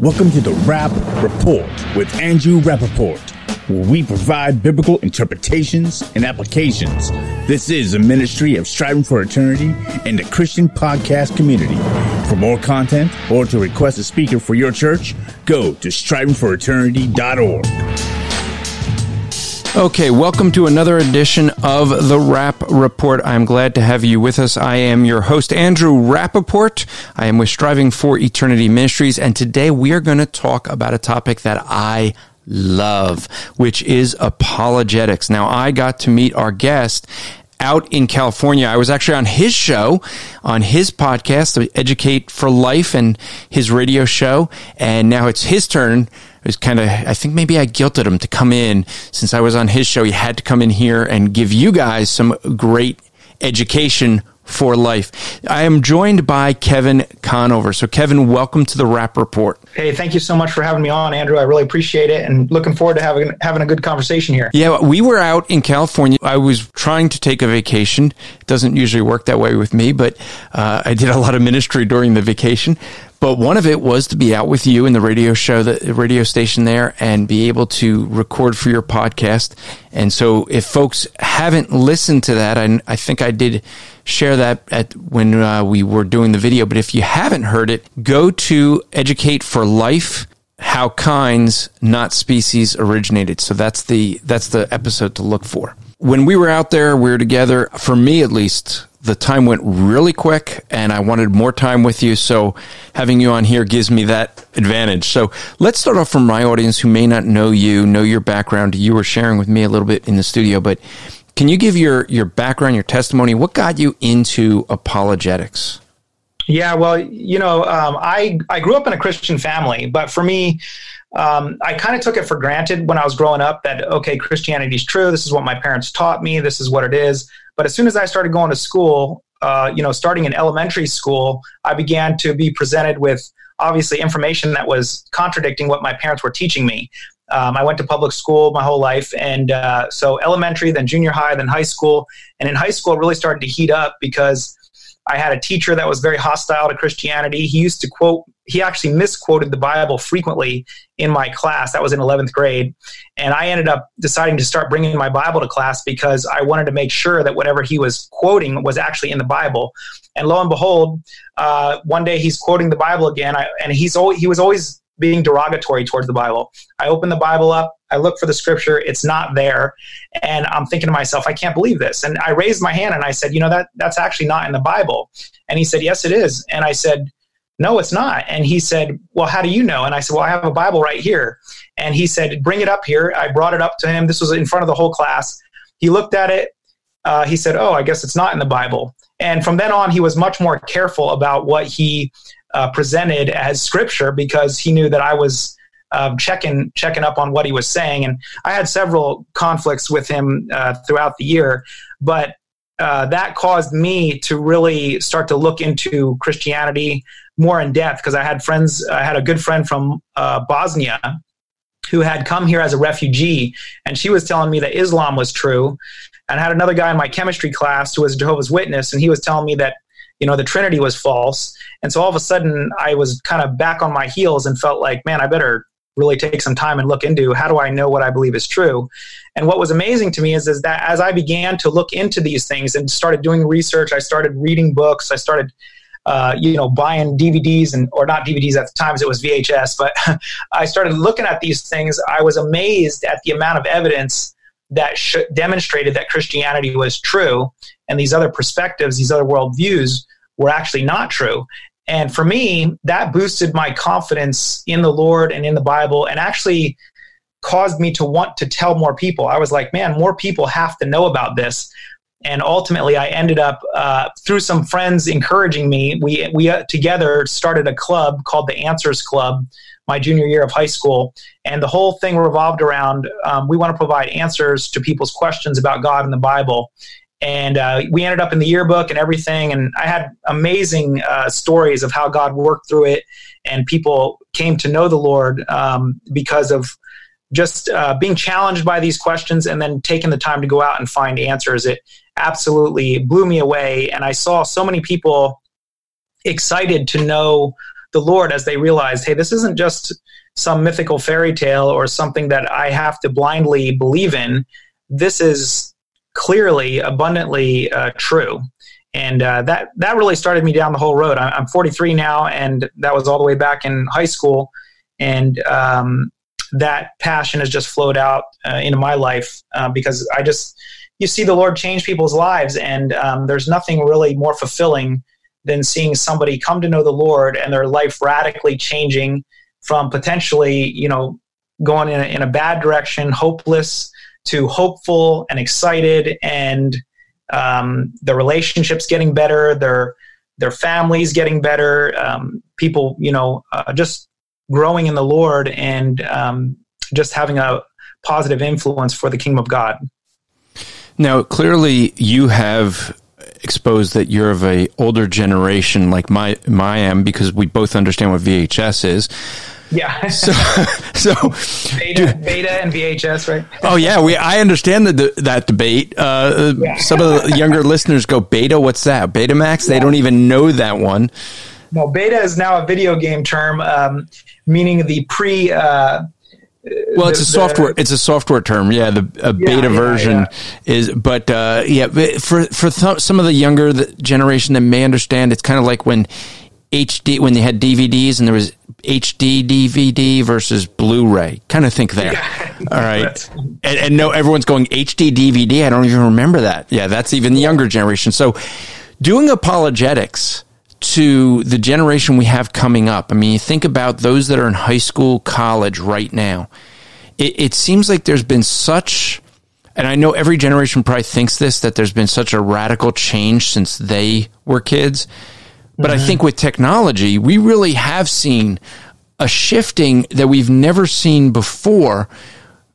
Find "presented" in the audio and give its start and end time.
132.50-132.98, 192.70-193.28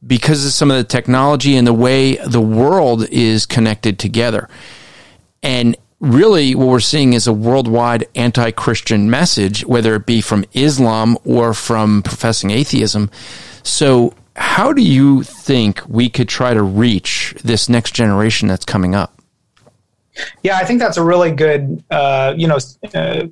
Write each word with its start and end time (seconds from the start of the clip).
because 0.05 0.45
of 0.45 0.51
some 0.51 0.71
of 0.71 0.77
the 0.77 0.83
technology 0.83 1.55
and 1.55 1.67
the 1.67 1.73
way 1.73 2.15
the 2.15 2.41
world 2.41 3.07
is 3.09 3.45
connected 3.45 3.99
together. 3.99 4.49
And 5.43 5.77
really, 6.01 6.55
what 6.55 6.67
we're 6.67 6.79
seeing 6.79 7.13
is 7.13 7.27
a 7.27 7.33
worldwide 7.33 8.07
anti 8.15 8.51
Christian 8.51 9.09
message, 9.09 9.65
whether 9.65 9.95
it 9.95 10.05
be 10.05 10.19
from 10.19 10.43
Islam 10.53 11.17
or 11.23 11.53
from 11.53 12.03
professing 12.03 12.49
atheism. 12.49 13.09
So, 13.63 14.13
how 14.35 14.73
do 14.73 14.81
you 14.81 15.23
think 15.23 15.81
we 15.87 16.09
could 16.09 16.27
try 16.27 16.53
to 16.53 16.63
reach 16.63 17.35
this 17.43 17.69
next 17.69 17.93
generation 17.93 18.47
that's 18.47 18.65
coming 18.65 18.95
up? 18.95 19.21
Yeah, 20.43 20.57
I 20.57 20.65
think 20.65 20.79
that's 20.79 20.97
a 20.97 21.03
really 21.03 21.31
good, 21.31 21.83
uh, 21.89 22.33
you 22.35 22.47
know, 22.47 22.57
uh, 22.93 23.27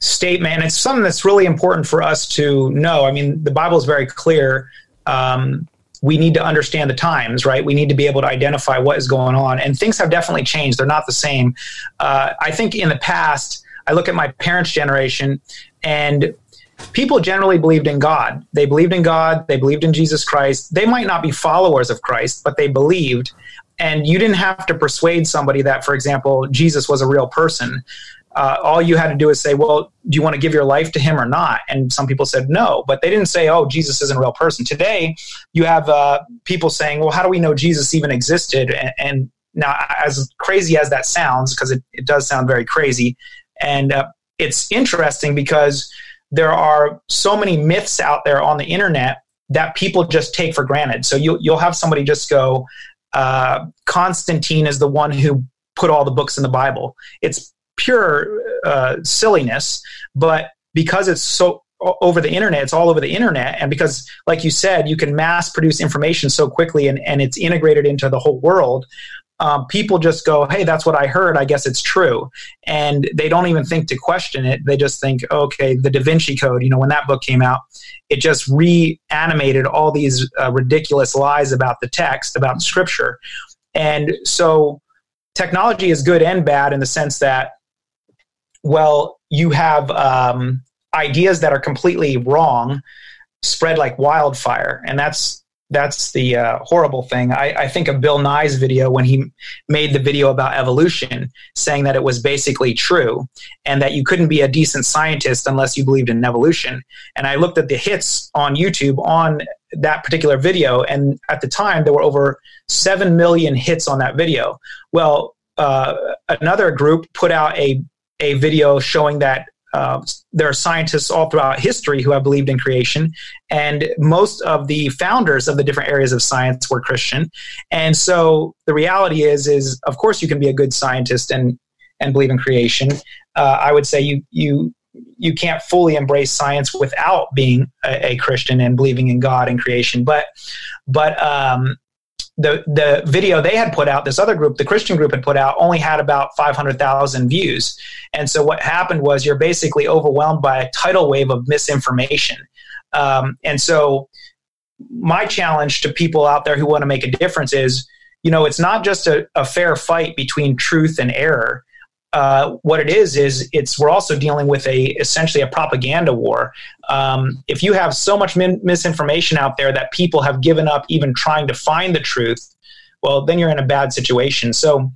statement. 0.00 0.54
And 0.54 0.64
it's 0.64 0.74
something 0.74 1.02
that's 1.02 1.24
really 1.24 1.46
important 1.46 1.86
for 1.86 2.02
us 2.02 2.26
to 2.30 2.70
know. 2.70 3.04
I 3.04 3.12
mean, 3.12 3.42
the 3.44 3.50
Bible 3.50 3.76
is 3.76 3.84
very 3.84 4.06
clear. 4.06 4.70
Um, 5.06 5.68
we 6.02 6.18
need 6.18 6.34
to 6.34 6.44
understand 6.44 6.90
the 6.90 6.94
times, 6.94 7.46
right? 7.46 7.64
We 7.64 7.74
need 7.74 7.88
to 7.88 7.94
be 7.94 8.06
able 8.06 8.20
to 8.20 8.26
identify 8.26 8.78
what 8.78 8.98
is 8.98 9.08
going 9.08 9.34
on. 9.34 9.58
And 9.58 9.78
things 9.78 9.98
have 9.98 10.10
definitely 10.10 10.44
changed. 10.44 10.78
They're 10.78 10.86
not 10.86 11.06
the 11.06 11.12
same. 11.12 11.54
Uh, 12.00 12.32
I 12.40 12.50
think 12.50 12.74
in 12.74 12.88
the 12.88 12.98
past, 12.98 13.64
I 13.86 13.92
look 13.92 14.08
at 14.08 14.14
my 14.14 14.28
parents' 14.32 14.70
generation 14.72 15.40
and 15.82 16.34
people 16.92 17.20
generally 17.20 17.58
believed 17.58 17.86
in 17.86 17.98
God. 17.98 18.44
They 18.52 18.66
believed 18.66 18.92
in 18.92 19.02
God, 19.02 19.46
they 19.48 19.56
believed 19.56 19.84
in 19.84 19.92
Jesus 19.92 20.24
Christ. 20.24 20.74
They 20.74 20.86
might 20.86 21.06
not 21.06 21.22
be 21.22 21.30
followers 21.30 21.90
of 21.90 22.02
Christ, 22.02 22.42
but 22.44 22.56
they 22.56 22.68
believed 22.68 23.32
and 23.78 24.06
you 24.06 24.18
didn't 24.18 24.36
have 24.36 24.64
to 24.66 24.74
persuade 24.74 25.26
somebody 25.26 25.62
that, 25.62 25.84
for 25.84 25.94
example, 25.94 26.46
Jesus 26.48 26.88
was 26.88 27.02
a 27.02 27.06
real 27.06 27.26
person. 27.26 27.84
Uh, 28.36 28.58
all 28.62 28.82
you 28.82 28.96
had 28.96 29.08
to 29.08 29.14
do 29.14 29.30
is 29.30 29.40
say, 29.40 29.54
"Well, 29.54 29.92
do 30.08 30.16
you 30.16 30.22
want 30.22 30.34
to 30.34 30.40
give 30.40 30.52
your 30.52 30.64
life 30.64 30.92
to 30.92 31.00
him 31.00 31.18
or 31.18 31.26
not?" 31.26 31.60
And 31.68 31.92
some 31.92 32.06
people 32.06 32.26
said 32.26 32.48
no, 32.48 32.84
but 32.86 33.00
they 33.00 33.10
didn't 33.10 33.26
say, 33.26 33.48
"Oh, 33.48 33.66
Jesus 33.66 34.02
isn't 34.02 34.16
a 34.16 34.20
real 34.20 34.32
person." 34.32 34.64
Today, 34.64 35.16
you 35.52 35.64
have 35.64 35.88
uh, 35.88 36.20
people 36.44 36.70
saying, 36.70 37.00
"Well, 37.00 37.10
how 37.10 37.22
do 37.22 37.28
we 37.28 37.40
know 37.40 37.54
Jesus 37.54 37.94
even 37.94 38.10
existed?" 38.10 38.70
And, 38.70 38.92
and 38.98 39.30
now, 39.54 39.74
as 40.04 40.28
crazy 40.38 40.76
as 40.76 40.90
that 40.90 41.06
sounds, 41.06 41.54
because 41.54 41.70
it, 41.70 41.82
it 41.94 42.06
does 42.06 42.28
sound 42.28 42.46
very 42.46 42.64
crazy, 42.64 43.16
and 43.60 43.92
uh, 43.92 44.06
it's 44.38 44.70
interesting 44.70 45.34
because 45.34 45.90
there 46.30 46.52
are 46.52 47.00
so 47.08 47.36
many 47.36 47.56
myths 47.56 48.00
out 48.00 48.24
there 48.24 48.42
on 48.42 48.58
the 48.58 48.64
internet 48.64 49.22
that 49.48 49.76
people 49.76 50.04
just 50.04 50.34
take 50.34 50.54
for 50.54 50.64
granted. 50.64 51.06
So 51.06 51.16
you, 51.16 51.38
you'll 51.40 51.58
have 51.58 51.76
somebody 51.76 52.02
just 52.02 52.28
go, 52.28 52.66
uh, 53.12 53.66
Constantine 53.86 54.66
is 54.66 54.78
the 54.78 54.88
one 54.88 55.12
who 55.12 55.44
put 55.76 55.88
all 55.88 56.04
the 56.04 56.10
books 56.10 56.36
in 56.36 56.42
the 56.42 56.48
Bible. 56.48 56.96
It's 57.22 57.54
pure 57.76 58.42
uh, 58.64 58.96
silliness, 59.02 59.82
but 60.14 60.50
because 60.74 61.08
it's 61.08 61.22
so 61.22 61.62
over 61.80 62.20
the 62.20 62.30
internet, 62.30 62.62
it's 62.62 62.72
all 62.72 62.88
over 62.88 63.00
the 63.00 63.14
internet, 63.14 63.56
and 63.60 63.70
because, 63.70 64.08
like 64.26 64.44
you 64.44 64.50
said, 64.50 64.88
you 64.88 64.96
can 64.96 65.14
mass 65.14 65.50
produce 65.50 65.80
information 65.80 66.30
so 66.30 66.48
quickly, 66.48 66.88
and, 66.88 66.98
and 67.00 67.20
it's 67.20 67.36
integrated 67.36 67.86
into 67.86 68.08
the 68.08 68.18
whole 68.18 68.40
world. 68.40 68.86
Um, 69.38 69.66
people 69.66 69.98
just 69.98 70.24
go, 70.24 70.46
"Hey, 70.46 70.64
that's 70.64 70.86
what 70.86 70.96
I 70.96 71.06
heard. 71.06 71.36
I 71.36 71.44
guess 71.44 71.66
it's 71.66 71.82
true," 71.82 72.30
and 72.66 73.08
they 73.14 73.28
don't 73.28 73.46
even 73.48 73.64
think 73.64 73.88
to 73.88 73.96
question 73.96 74.46
it. 74.46 74.60
They 74.64 74.78
just 74.78 75.00
think, 75.00 75.20
"Okay, 75.30 75.76
the 75.76 75.90
Da 75.90 76.00
Vinci 76.00 76.34
Code." 76.34 76.62
You 76.62 76.70
know, 76.70 76.78
when 76.78 76.88
that 76.88 77.06
book 77.06 77.22
came 77.22 77.42
out, 77.42 77.60
it 78.08 78.20
just 78.20 78.48
reanimated 78.48 79.66
all 79.66 79.92
these 79.92 80.30
uh, 80.40 80.50
ridiculous 80.52 81.14
lies 81.14 81.52
about 81.52 81.76
the 81.82 81.88
text, 81.88 82.36
about 82.36 82.62
scripture. 82.62 83.18
And 83.74 84.14
so 84.24 84.80
technology 85.34 85.90
is 85.90 86.02
good 86.02 86.22
and 86.22 86.44
bad 86.44 86.72
in 86.72 86.80
the 86.80 86.86
sense 86.86 87.18
that, 87.18 87.50
well, 88.66 89.20
you 89.30 89.50
have 89.50 89.90
um, 89.92 90.62
ideas 90.92 91.40
that 91.40 91.52
are 91.52 91.60
completely 91.60 92.16
wrong 92.16 92.82
spread 93.42 93.78
like 93.78 93.96
wildfire, 93.98 94.82
and 94.86 94.98
that's 94.98 95.44
that's 95.70 96.12
the 96.12 96.36
uh, 96.36 96.58
horrible 96.62 97.02
thing. 97.02 97.32
I, 97.32 97.52
I, 97.64 97.68
think 97.68 97.88
of 97.88 98.00
Bill 98.00 98.20
Nye's 98.20 98.56
video 98.56 98.88
when 98.88 99.04
he 99.04 99.24
made 99.68 99.92
the 99.92 99.98
video 99.98 100.30
about 100.30 100.54
evolution, 100.54 101.28
saying 101.56 101.82
that 101.84 101.96
it 101.96 102.04
was 102.04 102.20
basically 102.20 102.72
true 102.72 103.28
and 103.64 103.82
that 103.82 103.92
you 103.92 104.04
couldn't 104.04 104.28
be 104.28 104.42
a 104.42 104.48
decent 104.48 104.86
scientist 104.86 105.48
unless 105.48 105.76
you 105.76 105.84
believed 105.84 106.08
in 106.08 106.24
evolution. 106.24 106.82
And 107.16 107.26
I 107.26 107.34
looked 107.34 107.58
at 107.58 107.66
the 107.66 107.76
hits 107.76 108.30
on 108.34 108.54
YouTube 108.54 109.04
on 109.04 109.42
that 109.72 110.04
particular 110.04 110.36
video, 110.36 110.82
and 110.82 111.18
at 111.28 111.40
the 111.40 111.48
time 111.48 111.82
there 111.82 111.92
were 111.92 112.02
over 112.02 112.38
7 112.68 113.16
million 113.16 113.56
hits 113.56 113.88
on 113.88 113.98
that 113.98 114.16
video. 114.16 114.60
Well, 114.92 115.34
uh, 115.58 115.96
another 116.28 116.70
group 116.70 117.06
put 117.12 117.32
out 117.32 117.58
a, 117.58 117.82
a 118.20 118.34
video 118.34 118.78
showing 118.78 119.18
that 119.20 119.46
uh, 119.74 120.02
there 120.32 120.48
are 120.48 120.54
scientists 120.54 121.10
all 121.10 121.28
throughout 121.28 121.60
history 121.60 122.02
who 122.02 122.10
have 122.10 122.22
believed 122.22 122.48
in 122.48 122.58
creation, 122.58 123.12
and 123.50 123.88
most 123.98 124.40
of 124.42 124.68
the 124.68 124.88
founders 124.90 125.48
of 125.48 125.56
the 125.56 125.64
different 125.64 125.90
areas 125.90 126.12
of 126.12 126.22
science 126.22 126.70
were 126.70 126.80
Christian. 126.80 127.30
And 127.70 127.96
so 127.96 128.54
the 128.66 128.72
reality 128.72 129.24
is, 129.24 129.46
is 129.46 129.78
of 129.86 129.98
course 129.98 130.22
you 130.22 130.28
can 130.28 130.38
be 130.38 130.48
a 130.48 130.52
good 130.52 130.72
scientist 130.72 131.30
and 131.30 131.58
and 132.00 132.12
believe 132.12 132.30
in 132.30 132.38
creation. 132.38 132.90
Uh, 133.34 133.58
I 133.60 133.72
would 133.72 133.86
say 133.86 134.00
you 134.00 134.22
you 134.30 134.72
you 135.18 135.34
can't 135.34 135.60
fully 135.62 135.96
embrace 135.96 136.30
science 136.30 136.74
without 136.74 137.28
being 137.34 137.70
a, 137.84 138.12
a 138.12 138.16
Christian 138.16 138.60
and 138.60 138.76
believing 138.76 139.08
in 139.08 139.20
God 139.20 139.48
and 139.48 139.60
creation. 139.60 140.04
But 140.04 140.26
but 140.86 141.20
um, 141.22 141.76
the 142.38 142.62
the 142.66 143.02
video 143.06 143.40
they 143.40 143.56
had 143.56 143.72
put 143.72 143.88
out, 143.88 144.04
this 144.04 144.18
other 144.18 144.34
group, 144.34 144.56
the 144.56 144.64
Christian 144.64 144.96
group 144.96 145.12
had 145.12 145.22
put 145.22 145.36
out, 145.36 145.56
only 145.58 145.78
had 145.78 146.00
about 146.00 146.36
five 146.36 146.56
hundred 146.56 146.78
thousand 146.78 147.28
views. 147.28 147.78
And 148.12 148.28
so 148.28 148.42
what 148.42 148.60
happened 148.60 149.02
was 149.02 149.24
you're 149.24 149.36
basically 149.36 149.88
overwhelmed 149.88 150.42
by 150.42 150.62
a 150.62 150.70
tidal 150.70 151.08
wave 151.10 151.30
of 151.30 151.48
misinformation. 151.48 152.38
Um, 152.92 153.38
and 153.42 153.60
so 153.60 154.08
my 154.90 155.26
challenge 155.26 155.80
to 155.80 155.92
people 155.92 156.26
out 156.26 156.44
there 156.44 156.56
who 156.56 156.66
want 156.66 156.82
to 156.82 156.86
make 156.86 157.04
a 157.04 157.10
difference 157.10 157.52
is, 157.52 157.88
you 158.22 158.30
know, 158.30 158.44
it's 158.44 158.60
not 158.60 158.84
just 158.84 159.06
a, 159.06 159.26
a 159.34 159.44
fair 159.44 159.76
fight 159.76 160.16
between 160.16 160.56
truth 160.56 160.98
and 160.98 161.10
error. 161.12 161.64
Uh, 162.16 162.56
what 162.62 162.80
it 162.80 162.88
is 162.88 163.14
is 163.14 163.46
it's 163.52 163.78
we're 163.78 163.90
also 163.90 164.18
dealing 164.18 164.46
with 164.46 164.66
a 164.66 164.86
essentially 164.92 165.42
a 165.42 165.46
propaganda 165.46 166.14
war. 166.14 166.50
Um, 166.88 167.44
if 167.46 167.62
you 167.62 167.74
have 167.74 167.94
so 167.94 168.16
much 168.16 168.36
min- 168.36 168.58
misinformation 168.62 169.36
out 169.36 169.58
there 169.58 169.70
that 169.70 169.92
people 169.92 170.22
have 170.22 170.40
given 170.40 170.66
up 170.66 170.86
even 170.88 171.12
trying 171.12 171.46
to 171.46 171.52
find 171.52 171.94
the 171.94 172.00
truth, 172.00 172.56
well, 173.02 173.26
then 173.26 173.38
you're 173.38 173.50
in 173.50 173.58
a 173.58 173.66
bad 173.66 173.92
situation. 173.92 174.54
So, 174.54 174.90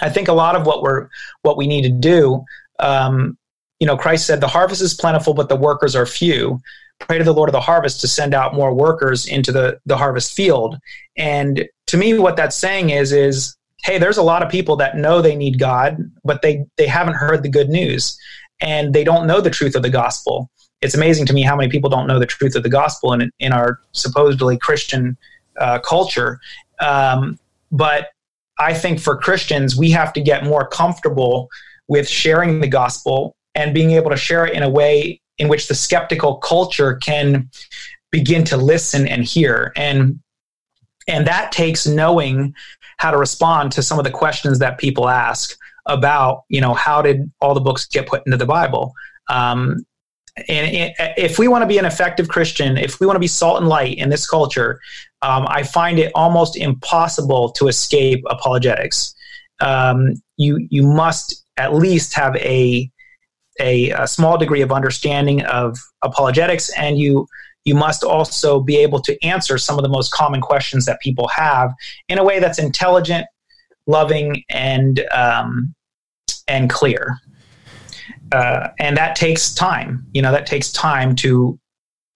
I 0.00 0.08
think 0.08 0.28
a 0.28 0.32
lot 0.32 0.54
of 0.54 0.64
what 0.64 0.80
we're 0.80 1.08
what 1.42 1.56
we 1.56 1.66
need 1.66 1.82
to 1.82 1.88
do. 1.88 2.44
Um, 2.78 3.36
you 3.80 3.88
know, 3.88 3.96
Christ 3.96 4.24
said, 4.24 4.40
"The 4.40 4.46
harvest 4.46 4.80
is 4.80 4.94
plentiful, 4.94 5.34
but 5.34 5.48
the 5.48 5.56
workers 5.56 5.96
are 5.96 6.06
few." 6.06 6.60
Pray 7.00 7.18
to 7.18 7.24
the 7.24 7.34
Lord 7.34 7.48
of 7.48 7.52
the 7.52 7.60
harvest 7.60 8.00
to 8.02 8.06
send 8.06 8.32
out 8.32 8.54
more 8.54 8.72
workers 8.72 9.26
into 9.26 9.50
the 9.50 9.80
the 9.86 9.96
harvest 9.96 10.32
field. 10.32 10.78
And 11.16 11.64
to 11.88 11.96
me, 11.96 12.16
what 12.16 12.36
that's 12.36 12.54
saying 12.54 12.90
is 12.90 13.10
is 13.10 13.56
hey, 13.84 13.98
there's 13.98 14.16
a 14.16 14.22
lot 14.22 14.42
of 14.42 14.48
people 14.48 14.76
that 14.76 14.96
know 14.96 15.20
they 15.20 15.36
need 15.36 15.58
God, 15.58 15.98
but 16.24 16.42
they 16.42 16.64
they 16.76 16.86
haven't 16.86 17.14
heard 17.14 17.42
the 17.42 17.48
good 17.48 17.68
news 17.68 18.18
and 18.60 18.94
they 18.94 19.04
don't 19.04 19.26
know 19.26 19.40
the 19.40 19.50
truth 19.50 19.74
of 19.74 19.82
the 19.82 19.90
gospel. 19.90 20.50
It's 20.80 20.94
amazing 20.94 21.26
to 21.26 21.32
me 21.32 21.42
how 21.42 21.56
many 21.56 21.70
people 21.70 21.90
don't 21.90 22.06
know 22.06 22.18
the 22.18 22.26
truth 22.26 22.56
of 22.56 22.62
the 22.62 22.68
gospel 22.68 23.12
in 23.12 23.30
in 23.38 23.52
our 23.52 23.80
supposedly 23.92 24.58
Christian 24.58 25.16
uh, 25.60 25.78
culture. 25.80 26.40
Um, 26.80 27.38
but 27.70 28.08
I 28.58 28.72
think 28.74 29.00
for 29.00 29.16
Christians, 29.16 29.76
we 29.76 29.90
have 29.90 30.12
to 30.14 30.20
get 30.20 30.44
more 30.44 30.66
comfortable 30.66 31.48
with 31.88 32.08
sharing 32.08 32.60
the 32.60 32.68
gospel 32.68 33.36
and 33.54 33.74
being 33.74 33.92
able 33.92 34.10
to 34.10 34.16
share 34.16 34.46
it 34.46 34.54
in 34.54 34.62
a 34.62 34.70
way 34.70 35.20
in 35.38 35.48
which 35.48 35.68
the 35.68 35.74
skeptical 35.74 36.36
culture 36.36 36.94
can 36.96 37.50
begin 38.10 38.44
to 38.44 38.56
listen 38.56 39.06
and 39.06 39.24
hear. 39.24 39.72
And 39.76 40.20
and 41.06 41.26
that 41.26 41.52
takes 41.52 41.86
knowing 41.86 42.54
how 42.98 43.10
to 43.10 43.18
respond 43.18 43.72
to 43.72 43.82
some 43.82 43.98
of 43.98 44.04
the 44.04 44.10
questions 44.10 44.58
that 44.58 44.78
people 44.78 45.08
ask 45.08 45.56
about, 45.86 46.44
you 46.48 46.60
know, 46.60 46.74
how 46.74 47.02
did 47.02 47.30
all 47.40 47.54
the 47.54 47.60
books 47.60 47.86
get 47.86 48.06
put 48.06 48.22
into 48.26 48.36
the 48.36 48.46
Bible? 48.46 48.92
Um, 49.28 49.84
and 50.48 50.92
if 51.16 51.38
we 51.38 51.46
want 51.46 51.62
to 51.62 51.66
be 51.66 51.78
an 51.78 51.84
effective 51.84 52.28
Christian, 52.28 52.76
if 52.76 52.98
we 52.98 53.06
want 53.06 53.14
to 53.14 53.20
be 53.20 53.28
salt 53.28 53.58
and 53.60 53.68
light 53.68 53.98
in 53.98 54.08
this 54.08 54.28
culture, 54.28 54.80
um, 55.22 55.46
I 55.48 55.62
find 55.62 55.98
it 55.98 56.10
almost 56.14 56.56
impossible 56.56 57.52
to 57.52 57.68
escape 57.68 58.24
apologetics. 58.28 59.14
Um, 59.60 60.14
you 60.36 60.66
you 60.70 60.82
must 60.82 61.44
at 61.56 61.72
least 61.72 62.14
have 62.14 62.34
a, 62.36 62.90
a, 63.60 63.90
a 63.90 64.08
small 64.08 64.36
degree 64.36 64.62
of 64.62 64.72
understanding 64.72 65.44
of 65.44 65.78
apologetics, 66.02 66.68
and 66.76 66.98
you 66.98 67.28
you 67.64 67.74
must 67.74 68.04
also 68.04 68.60
be 68.60 68.76
able 68.76 69.00
to 69.00 69.24
answer 69.24 69.58
some 69.58 69.78
of 69.78 69.82
the 69.82 69.88
most 69.88 70.12
common 70.12 70.40
questions 70.40 70.84
that 70.86 71.00
people 71.00 71.28
have 71.28 71.72
in 72.08 72.18
a 72.18 72.24
way 72.24 72.38
that's 72.38 72.58
intelligent, 72.58 73.26
loving, 73.86 74.44
and 74.50 75.04
um, 75.12 75.74
and 76.46 76.70
clear. 76.70 77.18
Uh, 78.32 78.68
and 78.78 78.96
that 78.96 79.16
takes 79.16 79.54
time. 79.54 80.06
You 80.12 80.22
know, 80.22 80.32
that 80.32 80.46
takes 80.46 80.70
time 80.72 81.14
to 81.16 81.58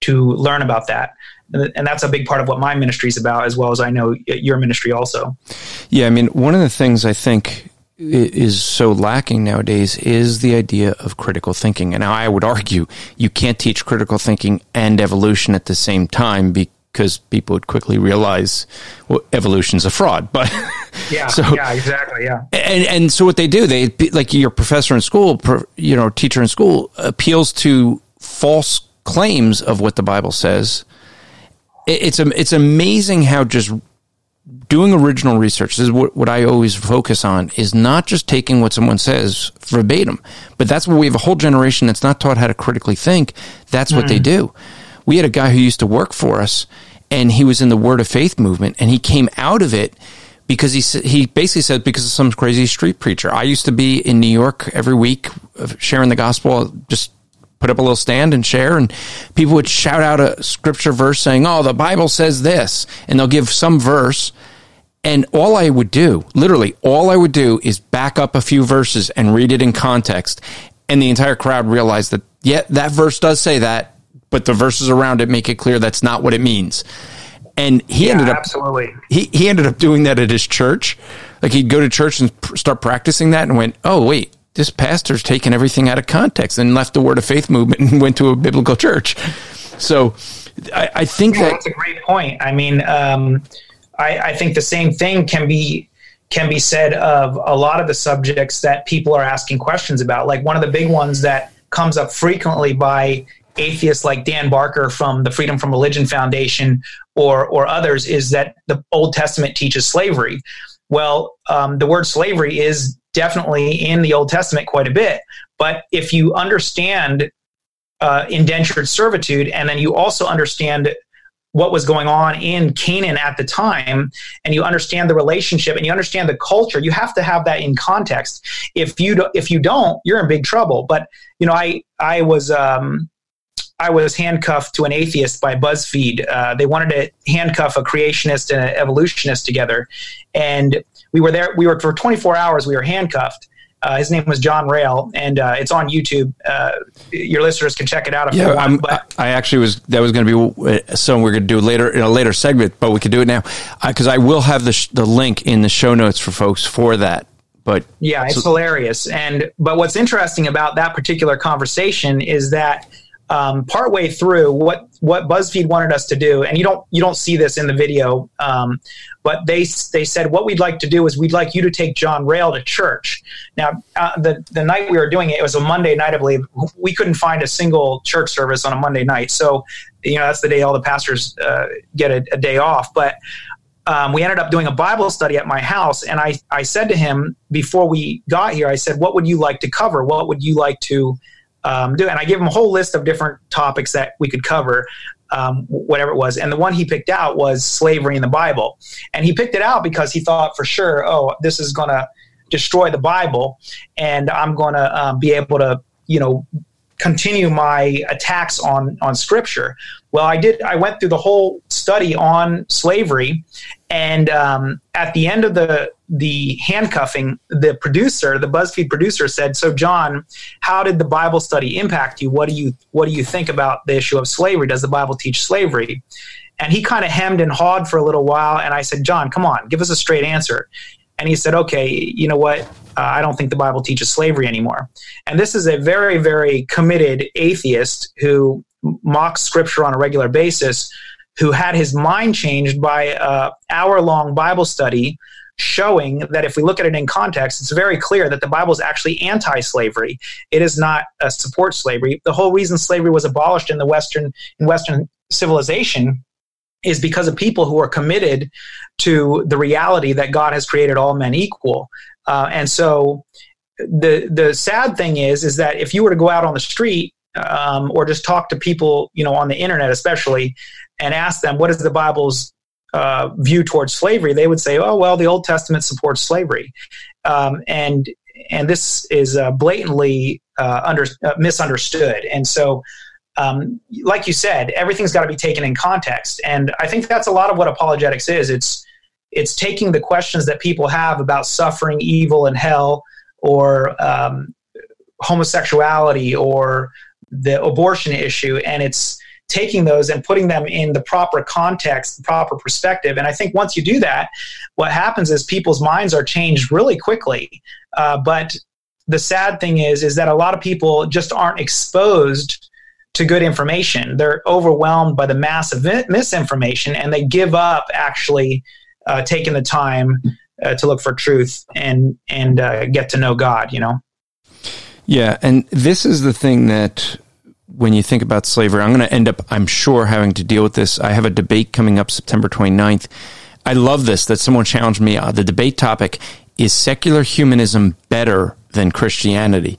to 0.02 0.32
learn 0.32 0.62
about 0.62 0.86
that. 0.86 1.14
And 1.52 1.86
that's 1.86 2.02
a 2.02 2.08
big 2.08 2.26
part 2.26 2.42
of 2.42 2.48
what 2.48 2.60
my 2.60 2.74
ministry 2.74 3.08
is 3.08 3.16
about, 3.16 3.44
as 3.44 3.56
well 3.56 3.72
as 3.72 3.80
I 3.80 3.88
know 3.88 4.14
your 4.26 4.58
ministry 4.58 4.92
also. 4.92 5.34
Yeah, 5.88 6.06
I 6.06 6.10
mean, 6.10 6.26
one 6.28 6.54
of 6.54 6.60
the 6.60 6.68
things 6.68 7.06
I 7.06 7.14
think 7.14 7.70
is 7.98 8.62
so 8.62 8.92
lacking 8.92 9.42
nowadays 9.42 9.98
is 9.98 10.40
the 10.40 10.54
idea 10.54 10.92
of 11.00 11.16
critical 11.16 11.52
thinking. 11.52 11.94
And 11.94 12.00
now 12.02 12.12
I 12.12 12.28
would 12.28 12.44
argue 12.44 12.86
you 13.16 13.28
can't 13.28 13.58
teach 13.58 13.84
critical 13.84 14.18
thinking 14.18 14.60
and 14.72 15.00
evolution 15.00 15.54
at 15.54 15.66
the 15.66 15.74
same 15.74 16.06
time 16.06 16.52
because 16.52 17.18
people 17.18 17.54
would 17.54 17.66
quickly 17.66 17.98
realize 17.98 18.66
well, 19.08 19.20
evolution's 19.32 19.84
a 19.84 19.90
fraud. 19.90 20.30
But 20.32 20.52
yeah, 21.10 21.26
so, 21.26 21.42
yeah, 21.54 21.72
exactly, 21.72 22.24
yeah. 22.24 22.44
And 22.52 22.86
and 22.86 23.12
so 23.12 23.24
what 23.24 23.36
they 23.36 23.48
do, 23.48 23.66
they 23.66 23.88
like 24.12 24.32
your 24.32 24.50
professor 24.50 24.94
in 24.94 25.00
school, 25.00 25.40
you 25.76 25.96
know, 25.96 26.08
teacher 26.08 26.40
in 26.40 26.48
school 26.48 26.92
appeals 26.98 27.52
to 27.54 28.00
false 28.20 28.80
claims 29.04 29.60
of 29.60 29.80
what 29.80 29.96
the 29.96 30.02
Bible 30.04 30.32
says. 30.32 30.84
It's 31.86 32.20
it's 32.20 32.52
amazing 32.52 33.22
how 33.22 33.44
just 33.44 33.72
doing 34.68 34.92
original 34.92 35.38
research 35.38 35.76
this 35.76 35.84
is 35.84 35.92
what, 35.92 36.16
what 36.16 36.28
I 36.28 36.44
always 36.44 36.74
focus 36.74 37.24
on 37.24 37.50
is 37.56 37.74
not 37.74 38.06
just 38.06 38.28
taking 38.28 38.60
what 38.60 38.72
someone 38.72 38.98
says 38.98 39.52
verbatim, 39.60 40.20
but 40.56 40.68
that's 40.68 40.86
where 40.86 40.96
we 40.96 41.06
have 41.06 41.14
a 41.14 41.18
whole 41.18 41.36
generation 41.36 41.86
that's 41.86 42.02
not 42.02 42.20
taught 42.20 42.38
how 42.38 42.46
to 42.46 42.54
critically 42.54 42.94
think. 42.94 43.32
That's 43.70 43.92
what 43.92 44.06
mm. 44.06 44.08
they 44.08 44.18
do. 44.18 44.52
We 45.06 45.16
had 45.16 45.24
a 45.24 45.30
guy 45.30 45.50
who 45.50 45.58
used 45.58 45.80
to 45.80 45.86
work 45.86 46.12
for 46.12 46.40
us 46.40 46.66
and 47.10 47.32
he 47.32 47.44
was 47.44 47.60
in 47.60 47.68
the 47.68 47.76
word 47.76 48.00
of 48.00 48.08
faith 48.08 48.38
movement 48.38 48.76
and 48.78 48.90
he 48.90 48.98
came 48.98 49.28
out 49.36 49.62
of 49.62 49.72
it 49.72 49.94
because 50.46 50.72
he 50.72 50.80
he 51.00 51.26
basically 51.26 51.62
said 51.62 51.84
because 51.84 52.04
of 52.04 52.10
some 52.10 52.32
crazy 52.32 52.66
street 52.66 52.98
preacher. 52.98 53.32
I 53.32 53.42
used 53.42 53.66
to 53.66 53.72
be 53.72 53.98
in 53.98 54.20
New 54.20 54.28
York 54.28 54.68
every 54.72 54.94
week 54.94 55.28
sharing 55.78 56.08
the 56.08 56.16
gospel, 56.16 56.72
just 56.88 57.12
put 57.60 57.70
up 57.70 57.78
a 57.78 57.82
little 57.82 57.96
stand 57.96 58.34
and 58.34 58.44
share 58.44 58.76
and 58.76 58.92
people 59.34 59.54
would 59.54 59.68
shout 59.68 60.02
out 60.02 60.20
a 60.20 60.42
scripture 60.42 60.92
verse 60.92 61.20
saying, 61.20 61.46
"Oh, 61.46 61.62
the 61.62 61.74
Bible 61.74 62.08
says 62.08 62.42
this." 62.42 62.86
And 63.06 63.18
they'll 63.18 63.26
give 63.26 63.50
some 63.50 63.80
verse 63.80 64.32
and 65.04 65.26
all 65.32 65.56
I 65.56 65.70
would 65.70 65.90
do, 65.90 66.24
literally, 66.34 66.74
all 66.82 67.10
I 67.10 67.16
would 67.16 67.32
do 67.32 67.60
is 67.62 67.78
back 67.78 68.18
up 68.18 68.34
a 68.34 68.40
few 68.40 68.64
verses 68.64 69.10
and 69.10 69.34
read 69.34 69.52
it 69.52 69.62
in 69.62 69.72
context. 69.72 70.40
And 70.88 71.00
the 71.00 71.10
entire 71.10 71.36
crowd 71.36 71.66
realized 71.66 72.10
that, 72.10 72.22
yeah, 72.42 72.62
that 72.70 72.90
verse 72.92 73.18
does 73.18 73.40
say 73.40 73.60
that, 73.60 73.96
but 74.30 74.44
the 74.44 74.54
verses 74.54 74.90
around 74.90 75.20
it 75.20 75.28
make 75.28 75.48
it 75.48 75.54
clear 75.54 75.78
that's 75.78 76.02
not 76.02 76.22
what 76.22 76.34
it 76.34 76.40
means. 76.40 76.84
And 77.56 77.82
he 77.88 78.06
yeah, 78.06 78.12
ended 78.12 78.28
up 78.28 78.38
absolutely. 78.38 78.94
He 79.08 79.30
he 79.32 79.48
ended 79.48 79.66
up 79.66 79.78
doing 79.78 80.04
that 80.04 80.20
at 80.20 80.30
his 80.30 80.46
church. 80.46 80.96
Like 81.42 81.52
he'd 81.52 81.68
go 81.68 81.80
to 81.80 81.88
church 81.88 82.20
and 82.20 82.40
pr- 82.40 82.54
start 82.54 82.80
practicing 82.80 83.32
that, 83.32 83.48
and 83.48 83.56
went, 83.56 83.76
"Oh 83.84 84.04
wait, 84.04 84.36
this 84.58 84.70
pastor's 84.70 85.22
taken 85.22 85.54
everything 85.54 85.88
out 85.88 85.98
of 85.98 86.06
context 86.06 86.58
and 86.58 86.74
left 86.74 86.92
the 86.92 87.00
Word 87.00 87.16
of 87.16 87.24
Faith 87.24 87.48
movement 87.48 87.80
and 87.80 88.02
went 88.02 88.16
to 88.18 88.28
a 88.28 88.36
biblical 88.36 88.76
church." 88.76 89.16
So, 89.78 90.14
I, 90.74 90.90
I 90.94 91.04
think 91.04 91.36
yeah, 91.36 91.42
that 91.42 91.50
that's 91.52 91.66
a 91.66 91.70
great 91.70 92.02
point. 92.02 92.42
I 92.42 92.52
mean, 92.52 92.82
um, 92.82 93.42
I, 93.98 94.18
I 94.18 94.34
think 94.34 94.54
the 94.54 94.60
same 94.60 94.92
thing 94.92 95.26
can 95.26 95.48
be 95.48 95.88
can 96.30 96.48
be 96.48 96.58
said 96.58 96.92
of 96.94 97.38
a 97.46 97.56
lot 97.56 97.80
of 97.80 97.86
the 97.86 97.94
subjects 97.94 98.60
that 98.60 98.86
people 98.86 99.14
are 99.14 99.22
asking 99.22 99.58
questions 99.58 100.00
about. 100.00 100.26
Like 100.26 100.44
one 100.44 100.56
of 100.56 100.62
the 100.62 100.70
big 100.70 100.90
ones 100.90 101.22
that 101.22 101.52
comes 101.70 101.96
up 101.96 102.12
frequently 102.12 102.72
by 102.72 103.26
atheists 103.56 104.04
like 104.04 104.24
Dan 104.24 104.50
Barker 104.50 104.90
from 104.90 105.24
the 105.24 105.30
Freedom 105.30 105.58
from 105.58 105.70
Religion 105.70 106.06
Foundation 106.06 106.82
or 107.14 107.46
or 107.46 107.66
others 107.66 108.06
is 108.06 108.30
that 108.30 108.56
the 108.66 108.84
Old 108.92 109.14
Testament 109.14 109.56
teaches 109.56 109.86
slavery. 109.86 110.40
Well, 110.90 111.36
um, 111.48 111.78
the 111.78 111.86
word 111.86 112.06
slavery 112.06 112.60
is 112.60 112.96
definitely 113.18 113.72
in 113.72 114.00
the 114.02 114.14
Old 114.14 114.28
Testament 114.28 114.68
quite 114.68 114.86
a 114.86 114.92
bit, 114.92 115.20
but 115.58 115.84
if 115.90 116.12
you 116.12 116.34
understand 116.34 117.32
uh, 118.00 118.26
indentured 118.30 118.86
servitude 118.86 119.48
and 119.48 119.68
then 119.68 119.76
you 119.76 119.92
also 119.92 120.24
understand 120.24 120.94
what 121.50 121.72
was 121.72 121.84
going 121.84 122.06
on 122.06 122.40
in 122.40 122.72
Canaan 122.74 123.16
at 123.16 123.36
the 123.36 123.42
time 123.42 124.12
and 124.44 124.54
you 124.54 124.62
understand 124.62 125.10
the 125.10 125.16
relationship 125.16 125.76
and 125.76 125.84
you 125.84 125.90
understand 125.90 126.28
the 126.28 126.36
culture 126.36 126.78
you 126.78 126.92
have 126.92 127.12
to 127.14 127.22
have 127.22 127.44
that 127.44 127.60
in 127.60 127.74
context. 127.74 128.46
If 128.76 129.00
you 129.00 129.16
do, 129.16 129.26
if 129.34 129.50
you 129.50 129.58
don't 129.58 129.98
you're 130.04 130.20
in 130.20 130.28
big 130.28 130.44
trouble. 130.44 130.84
But 130.84 131.08
you 131.40 131.46
know 131.48 131.54
I 131.54 131.82
I 131.98 132.22
was 132.22 132.52
um, 132.52 133.10
I 133.80 133.90
was 133.90 134.14
handcuffed 134.14 134.76
to 134.76 134.84
an 134.84 134.92
atheist 134.92 135.40
by 135.40 135.56
BuzzFeed. 135.56 136.24
Uh, 136.28 136.54
they 136.54 136.66
wanted 136.66 136.90
to 136.90 137.32
handcuff 137.32 137.76
a 137.76 137.82
creationist 137.82 138.52
and 138.52 138.62
an 138.62 138.76
evolutionist 138.76 139.44
together, 139.44 139.88
and 140.34 140.84
we 141.12 141.20
were 141.20 141.32
there. 141.32 141.54
We 141.56 141.66
were 141.66 141.78
for 141.80 141.92
24 141.92 142.36
hours. 142.36 142.66
We 142.66 142.76
were 142.76 142.82
handcuffed, 142.82 143.48
uh, 143.82 143.96
his 143.96 144.10
name 144.10 144.24
was 144.24 144.40
John 144.40 144.68
Rail, 144.68 145.10
and 145.14 145.38
uh, 145.38 145.54
it's 145.56 145.70
on 145.70 145.88
YouTube. 145.88 146.32
Uh, 146.44 146.72
your 147.12 147.42
listeners 147.42 147.76
can 147.76 147.86
check 147.86 148.08
it 148.08 148.14
out 148.14 148.28
if 148.28 148.34
yeah, 148.34 148.54
want. 148.54 148.82
But 148.82 149.14
I 149.18 149.28
actually 149.28 149.58
was 149.58 149.80
that 149.82 150.00
was 150.00 150.10
going 150.10 150.26
to 150.26 150.52
be 150.52 150.70
uh, 150.70 150.96
something 150.96 151.22
we're 151.22 151.30
going 151.30 151.44
to 151.44 151.46
do 151.46 151.60
later 151.60 151.88
in 151.88 152.00
a 152.00 152.08
later 152.08 152.32
segment, 152.32 152.74
but 152.80 152.90
we 152.90 152.98
could 152.98 153.12
do 153.12 153.20
it 153.20 153.26
now 153.26 153.42
because 153.86 154.08
I 154.08 154.18
will 154.18 154.40
have 154.40 154.64
the 154.64 154.72
sh- 154.72 154.88
the 154.88 155.06
link 155.06 155.42
in 155.42 155.62
the 155.62 155.68
show 155.68 155.94
notes 155.94 156.18
for 156.18 156.32
folks 156.32 156.66
for 156.66 156.96
that. 156.96 157.28
But 157.62 157.84
yeah, 158.00 158.24
it's 158.24 158.34
so- 158.34 158.50
hilarious. 158.50 159.06
And 159.06 159.52
but 159.60 159.76
what's 159.76 159.94
interesting 159.94 160.48
about 160.48 160.74
that 160.74 160.94
particular 160.94 161.36
conversation 161.36 162.20
is 162.20 162.50
that 162.50 162.88
um, 163.30 163.64
partway 163.66 164.08
through 164.08 164.52
what 164.52 164.88
what 165.00 165.28
BuzzFeed 165.28 165.66
wanted 165.66 165.92
us 165.92 166.06
to 166.06 166.16
do, 166.16 166.44
and 166.44 166.56
you 166.56 166.64
don't 166.64 166.84
you 166.90 167.00
don't 167.00 167.16
see 167.16 167.36
this 167.36 167.58
in 167.58 167.66
the 167.66 167.74
video, 167.74 168.28
um, 168.38 168.80
but 169.22 169.46
they 169.46 169.64
they 169.92 170.04
said 170.04 170.30
what 170.30 170.44
we'd 170.44 170.60
like 170.60 170.78
to 170.80 170.88
do 170.88 171.06
is 171.06 171.18
we'd 171.18 171.32
like 171.32 171.54
you 171.54 171.62
to 171.62 171.70
take 171.70 171.94
John 171.94 172.26
Rail 172.26 172.52
to 172.52 172.62
church. 172.62 173.22
Now 173.56 173.82
uh, 173.96 174.18
the 174.20 174.44
the 174.50 174.64
night 174.64 174.90
we 174.90 174.96
were 174.96 175.10
doing 175.10 175.30
it, 175.30 175.38
it 175.38 175.42
was 175.42 175.54
a 175.54 175.60
Monday 175.60 175.94
night, 175.94 176.14
I 176.14 176.18
believe. 176.18 176.40
We 176.76 176.94
couldn't 176.94 177.14
find 177.14 177.42
a 177.42 177.46
single 177.46 178.00
church 178.04 178.30
service 178.30 178.64
on 178.64 178.72
a 178.72 178.76
Monday 178.76 179.04
night, 179.04 179.30
so 179.30 179.64
you 180.02 180.16
know 180.16 180.26
that's 180.26 180.40
the 180.40 180.48
day 180.48 180.62
all 180.62 180.72
the 180.72 180.80
pastors 180.80 181.36
uh, 181.38 181.66
get 181.96 182.10
a, 182.10 182.24
a, 182.32 182.38
day 182.38 182.56
off. 182.56 182.94
But 182.94 183.16
um, 183.86 184.12
we 184.12 184.22
ended 184.22 184.38
up 184.38 184.50
doing 184.50 184.66
a 184.66 184.72
Bible 184.72 185.10
study 185.10 185.36
at 185.36 185.46
my 185.46 185.60
house, 185.60 186.02
and 186.02 186.18
I 186.18 186.40
I 186.50 186.62
said 186.62 186.88
to 186.88 186.96
him 186.96 187.36
before 187.50 187.86
we 187.86 188.22
got 188.30 188.54
here, 188.54 188.68
I 188.68 188.76
said, 188.76 188.98
"What 188.98 189.14
would 189.14 189.26
you 189.26 189.38
like 189.38 189.60
to 189.60 189.70
cover? 189.70 190.02
What 190.02 190.28
would 190.28 190.42
you 190.42 190.54
like 190.54 190.80
to?" 190.80 191.18
Um, 191.68 191.96
do. 191.96 192.08
And 192.08 192.18
I 192.18 192.24
gave 192.24 192.38
him 192.40 192.46
a 192.46 192.50
whole 192.58 192.72
list 192.72 192.94
of 192.94 193.04
different 193.04 193.38
topics 193.50 193.92
that 193.92 194.12
we 194.18 194.28
could 194.28 194.42
cover, 194.42 194.86
um, 195.38 195.66
whatever 195.68 196.10
it 196.10 196.16
was. 196.16 196.38
And 196.38 196.50
the 196.50 196.56
one 196.56 196.72
he 196.72 196.84
picked 196.84 197.10
out 197.10 197.36
was 197.36 197.64
slavery 197.64 198.16
in 198.16 198.22
the 198.22 198.34
Bible. 198.42 198.78
And 199.12 199.24
he 199.24 199.32
picked 199.32 199.54
it 199.54 199.62
out 199.62 199.82
because 199.82 200.12
he 200.12 200.20
thought 200.20 200.56
for 200.56 200.64
sure, 200.64 201.06
oh, 201.06 201.34
this 201.42 201.60
is 201.60 201.72
going 201.72 201.90
to 201.90 202.08
destroy 202.50 202.90
the 202.90 202.98
Bible, 202.98 203.58
and 203.96 204.30
I'm 204.30 204.54
going 204.54 204.74
to 204.74 204.86
um, 204.98 205.18
be 205.18 205.32
able 205.32 205.58
to, 205.58 205.80
you 206.06 206.20
know, 206.20 206.46
continue 206.98 207.48
my 207.48 208.02
attacks 208.08 208.58
on 208.58 208.98
on 209.02 209.14
Scripture. 209.14 209.76
Well, 210.12 210.24
I 210.24 210.36
did. 210.36 210.62
I 210.62 210.76
went 210.76 210.98
through 210.98 211.10
the 211.10 211.18
whole 211.18 211.60
study 211.68 212.14
on 212.14 212.64
slavery, 212.68 213.44
and 213.90 214.30
um, 214.30 214.80
at 214.94 215.12
the 215.14 215.26
end 215.28 215.44
of 215.44 215.54
the 215.54 215.92
the 216.08 216.56
handcuffing, 216.56 217.38
the 217.50 217.74
producer, 217.80 218.38
the 218.38 218.48
BuzzFeed 218.48 218.88
producer, 218.88 219.28
said, 219.28 219.56
"So, 219.56 219.72
John, 219.72 220.24
how 220.60 220.82
did 220.82 220.98
the 220.98 221.04
Bible 221.04 221.40
study 221.40 221.78
impact 221.78 222.22
you? 222.22 222.30
What 222.30 222.48
do 222.48 222.54
you 222.54 222.74
what 222.92 223.08
do 223.08 223.12
you 223.12 223.24
think 223.24 223.48
about 223.48 223.86
the 223.86 223.96
issue 223.96 224.18
of 224.18 224.26
slavery? 224.26 224.66
Does 224.66 224.82
the 224.82 224.88
Bible 224.88 225.14
teach 225.14 225.44
slavery?" 225.44 226.02
And 226.58 226.72
he 226.72 226.82
kind 226.82 227.04
of 227.04 227.10
hemmed 227.10 227.40
and 227.40 227.52
hawed 227.52 227.88
for 227.88 227.98
a 227.98 228.04
little 228.04 228.24
while, 228.24 228.58
and 228.58 228.72
I 228.72 228.82
said, 228.82 229.04
"John, 229.04 229.30
come 229.30 229.44
on, 229.44 229.68
give 229.68 229.80
us 229.80 229.90
a 229.90 229.96
straight 229.96 230.24
answer." 230.24 230.68
And 231.18 231.28
he 231.28 231.36
said, 231.36 231.54
"Okay, 231.54 231.88
you 231.88 232.26
know 232.26 232.36
what? 232.36 232.60
Uh, 232.96 233.02
I 233.02 233.20
don't 233.20 233.36
think 233.36 233.50
the 233.50 233.56
Bible 233.56 233.82
teaches 233.82 234.08
slavery 234.08 234.46
anymore." 234.46 234.88
And 235.26 235.38
this 235.38 235.54
is 235.54 235.66
a 235.66 235.76
very, 235.76 236.18
very 236.18 236.62
committed 236.62 237.26
atheist 237.34 238.12
who 238.18 238.64
mocks 239.02 239.42
Scripture 239.42 239.84
on 239.84 239.94
a 239.94 239.98
regular 239.98 240.28
basis, 240.28 240.90
who 241.36 241.52
had 241.52 241.74
his 241.74 241.94
mind 241.94 242.34
changed 242.34 242.80
by 242.80 243.16
a 243.20 243.50
hour 243.70 244.00
long 244.00 244.34
Bible 244.34 244.64
study 244.64 245.18
showing 245.58 246.20
that 246.30 246.44
if 246.44 246.56
we 246.56 246.62
look 246.62 246.80
at 246.80 246.86
it 246.86 246.94
in 246.94 247.06
context, 247.06 247.60
it's 247.60 247.72
very 247.72 247.96
clear 247.98 248.28
that 248.28 248.40
the 248.40 248.46
Bible 248.46 248.72
is 248.72 248.80
actually 248.80 249.20
anti 249.20 249.60
slavery. 249.60 250.18
It 250.50 250.62
is 250.62 250.78
not 250.78 251.04
a 251.20 251.30
support 251.30 251.74
slavery. 251.74 252.20
The 252.24 252.32
whole 252.32 252.52
reason 252.52 252.78
slavery 252.78 253.10
was 253.10 253.24
abolished 253.24 253.70
in 253.70 253.78
the 253.78 253.86
Western, 253.86 254.32
in 254.58 254.66
Western 254.66 255.08
civilization 255.30 256.24
is 256.84 257.00
because 257.00 257.26
of 257.26 257.36
people 257.36 257.64
who 257.64 257.78
are 257.78 257.88
committed 257.88 258.50
to 258.98 259.44
the 259.46 259.58
reality 259.58 260.12
that 260.12 260.30
God 260.30 260.52
has 260.52 260.64
created 260.64 260.96
all 260.96 261.14
men 261.14 261.34
equal. 261.34 261.88
Uh, 262.26 262.48
and 262.52 262.70
so 262.70 263.24
the 263.78 264.28
the 264.30 264.54
sad 264.54 264.96
thing 264.96 265.16
is 265.16 265.44
is 265.44 265.56
that 265.56 265.76
if 265.76 265.94
you 265.94 266.02
were 266.02 266.10
to 266.10 266.16
go 266.16 266.28
out 266.28 266.44
on 266.44 266.54
the 266.54 266.60
street 266.60 267.14
um, 267.36 267.90
or 267.94 268.04
just 268.04 268.24
talk 268.24 268.48
to 268.48 268.56
people, 268.56 269.10
you 269.14 269.24
know, 269.24 269.34
on 269.34 269.48
the 269.48 269.56
internet 269.56 269.90
especially, 269.90 270.54
and 270.98 271.14
ask 271.14 271.40
them 271.40 271.58
what 271.58 271.70
is 271.70 271.78
the 271.78 271.90
Bible's 271.90 272.52
uh, 272.94 273.30
view 273.36 273.62
towards 273.62 273.92
slavery, 273.92 274.32
they 274.32 274.46
would 274.46 274.60
say, 274.60 274.78
"Oh 274.78 274.96
well, 274.96 275.16
the 275.16 275.26
Old 275.26 275.44
Testament 275.44 275.84
supports 275.84 276.20
slavery," 276.20 276.72
um, 277.24 277.62
and 277.66 278.08
and 278.50 278.68
this 278.68 279.04
is 279.10 279.36
uh, 279.36 279.50
blatantly 279.50 280.40
uh, 280.58 280.80
under, 280.84 281.04
uh, 281.24 281.34
misunderstood. 281.38 282.24
And 282.24 282.46
so, 282.46 282.82
um, 283.36 283.80
like 284.02 284.26
you 284.26 284.32
said, 284.32 284.70
everything's 284.70 285.12
got 285.12 285.22
to 285.22 285.28
be 285.28 285.36
taken 285.36 285.64
in 285.64 285.74
context, 285.74 286.40
and 286.44 286.72
I 286.80 286.86
think 286.86 287.08
that's 287.08 287.26
a 287.26 287.32
lot 287.32 287.50
of 287.50 287.58
what 287.58 287.68
apologetics 287.68 288.28
is. 288.28 288.50
It's 288.50 288.84
it's 289.30 289.54
taking 289.54 289.92
the 289.92 290.00
questions 290.00 290.46
that 290.46 290.58
people 290.60 290.88
have 290.88 291.20
about 291.20 291.46
suffering, 291.46 291.98
evil, 292.00 292.46
and 292.46 292.56
hell, 292.56 293.04
or 293.38 294.00
um, 294.02 294.54
homosexuality, 295.20 296.34
or 296.34 296.90
the 297.30 297.62
abortion 297.62 298.12
issue, 298.12 298.56
and 298.58 298.82
it's 298.82 299.18
taking 299.48 299.84
those 299.84 300.10
and 300.10 300.22
putting 300.22 300.48
them 300.48 300.66
in 300.66 300.92
the 300.92 301.00
proper 301.00 301.42
context, 301.42 302.18
the 302.18 302.22
proper 302.22 302.56
perspective. 302.56 303.16
And 303.16 303.26
I 303.26 303.32
think 303.32 303.54
once 303.54 303.76
you 303.76 303.82
do 303.82 303.98
that, 304.00 304.28
what 304.76 304.92
happens 304.92 305.30
is 305.30 305.42
people's 305.42 305.82
minds 305.82 306.12
are 306.14 306.22
changed 306.22 306.70
really 306.70 306.96
quickly. 306.96 307.62
Uh, 307.96 308.18
but 308.18 308.56
the 309.06 309.18
sad 309.18 309.58
thing 309.58 309.78
is, 309.78 310.04
is 310.04 310.14
that 310.16 310.28
a 310.28 310.34
lot 310.34 310.54
of 310.54 310.60
people 310.60 311.06
just 311.06 311.32
aren't 311.32 311.60
exposed 311.60 312.68
to 313.14 313.24
good 313.24 313.42
information. 313.42 314.16
They're 314.16 314.42
overwhelmed 314.46 315.16
by 315.16 315.26
the 315.26 315.34
mass 315.34 315.72
of 315.72 315.82
misinformation, 316.08 316.94
and 316.94 317.12
they 317.12 317.24
give 317.24 317.54
up 317.54 317.86
actually 317.92 318.62
uh, 319.06 319.22
taking 319.22 319.54
the 319.54 319.62
time 319.62 320.22
uh, 320.62 320.74
to 320.74 320.86
look 320.86 321.00
for 321.00 321.14
truth 321.14 321.64
and 321.74 322.18
and 322.28 322.60
uh, 322.60 322.86
get 322.86 323.08
to 323.10 323.16
know 323.16 323.34
God. 323.34 323.72
You 323.72 323.80
know. 323.80 324.00
Yeah, 325.06 325.38
and 325.40 325.66
this 325.70 326.04
is 326.04 326.20
the 326.20 326.34
thing 326.34 326.66
that 326.66 327.18
when 327.76 327.92
you 327.92 328.02
think 328.02 328.22
about 328.22 328.46
slavery, 328.46 328.82
I'm 328.82 328.90
going 328.90 329.06
to 329.06 329.12
end 329.12 329.28
up, 329.28 329.42
I'm 329.50 329.66
sure, 329.66 330.06
having 330.06 330.32
to 330.32 330.44
deal 330.44 330.62
with 330.62 330.74
this. 330.74 330.98
I 330.98 331.12
have 331.12 331.24
a 331.24 331.30
debate 331.30 331.72
coming 331.72 331.98
up 331.98 332.10
September 332.10 332.48
29th. 332.48 333.06
I 333.66 333.74
love 333.74 334.06
this 334.06 334.24
that 334.26 334.38
someone 334.38 334.64
challenged 334.64 335.00
me. 335.00 335.16
Uh, 335.16 335.30
the 335.30 335.44
debate 335.44 335.76
topic 335.76 336.18
is 336.56 336.72
secular 336.72 337.22
humanism 337.22 337.96
better 338.08 338.56
than 338.72 338.90
Christianity? 338.90 339.78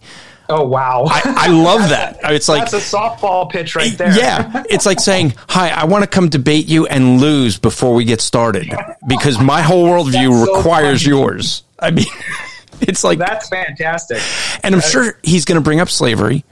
Oh 0.51 0.65
wow! 0.65 1.05
I, 1.07 1.21
I 1.25 1.47
love 1.47 1.89
that. 1.89 2.19
It's 2.29 2.49
like 2.49 2.69
that's 2.69 2.93
a 2.93 2.97
softball 2.97 3.49
pitch 3.49 3.75
right 3.75 3.95
there. 3.97 4.15
Yeah, 4.17 4.63
it's 4.69 4.85
like 4.85 4.99
saying, 4.99 5.35
"Hi, 5.49 5.69
I 5.69 5.85
want 5.85 6.03
to 6.03 6.09
come 6.09 6.29
debate 6.29 6.67
you 6.67 6.87
and 6.87 7.21
lose 7.21 7.59
before 7.59 7.93
we 7.93 8.03
get 8.03 8.19
started 8.19 8.71
because 9.07 9.39
my 9.39 9.61
whole 9.61 9.87
worldview 9.87 10.45
so 10.45 10.55
requires 10.55 11.03
funny. 11.03 11.15
yours." 11.15 11.63
I 11.77 11.91
mean, 11.91 12.05
it's 12.81 13.03
like 13.03 13.19
that's 13.19 13.47
fantastic. 13.47 14.21
And 14.63 14.73
I'm 14.73 14.81
sure 14.81 15.19
he's 15.23 15.45
going 15.45 15.57
to 15.57 15.63
bring 15.63 15.79
up 15.79 15.89
slavery. 15.89 16.43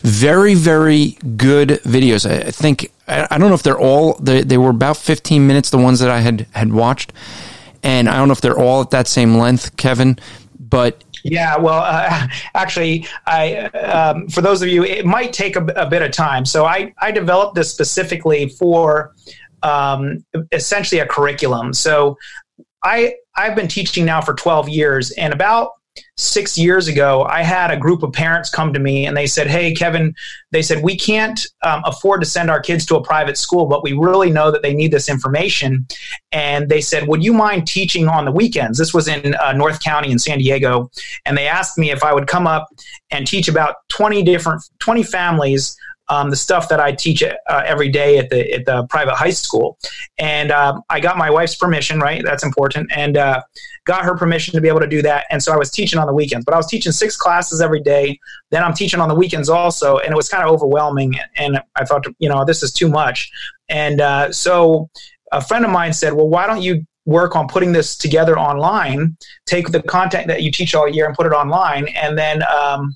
Very, 0.02 0.56
very 0.56 1.18
good 1.38 1.70
videos. 1.84 2.30
I 2.30 2.52
think, 2.52 2.92
I 3.08 3.38
don't 3.38 3.50
know 3.50 3.56
if 3.56 3.64
they're 3.64 3.80
all, 3.80 4.14
they, 4.16 4.42
they 4.42 4.58
were 4.58 4.72
about 4.72 4.98
15 4.98 5.46
minutes, 5.46 5.70
the 5.70 5.78
ones 5.78 6.00
that 6.00 6.10
I 6.10 6.22
had, 6.22 6.48
had 6.54 6.74
watched. 6.74 7.14
And 7.84 8.10
I 8.10 8.18
don't 8.18 8.28
know 8.28 8.32
if 8.32 8.42
they're 8.42 8.58
all 8.58 8.82
at 8.82 8.92
that 8.92 9.08
same 9.08 9.36
length, 9.38 9.78
Kevin, 9.78 10.18
but 10.60 11.04
yeah, 11.26 11.58
well, 11.58 11.80
uh, 11.80 12.28
actually, 12.54 13.08
I 13.26 13.66
um, 13.66 14.30
for 14.30 14.42
those 14.42 14.62
of 14.62 14.70
you, 14.70 14.84
it 14.84 15.06
might 15.06 15.34
take 15.34 15.56
a, 15.56 15.66
a, 15.76 15.90
bit 15.90 16.02
of 16.02 16.12
time. 16.12 16.46
So 16.46 16.66
I 16.66 16.94
I 17.00 17.12
developed 17.12 17.56
this 17.56 17.72
specifically 17.72 18.50
for 18.50 19.14
um, 19.64 20.24
essentially 20.52 21.02
a 21.02 21.08
curriculum. 21.08 21.74
So 21.74 22.16
I 22.84 23.16
I've 23.36 23.56
been 23.56 23.68
teaching 23.68 24.06
now 24.06 24.22
for 24.22 24.36
12 24.36 24.70
years, 24.70 25.12
and 25.12 25.34
about 25.34 25.72
six 26.18 26.58
years 26.58 26.88
ago, 26.88 27.24
I 27.24 27.44
had 27.44 27.72
a 27.72 27.78
group 27.78 28.04
of 28.04 28.14
parents 28.14 28.50
come 28.50 28.74
to 28.74 28.80
me 28.80 29.06
and 29.06 29.16
they 29.16 29.28
said, 29.28 29.48
Hey, 29.48 29.74
Kevin, 29.74 30.14
they 30.52 30.62
said, 30.62 30.84
we 30.84 30.98
can't 30.98 31.40
um, 31.64 31.82
afford 31.86 32.22
to 32.22 32.28
send 32.28 32.50
our 32.50 32.60
kids 32.60 32.86
to 32.88 32.96
a 32.96 33.04
private 33.04 33.38
school, 33.38 33.66
but 33.66 33.84
we 33.84 33.94
really 33.94 34.30
know 34.30 34.52
that 34.52 34.62
they 34.62 34.74
need 34.74 34.92
this 34.92 35.10
information. 35.10 35.88
And 36.32 36.70
they 36.70 36.82
said, 36.82 37.08
Would 37.08 37.24
you 37.24 37.34
mind 37.34 37.68
teaching 37.68 38.08
on 38.08 38.26
the 38.26 38.32
weekends? 38.32 38.78
This 38.78 38.94
was 38.94 39.08
in 39.08 39.36
uh, 39.36 39.54
North 39.54 39.80
County 39.80 40.12
in 40.12 40.20
San 40.20 40.40
Diego. 40.40 40.90
And 41.26 41.38
they 41.38 41.48
asked 41.48 41.78
me 41.78 41.92
if 41.92 42.04
I 42.04 42.14
would 42.14 42.28
come 42.28 42.48
up 42.48 42.68
and 43.12 43.28
teach 43.28 43.48
about 43.48 43.76
20 43.90 44.24
different, 44.24 44.64
20 44.80 45.04
families 45.04 45.78
um, 46.10 46.30
the 46.30 46.36
stuff 46.36 46.70
that 46.70 46.80
I 46.80 46.92
teach 46.92 47.24
uh, 47.24 47.34
every 47.66 47.90
day 47.90 48.18
at 48.18 48.30
the 48.30 48.52
at 48.54 48.66
the 48.66 48.86
private 48.90 49.16
high 49.16 49.32
school, 49.32 49.78
and 50.18 50.52
uh, 50.52 50.80
I 50.90 51.00
got 51.00 51.18
my 51.18 51.30
wife's 51.30 51.56
permission. 51.56 52.00
Right, 52.00 52.24
that's 52.24 52.44
important, 52.44 52.92
and 52.96 53.18
uh, 53.18 53.42
got 53.86 54.04
her 54.04 54.16
permission 54.16 54.54
to 54.56 54.62
be 54.62 54.68
able 54.68 54.80
to 54.80 54.88
do 54.88 55.02
that. 55.04 55.26
And 55.30 55.42
so 55.42 55.54
I 55.54 55.58
was 55.58 55.72
teaching 55.72 56.00
on 56.00 56.08
the 56.08 56.14
weekends, 56.14 56.46
but 56.46 56.54
I 56.54 56.58
was 56.58 56.68
teaching 56.68 56.92
six 56.92 57.16
classes 57.16 57.62
every 57.62 57.82
day. 57.82 58.20
Then 58.52 58.64
I'm 58.64 58.74
teaching 58.74 59.00
on 59.00 59.10
the 59.10 59.16
weekends 59.16 59.50
also, 59.50 59.98
and 59.98 60.12
it 60.12 60.16
was 60.16 60.30
kind 60.30 60.44
of 60.44 60.52
overwhelming. 60.52 61.16
And 61.38 61.60
I 61.76 61.86
thought, 61.86 62.06
you 62.20 62.30
know, 62.30 62.46
this 62.46 62.64
is 62.64 62.74
too 62.74 62.90
much. 62.90 63.32
And 63.70 64.02
uh, 64.02 64.32
so 64.32 64.90
a 65.32 65.42
friend 65.42 65.66
of 65.66 65.72
mine 65.72 65.94
said, 65.94 66.14
"Well, 66.14 66.28
why 66.28 66.46
don't 66.48 66.62
you 66.62 66.86
work 67.06 67.36
on 67.36 67.48
putting 67.48 67.72
this 67.72 67.96
together 67.96 68.38
online? 68.38 69.18
Take 69.46 69.70
the 69.70 69.82
content 69.82 70.28
that 70.28 70.42
you 70.42 70.52
teach 70.52 70.76
all 70.76 70.90
year 70.90 71.06
and 71.06 71.16
put 71.16 71.26
it 71.26 71.34
online, 71.34 71.88
and 71.90 72.18
then." 72.18 72.44
Um, 72.44 72.96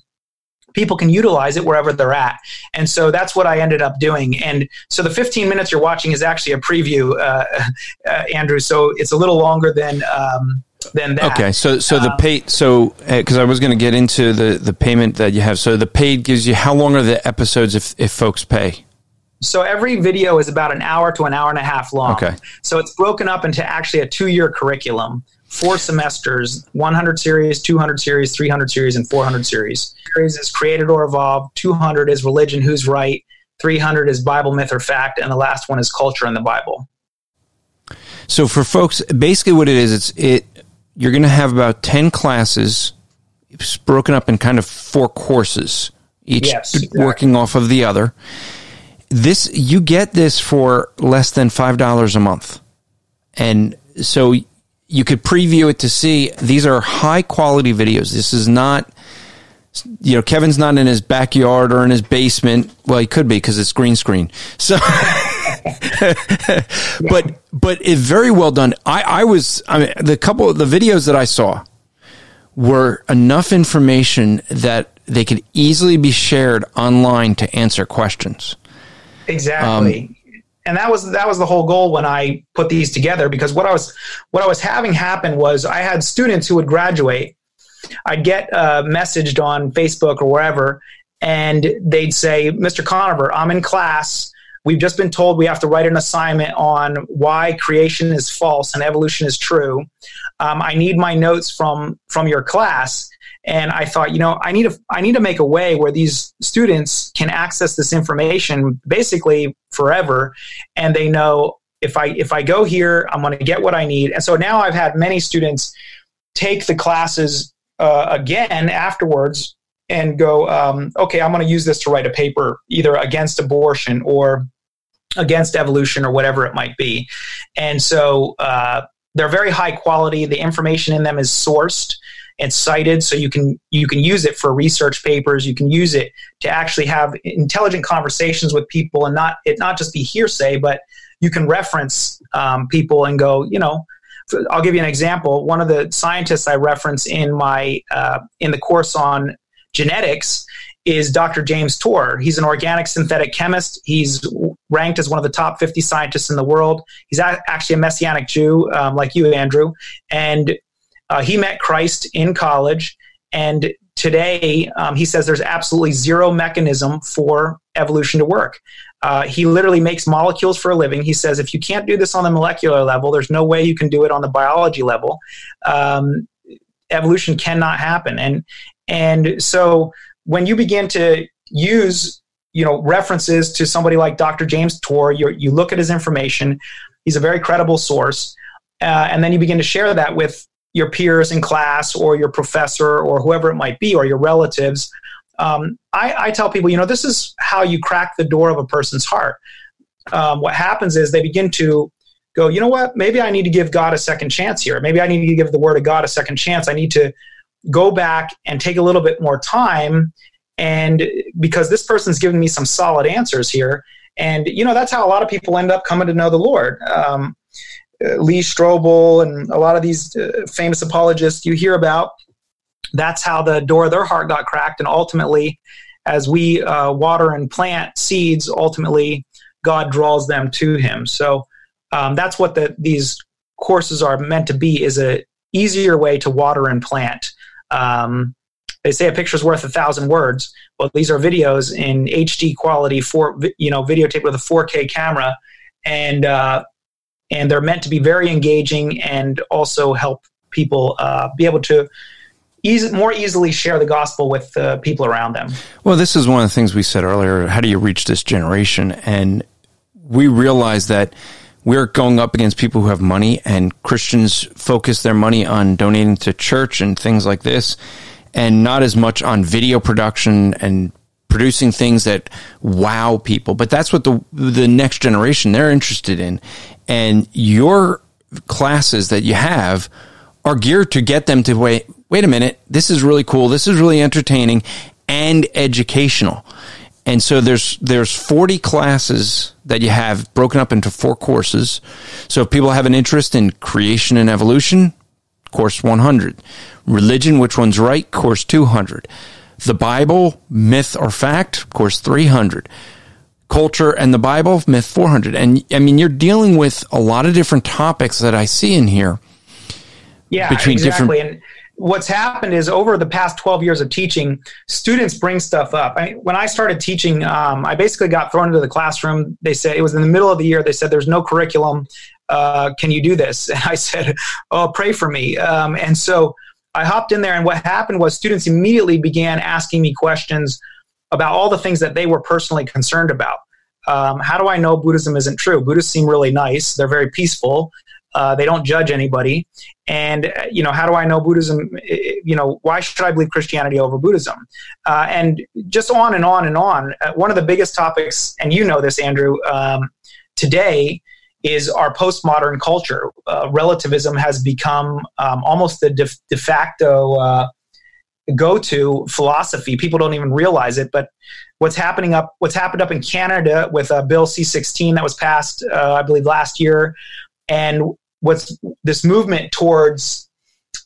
people 0.74 0.96
can 0.96 1.10
utilize 1.10 1.56
it 1.56 1.64
wherever 1.64 1.92
they're 1.92 2.14
at. 2.14 2.38
And 2.74 2.88
so 2.88 3.10
that's 3.10 3.34
what 3.34 3.46
I 3.46 3.60
ended 3.60 3.82
up 3.82 3.98
doing. 3.98 4.42
And 4.42 4.68
so 4.88 5.02
the 5.02 5.10
15 5.10 5.48
minutes 5.48 5.72
you're 5.72 5.80
watching 5.80 6.12
is 6.12 6.22
actually 6.22 6.52
a 6.52 6.58
preview, 6.58 7.18
uh, 7.20 7.44
uh, 8.06 8.24
Andrew. 8.34 8.58
So 8.58 8.92
it's 8.96 9.12
a 9.12 9.16
little 9.16 9.38
longer 9.38 9.72
than. 9.72 10.02
Um, 10.16 10.64
than 10.94 11.16
that. 11.16 11.32
Okay, 11.32 11.52
so 11.52 11.78
so 11.78 11.98
the 11.98 12.10
um, 12.10 12.16
paid 12.16 12.48
so 12.48 12.94
because 13.06 13.36
uh, 13.36 13.42
I 13.42 13.44
was 13.44 13.60
going 13.60 13.70
to 13.70 13.76
get 13.76 13.92
into 13.92 14.32
the 14.32 14.56
the 14.56 14.72
payment 14.72 15.16
that 15.16 15.34
you 15.34 15.42
have. 15.42 15.58
So 15.58 15.76
the 15.76 15.86
paid 15.86 16.24
gives 16.24 16.46
you 16.46 16.54
how 16.54 16.72
long 16.72 16.96
are 16.96 17.02
the 17.02 17.26
episodes 17.28 17.74
if 17.74 17.94
if 17.98 18.10
folks 18.10 18.46
pay? 18.46 18.86
So 19.42 19.62
every 19.62 19.96
video 19.96 20.38
is 20.38 20.48
about 20.48 20.74
an 20.74 20.82
hour 20.82 21.12
to 21.12 21.24
an 21.24 21.32
hour 21.32 21.48
and 21.48 21.58
a 21.58 21.62
half 21.62 21.92
long. 21.92 22.12
Okay. 22.12 22.34
So 22.62 22.78
it's 22.78 22.94
broken 22.94 23.28
up 23.28 23.44
into 23.44 23.66
actually 23.66 24.00
a 24.00 24.06
two 24.06 24.28
year 24.28 24.50
curriculum 24.50 25.24
four 25.50 25.76
semesters 25.78 26.64
100 26.72 27.18
series 27.18 27.60
200 27.60 28.00
series 28.00 28.34
300 28.34 28.70
series 28.70 28.96
and 28.96 29.08
400 29.10 29.44
series. 29.44 29.94
Series 30.14 30.36
is 30.36 30.50
created 30.50 30.88
or 30.88 31.04
evolved 31.04 31.54
200 31.56 32.08
is 32.08 32.24
religion 32.24 32.62
who's 32.62 32.86
right 32.88 33.24
300 33.60 34.08
is 34.08 34.22
bible 34.22 34.54
myth 34.54 34.72
or 34.72 34.80
fact 34.80 35.18
and 35.18 35.30
the 35.30 35.36
last 35.36 35.68
one 35.68 35.78
is 35.78 35.90
culture 35.90 36.26
in 36.26 36.34
the 36.34 36.40
bible. 36.40 36.88
So 38.28 38.46
for 38.46 38.64
folks 38.64 39.02
basically 39.06 39.52
what 39.52 39.68
it 39.68 39.76
is 39.76 39.92
it's 39.92 40.10
it 40.16 40.46
you're 40.96 41.12
going 41.12 41.22
to 41.22 41.28
have 41.28 41.52
about 41.52 41.82
10 41.82 42.10
classes 42.10 42.92
it's 43.50 43.76
broken 43.76 44.14
up 44.14 44.28
in 44.28 44.38
kind 44.38 44.58
of 44.58 44.64
four 44.64 45.08
courses 45.08 45.90
each 46.24 46.46
yes, 46.46 46.74
exactly. 46.74 47.04
working 47.04 47.34
off 47.34 47.56
of 47.56 47.68
the 47.68 47.84
other. 47.84 48.14
This 49.08 49.50
you 49.52 49.80
get 49.80 50.12
this 50.12 50.38
for 50.38 50.92
less 50.98 51.32
than 51.32 51.50
five 51.50 51.76
dollars 51.76 52.14
a 52.14 52.20
month. 52.20 52.60
And 53.34 53.76
so 54.00 54.34
you 54.90 55.04
could 55.04 55.22
preview 55.22 55.70
it 55.70 55.78
to 55.78 55.88
see 55.88 56.32
these 56.42 56.66
are 56.66 56.80
high 56.80 57.22
quality 57.22 57.72
videos. 57.72 58.12
This 58.12 58.32
is 58.32 58.48
not, 58.48 58.90
you 60.00 60.16
know, 60.16 60.22
Kevin's 60.22 60.58
not 60.58 60.76
in 60.78 60.88
his 60.88 61.00
backyard 61.00 61.72
or 61.72 61.84
in 61.84 61.90
his 61.90 62.02
basement. 62.02 62.74
Well, 62.86 62.98
he 62.98 63.06
could 63.06 63.28
be 63.28 63.36
because 63.36 63.56
it's 63.56 63.72
green 63.72 63.94
screen. 63.94 64.32
So, 64.58 64.78
but 67.08 67.40
but 67.52 67.78
it's 67.80 68.00
very 68.00 68.32
well 68.32 68.50
done. 68.50 68.74
I 68.84 69.02
I 69.02 69.24
was 69.24 69.62
I 69.68 69.78
mean 69.78 69.92
the 70.00 70.16
couple 70.16 70.50
of 70.50 70.58
the 70.58 70.64
videos 70.64 71.06
that 71.06 71.14
I 71.14 71.24
saw 71.24 71.64
were 72.56 73.04
enough 73.08 73.52
information 73.52 74.42
that 74.50 74.98
they 75.06 75.24
could 75.24 75.44
easily 75.52 75.98
be 75.98 76.10
shared 76.10 76.64
online 76.76 77.36
to 77.36 77.56
answer 77.56 77.86
questions. 77.86 78.56
Exactly. 79.28 80.00
Um, 80.00 80.16
and 80.70 80.76
that 80.76 80.88
was 80.88 81.10
that 81.10 81.26
was 81.26 81.36
the 81.36 81.46
whole 81.46 81.64
goal 81.64 81.90
when 81.90 82.06
I 82.06 82.44
put 82.54 82.68
these 82.68 82.92
together 82.92 83.28
because 83.28 83.52
what 83.52 83.66
I 83.66 83.72
was 83.72 83.92
what 84.30 84.44
I 84.44 84.46
was 84.46 84.60
having 84.60 84.92
happen 84.92 85.36
was 85.36 85.64
I 85.64 85.78
had 85.78 86.04
students 86.04 86.46
who 86.46 86.54
would 86.54 86.68
graduate. 86.68 87.34
I'd 88.06 88.22
get 88.22 88.48
uh, 88.52 88.84
messaged 88.84 89.42
on 89.42 89.72
Facebook 89.72 90.22
or 90.22 90.30
wherever, 90.30 90.80
and 91.20 91.74
they'd 91.82 92.14
say, 92.14 92.52
"Mr. 92.52 92.84
Conover, 92.84 93.34
I'm 93.34 93.50
in 93.50 93.62
class. 93.62 94.30
We've 94.64 94.78
just 94.78 94.96
been 94.96 95.10
told 95.10 95.38
we 95.38 95.46
have 95.46 95.60
to 95.60 95.66
write 95.66 95.86
an 95.86 95.96
assignment 95.96 96.52
on 96.54 96.96
why 97.08 97.56
creation 97.60 98.12
is 98.12 98.28
false 98.28 98.74
and 98.74 98.82
evolution 98.82 99.26
is 99.26 99.38
true. 99.38 99.84
Um, 100.38 100.60
I 100.60 100.74
need 100.74 100.96
my 100.96 101.14
notes 101.14 101.50
from 101.50 101.98
from 102.08 102.28
your 102.28 102.42
class." 102.42 103.08
And 103.44 103.70
I 103.70 103.86
thought, 103.86 104.12
you 104.12 104.18
know, 104.18 104.38
I 104.42 104.52
need 104.52 104.64
to 104.64 104.78
I 104.90 105.00
need 105.00 105.14
to 105.14 105.20
make 105.20 105.38
a 105.38 105.44
way 105.44 105.74
where 105.74 105.90
these 105.90 106.34
students 106.42 107.10
can 107.16 107.30
access 107.30 107.74
this 107.74 107.92
information 107.92 108.80
basically 108.86 109.56
forever, 109.72 110.34
and 110.76 110.94
they 110.94 111.08
know 111.08 111.56
if 111.80 111.96
I 111.96 112.08
if 112.08 112.32
I 112.32 112.42
go 112.42 112.64
here, 112.64 113.08
I'm 113.10 113.22
going 113.22 113.38
to 113.38 113.44
get 113.44 113.62
what 113.62 113.74
I 113.74 113.86
need. 113.86 114.12
And 114.12 114.22
so 114.22 114.36
now 114.36 114.60
I've 114.60 114.74
had 114.74 114.94
many 114.94 115.20
students 115.20 115.72
take 116.34 116.66
the 116.66 116.74
classes 116.74 117.52
uh, 117.78 118.08
again 118.10 118.68
afterwards 118.68 119.56
and 119.90 120.18
go, 120.18 120.48
um, 120.48 120.92
okay, 120.96 121.20
I'm 121.20 121.32
going 121.32 121.44
to 121.44 121.50
use 121.50 121.64
this 121.64 121.78
to 121.80 121.90
write 121.90 122.06
a 122.06 122.10
paper 122.10 122.60
either 122.68 122.94
against 122.94 123.38
abortion 123.38 124.00
or 124.02 124.46
against 125.16 125.56
evolution 125.56 126.04
or 126.04 126.12
whatever 126.12 126.46
it 126.46 126.54
might 126.54 126.76
be. 126.76 127.08
And 127.56 127.82
so 127.82 128.36
uh, 128.38 128.82
they're 129.14 129.28
very 129.28 129.50
high 129.50 129.72
quality. 129.72 130.24
The 130.24 130.38
information 130.38 130.94
in 130.94 131.02
them 131.02 131.18
is 131.18 131.28
sourced 131.28 131.96
and 132.38 132.52
cited 132.52 133.02
so 133.02 133.14
you 133.14 133.28
can 133.28 133.60
you 133.70 133.86
can 133.86 133.98
use 133.98 134.24
it 134.24 134.34
for 134.36 134.54
research 134.54 135.04
papers 135.04 135.46
you 135.46 135.54
can 135.54 135.70
use 135.70 135.94
it 135.94 136.10
to 136.40 136.48
actually 136.48 136.86
have 136.86 137.14
intelligent 137.24 137.84
conversations 137.84 138.54
with 138.54 138.66
people 138.68 139.04
and 139.04 139.14
not 139.14 139.36
it 139.44 139.58
not 139.58 139.76
just 139.76 139.92
be 139.92 140.02
hearsay 140.02 140.56
but 140.56 140.80
you 141.20 141.30
can 141.30 141.46
reference 141.46 142.20
um, 142.32 142.66
people 142.68 143.04
and 143.04 143.18
go 143.18 143.44
you 143.50 143.58
know 143.58 143.84
i'll 144.50 144.62
give 144.62 144.74
you 144.74 144.80
an 144.80 144.88
example 144.88 145.44
one 145.44 145.60
of 145.60 145.68
the 145.68 145.90
scientists 145.92 146.48
i 146.48 146.54
reference 146.54 147.06
in 147.06 147.30
my 147.32 147.78
uh, 147.90 148.20
in 148.40 148.50
the 148.50 148.58
course 148.58 148.96
on 148.96 149.36
genetics 149.72 150.44
is 150.84 151.10
Dr. 151.12 151.42
James 151.42 151.78
Tour. 151.78 152.18
He's 152.18 152.38
an 152.38 152.44
organic 152.44 152.86
synthetic 152.86 153.32
chemist. 153.32 153.80
He's 153.84 154.26
ranked 154.70 154.98
as 154.98 155.08
one 155.08 155.18
of 155.18 155.22
the 155.22 155.28
top 155.28 155.58
50 155.58 155.80
scientists 155.80 156.30
in 156.30 156.36
the 156.36 156.44
world. 156.44 156.82
He's 157.08 157.18
a- 157.18 157.42
actually 157.48 157.74
a 157.74 157.78
Messianic 157.78 158.28
Jew, 158.28 158.70
um, 158.72 158.96
like 158.96 159.14
you, 159.14 159.32
Andrew. 159.32 159.72
And 160.10 160.56
uh, 161.10 161.22
he 161.22 161.36
met 161.36 161.58
Christ 161.58 162.08
in 162.14 162.34
college, 162.34 162.96
and 163.32 163.72
today 163.96 164.70
um, 164.76 164.94
he 164.94 165.04
says 165.04 165.26
there's 165.26 165.40
absolutely 165.40 165.92
zero 165.92 166.30
mechanism 166.30 167.00
for 167.00 167.58
evolution 167.74 168.18
to 168.20 168.24
work. 168.24 168.60
Uh, 169.02 169.22
he 169.22 169.44
literally 169.44 169.80
makes 169.80 170.06
molecules 170.06 170.56
for 170.56 170.70
a 170.70 170.74
living. 170.76 171.02
He 171.02 171.12
says 171.12 171.38
if 171.38 171.52
you 171.52 171.60
can't 171.60 171.86
do 171.86 171.96
this 171.96 172.14
on 172.14 172.24
the 172.24 172.30
molecular 172.30 172.84
level, 172.84 173.10
there's 173.10 173.30
no 173.30 173.44
way 173.44 173.62
you 173.62 173.74
can 173.74 173.88
do 173.88 174.04
it 174.04 174.10
on 174.10 174.20
the 174.20 174.28
biology 174.28 174.82
level. 174.82 175.18
Um, 175.66 176.28
evolution 176.90 177.36
cannot 177.36 177.78
happen, 177.78 178.18
and 178.18 178.44
and 178.90 179.42
so 179.42 179.92
when 180.24 180.46
you 180.46 180.56
begin 180.56 180.88
to 180.88 181.26
use 181.48 182.20
you 182.52 182.64
know 182.64 182.82
references 182.82 183.52
to 183.54 183.64
somebody 183.64 183.96
like 183.96 184.16
Dr. 184.16 184.44
James 184.44 184.78
Tour, 184.80 185.12
you 185.12 185.30
you 185.30 185.50
look 185.50 185.72
at 185.72 185.78
his 185.78 185.90
information. 185.90 186.58
He's 187.04 187.16
a 187.16 187.20
very 187.20 187.40
credible 187.40 187.78
source. 187.78 188.36
Uh, 188.82 189.08
and 189.10 189.22
then 189.22 189.32
you 189.32 189.38
begin 189.38 189.58
to 189.58 189.64
share 189.64 189.92
that 189.94 190.16
with 190.16 190.46
your 190.72 190.90
peers 190.90 191.32
in 191.32 191.40
class 191.40 191.94
or 191.94 192.16
your 192.16 192.30
professor 192.30 192.98
or 192.98 193.20
whoever 193.20 193.50
it 193.50 193.54
might 193.54 193.78
be 193.78 193.94
or 193.94 194.06
your 194.06 194.16
relatives. 194.16 194.90
Um, 195.38 195.78
I, 195.92 196.14
I, 196.18 196.30
tell 196.30 196.50
people, 196.50 196.70
you 196.70 196.76
know, 196.76 196.86
this 196.86 197.04
is 197.04 197.34
how 197.38 197.62
you 197.62 197.78
crack 197.78 198.12
the 198.16 198.24
door 198.24 198.50
of 198.50 198.58
a 198.58 198.66
person's 198.66 199.04
heart. 199.04 199.36
Um, 200.12 200.40
what 200.40 200.54
happens 200.54 200.96
is 200.96 201.12
they 201.12 201.22
begin 201.22 201.50
to 201.52 201.90
go, 202.36 202.48
you 202.48 202.60
know 202.60 202.68
what, 202.68 202.96
maybe 202.96 203.20
I 203.20 203.30
need 203.30 203.42
to 203.44 203.50
give 203.50 203.70
God 203.70 203.92
a 203.92 203.98
second 203.98 204.30
chance 204.30 204.62
here. 204.62 204.80
Maybe 204.80 205.00
I 205.00 205.06
need 205.06 205.26
to 205.26 205.34
give 205.34 205.50
the 205.50 205.58
word 205.58 205.76
of 205.76 205.82
God 205.82 206.04
a 206.04 206.08
second 206.08 206.36
chance. 206.36 206.68
I 206.68 206.74
need 206.74 206.90
to 206.92 207.12
go 207.70 207.90
back 207.90 208.30
and 208.46 208.60
take 208.60 208.76
a 208.76 208.82
little 208.82 209.02
bit 209.02 209.20
more 209.20 209.38
time. 209.38 210.12
And 210.58 211.02
because 211.38 211.70
this 211.70 211.84
person's 211.84 212.18
given 212.18 212.38
me 212.38 212.48
some 212.48 212.66
solid 212.66 213.06
answers 213.06 213.50
here. 213.50 213.84
And, 214.16 214.46
you 214.46 214.64
know, 214.64 214.74
that's 214.74 214.92
how 214.92 215.06
a 215.06 215.08
lot 215.08 215.22
of 215.22 215.28
people 215.28 215.56
end 215.56 215.70
up 215.70 215.84
coming 215.84 216.06
to 216.06 216.14
know 216.14 216.30
the 216.30 216.38
Lord. 216.38 216.80
Um, 216.82 217.34
uh, 218.04 218.16
Lee 218.16 218.40
Strobel 218.40 219.22
and 219.22 219.50
a 219.50 219.58
lot 219.58 219.76
of 219.76 219.82
these 219.82 220.14
uh, 220.16 220.46
famous 220.50 220.82
apologists 220.82 221.44
you 221.44 221.54
hear 221.54 221.74
about. 221.74 222.10
That's 222.92 223.22
how 223.22 223.42
the 223.42 223.60
door 223.60 223.84
of 223.84 223.90
their 223.90 224.04
heart 224.04 224.28
got 224.28 224.46
cracked, 224.46 224.80
and 224.80 224.88
ultimately, 224.88 225.60
as 226.06 226.28
we 226.28 226.62
uh, 226.62 226.92
water 226.92 227.32
and 227.32 227.50
plant 227.50 227.96
seeds, 227.96 228.48
ultimately 228.48 229.24
God 229.64 229.92
draws 229.92 230.26
them 230.26 230.50
to 230.52 230.74
Him. 230.74 231.06
So 231.06 231.46
um, 231.92 232.14
that's 232.14 232.38
what 232.38 232.54
the, 232.54 232.74
these 232.78 233.16
courses 233.60 234.02
are 234.02 234.18
meant 234.18 234.46
to 234.48 234.54
be: 234.54 234.82
is 234.82 234.98
a 234.98 235.22
easier 235.52 235.96
way 235.96 236.18
to 236.18 236.30
water 236.30 236.68
and 236.68 236.82
plant. 236.82 237.32
Um, 237.70 238.34
they 238.84 238.92
say 238.92 239.08
a 239.08 239.12
picture's 239.12 239.44
worth 239.44 239.62
a 239.64 239.68
thousand 239.68 240.08
words. 240.08 240.52
Well, 240.78 240.90
these 240.94 241.10
are 241.10 241.18
videos 241.18 241.74
in 241.74 242.06
HD 242.06 242.56
quality, 242.56 243.00
for 243.00 243.38
you 243.58 243.70
know, 243.70 243.82
videotape 243.82 244.22
with 244.22 244.34
a 244.34 244.38
4K 244.38 244.90
camera, 244.90 245.36
and 245.84 246.24
uh, 246.24 246.64
and 247.30 247.50
they're 247.50 247.60
meant 247.60 247.82
to 247.82 247.88
be 247.88 247.98
very 247.98 248.30
engaging 248.30 249.00
and 249.02 249.40
also 249.50 249.92
help 249.92 250.24
people 250.50 250.96
uh, 250.98 251.28
be 251.36 251.44
able 251.44 251.60
to 251.60 251.88
easy, 252.62 252.90
more 252.90 253.12
easily 253.12 253.52
share 253.52 253.78
the 253.78 253.86
gospel 253.86 254.28
with 254.28 254.52
the 254.52 254.78
people 254.78 255.06
around 255.06 255.34
them. 255.34 255.50
Well, 255.84 255.96
this 255.96 256.16
is 256.16 256.26
one 256.26 256.42
of 256.42 256.48
the 256.48 256.54
things 256.54 256.74
we 256.74 256.82
said 256.82 257.04
earlier. 257.04 257.46
How 257.46 257.60
do 257.60 257.68
you 257.68 257.78
reach 257.78 258.04
this 258.04 258.22
generation? 258.22 258.92
And 258.92 259.44
we 259.94 260.28
realize 260.28 260.88
that 260.88 261.14
we're 261.64 261.86
going 261.86 262.18
up 262.18 262.34
against 262.34 262.56
people 262.56 262.80
who 262.82 262.88
have 262.88 263.00
money, 263.00 263.40
and 263.44 263.82
Christians 263.82 264.44
focus 264.54 265.02
their 265.02 265.14
money 265.14 265.44
on 265.44 265.76
donating 265.76 266.16
to 266.18 266.32
church 266.32 266.80
and 266.80 266.98
things 266.98 267.26
like 267.26 267.42
this, 267.42 267.76
and 268.32 268.62
not 268.64 268.82
as 268.82 268.96
much 268.96 269.22
on 269.22 269.44
video 269.44 269.80
production 269.80 270.54
and 270.54 270.92
producing 271.28 271.70
things 271.70 272.04
that 272.04 272.30
wow 272.60 273.18
people. 273.18 273.54
But 273.54 273.70
that's 273.70 273.92
what 273.92 274.04
the 274.04 274.24
the 274.32 274.68
next 274.68 275.02
generation 275.02 275.52
they're 275.52 275.70
interested 275.70 276.18
in, 276.20 276.40
and 276.88 277.28
your 277.32 278.02
classes 278.46 279.08
that 279.08 279.22
you 279.22 279.34
have 279.34 279.88
are 280.44 280.54
geared 280.54 280.90
to 280.92 281.02
get 281.02 281.26
them 281.26 281.42
to 281.44 281.54
wait. 281.54 281.86
Wait 282.08 282.24
a 282.24 282.28
minute, 282.28 282.58
this 282.68 282.90
is 282.90 283.02
really 283.02 283.22
cool. 283.22 283.48
This 283.48 283.68
is 283.68 283.78
really 283.78 284.02
entertaining 284.02 284.62
and 285.08 285.46
educational. 285.54 286.44
And 287.10 287.20
so 287.20 287.40
there's 287.40 287.76
there's 287.78 288.14
40 288.14 288.58
classes 288.60 289.54
that 289.64 289.82
you 289.82 289.90
have 289.90 290.32
broken 290.32 290.60
up 290.60 290.72
into 290.72 290.92
four 290.92 291.16
courses. 291.16 291.80
So 292.28 292.42
if 292.42 292.50
people 292.50 292.70
have 292.70 292.86
an 292.86 292.94
interest 292.94 293.34
in 293.34 293.50
creation 293.50 294.16
and 294.16 294.30
evolution, 294.30 294.94
course 295.50 295.82
100. 295.82 296.40
Religion, 296.86 297.40
which 297.40 297.58
one's 297.58 297.80
right, 297.80 298.08
course 298.12 298.44
200. 298.44 299.08
The 299.58 299.74
Bible, 299.74 300.40
myth 300.48 300.96
or 300.96 301.10
fact, 301.10 301.68
course 301.70 301.98
300. 301.98 302.68
Culture 303.48 303.90
and 303.90 304.14
the 304.14 304.18
Bible, 304.18 304.62
myth 304.68 304.86
400. 304.86 305.34
And 305.34 305.64
I 305.72 305.80
mean, 305.80 305.98
you're 305.98 306.08
dealing 306.08 306.56
with 306.56 306.84
a 306.92 307.00
lot 307.00 307.26
of 307.26 307.34
different 307.34 307.64
topics 307.64 308.20
that 308.20 308.36
I 308.36 308.44
see 308.44 308.74
in 308.74 308.86
here. 308.86 309.18
Yeah, 310.28 310.48
between 310.48 310.74
exactly. 310.74 311.16
different. 311.16 311.32
And 311.32 311.42
what's 311.80 312.06
happened 312.06 312.52
is 312.52 312.68
over 312.68 312.98
the 312.98 313.06
past 313.06 313.38
12 313.38 313.62
years 313.62 313.80
of 313.80 313.88
teaching, 313.88 314.42
students 314.68 315.14
bring 315.14 315.40
stuff 315.40 315.72
up. 315.72 315.96
I, 315.96 316.12
when 316.12 316.36
I 316.36 316.44
started 316.44 316.78
teaching, 316.78 317.24
um, 317.24 317.64
I 317.64 317.74
basically 317.74 318.08
got 318.08 318.30
thrown 318.30 318.48
into 318.48 318.60
the 318.60 318.68
classroom. 318.68 319.38
They 319.40 319.54
said 319.54 319.76
it 319.76 319.82
was 319.82 319.94
in 319.94 320.02
the 320.02 320.08
middle 320.08 320.30
of 320.30 320.38
the 320.38 320.44
year. 320.44 320.62
They 320.62 320.72
said, 320.72 320.90
There's 320.90 321.08
no 321.08 321.22
curriculum. 321.22 321.86
Uh, 322.28 322.74
can 322.78 322.90
you 322.90 323.02
do 323.02 323.16
this? 323.16 323.48
And 323.48 323.62
I 323.66 323.74
said, 323.74 324.14
Oh, 324.50 324.70
pray 324.74 324.92
for 324.92 325.10
me. 325.10 325.38
Um, 325.38 325.74
and 325.76 325.96
so 325.96 326.34
I 326.74 326.84
hopped 326.84 327.12
in 327.12 327.22
there, 327.22 327.34
and 327.34 327.44
what 327.44 327.64
happened 327.64 327.98
was 327.98 328.14
students 328.14 328.46
immediately 328.46 328.98
began 328.98 329.40
asking 329.40 329.80
me 329.80 329.94
questions 329.94 330.60
about 331.10 331.32
all 331.32 331.48
the 331.48 331.58
things 331.58 331.80
that 331.80 331.94
they 331.94 332.06
were 332.06 332.20
personally 332.20 332.64
concerned 332.64 333.10
about. 333.10 333.38
Um, 333.88 334.20
how 334.20 334.38
do 334.38 334.48
I 334.48 334.58
know 334.58 334.76
Buddhism 334.76 335.16
isn't 335.16 335.38
true? 335.38 335.64
Buddhists 335.64 335.90
seem 335.90 336.06
really 336.06 336.30
nice. 336.30 336.74
They're 336.74 336.86
very 336.86 337.10
peaceful. 337.10 337.72
Uh, 338.14 338.34
they 338.34 338.44
don't 338.44 338.64
judge 338.64 338.90
anybody. 338.90 339.46
And, 339.86 340.26
uh, 340.26 340.46
you 340.50 340.62
know, 340.62 340.72
how 340.72 340.86
do 340.86 340.94
I 340.94 341.04
know 341.04 341.20
Buddhism? 341.20 341.70
You 342.24 342.36
know, 342.36 342.58
why 342.62 342.80
should 342.80 343.04
I 343.04 343.12
believe 343.12 343.30
Christianity 343.30 343.78
over 343.78 343.98
Buddhism? 343.98 344.46
Uh, 344.86 345.06
and 345.08 345.42
just 345.68 345.90
on 345.90 346.14
and 346.14 346.24
on 346.24 346.46
and 346.46 346.56
on. 346.56 346.94
Uh, 347.00 347.12
one 347.14 347.30
of 347.30 347.36
the 347.36 347.42
biggest 347.42 347.74
topics, 347.74 348.34
and 348.40 348.52
you 348.52 348.64
know 348.64 348.80
this, 348.80 348.98
Andrew, 348.98 349.36
um, 349.44 349.88
today 350.36 351.00
is 351.42 351.70
our 351.70 351.94
postmodern 351.94 352.60
culture. 352.60 353.10
Uh, 353.26 353.48
relativism 353.50 354.16
has 354.16 354.42
become 354.42 355.00
um, 355.18 355.42
almost 355.44 355.80
the 355.80 355.90
de, 355.90 356.08
de 356.28 356.36
facto 356.36 357.14
uh, 357.14 357.48
go 358.34 358.58
to 358.58 359.06
philosophy. 359.08 359.76
People 359.76 359.98
don't 359.98 360.14
even 360.14 360.32
realize 360.32 360.78
it, 360.78 360.90
but 360.92 361.08
what's 361.58 361.76
happening 361.76 362.14
up 362.14 362.34
what's 362.38 362.54
happened 362.54 362.82
up 362.82 362.90
in 362.90 363.02
Canada 363.02 363.68
with 363.72 363.90
uh, 363.90 364.02
Bill 364.02 364.26
C16 364.26 364.94
that 364.94 365.02
was 365.02 365.14
passed, 365.14 365.64
uh, 365.72 365.94
I 365.94 366.02
believe, 366.02 366.26
last 366.26 366.60
year, 366.60 366.94
and 367.48 367.82
what's 368.20 368.56
this 368.84 369.04
movement 369.04 369.52
towards 369.52 370.28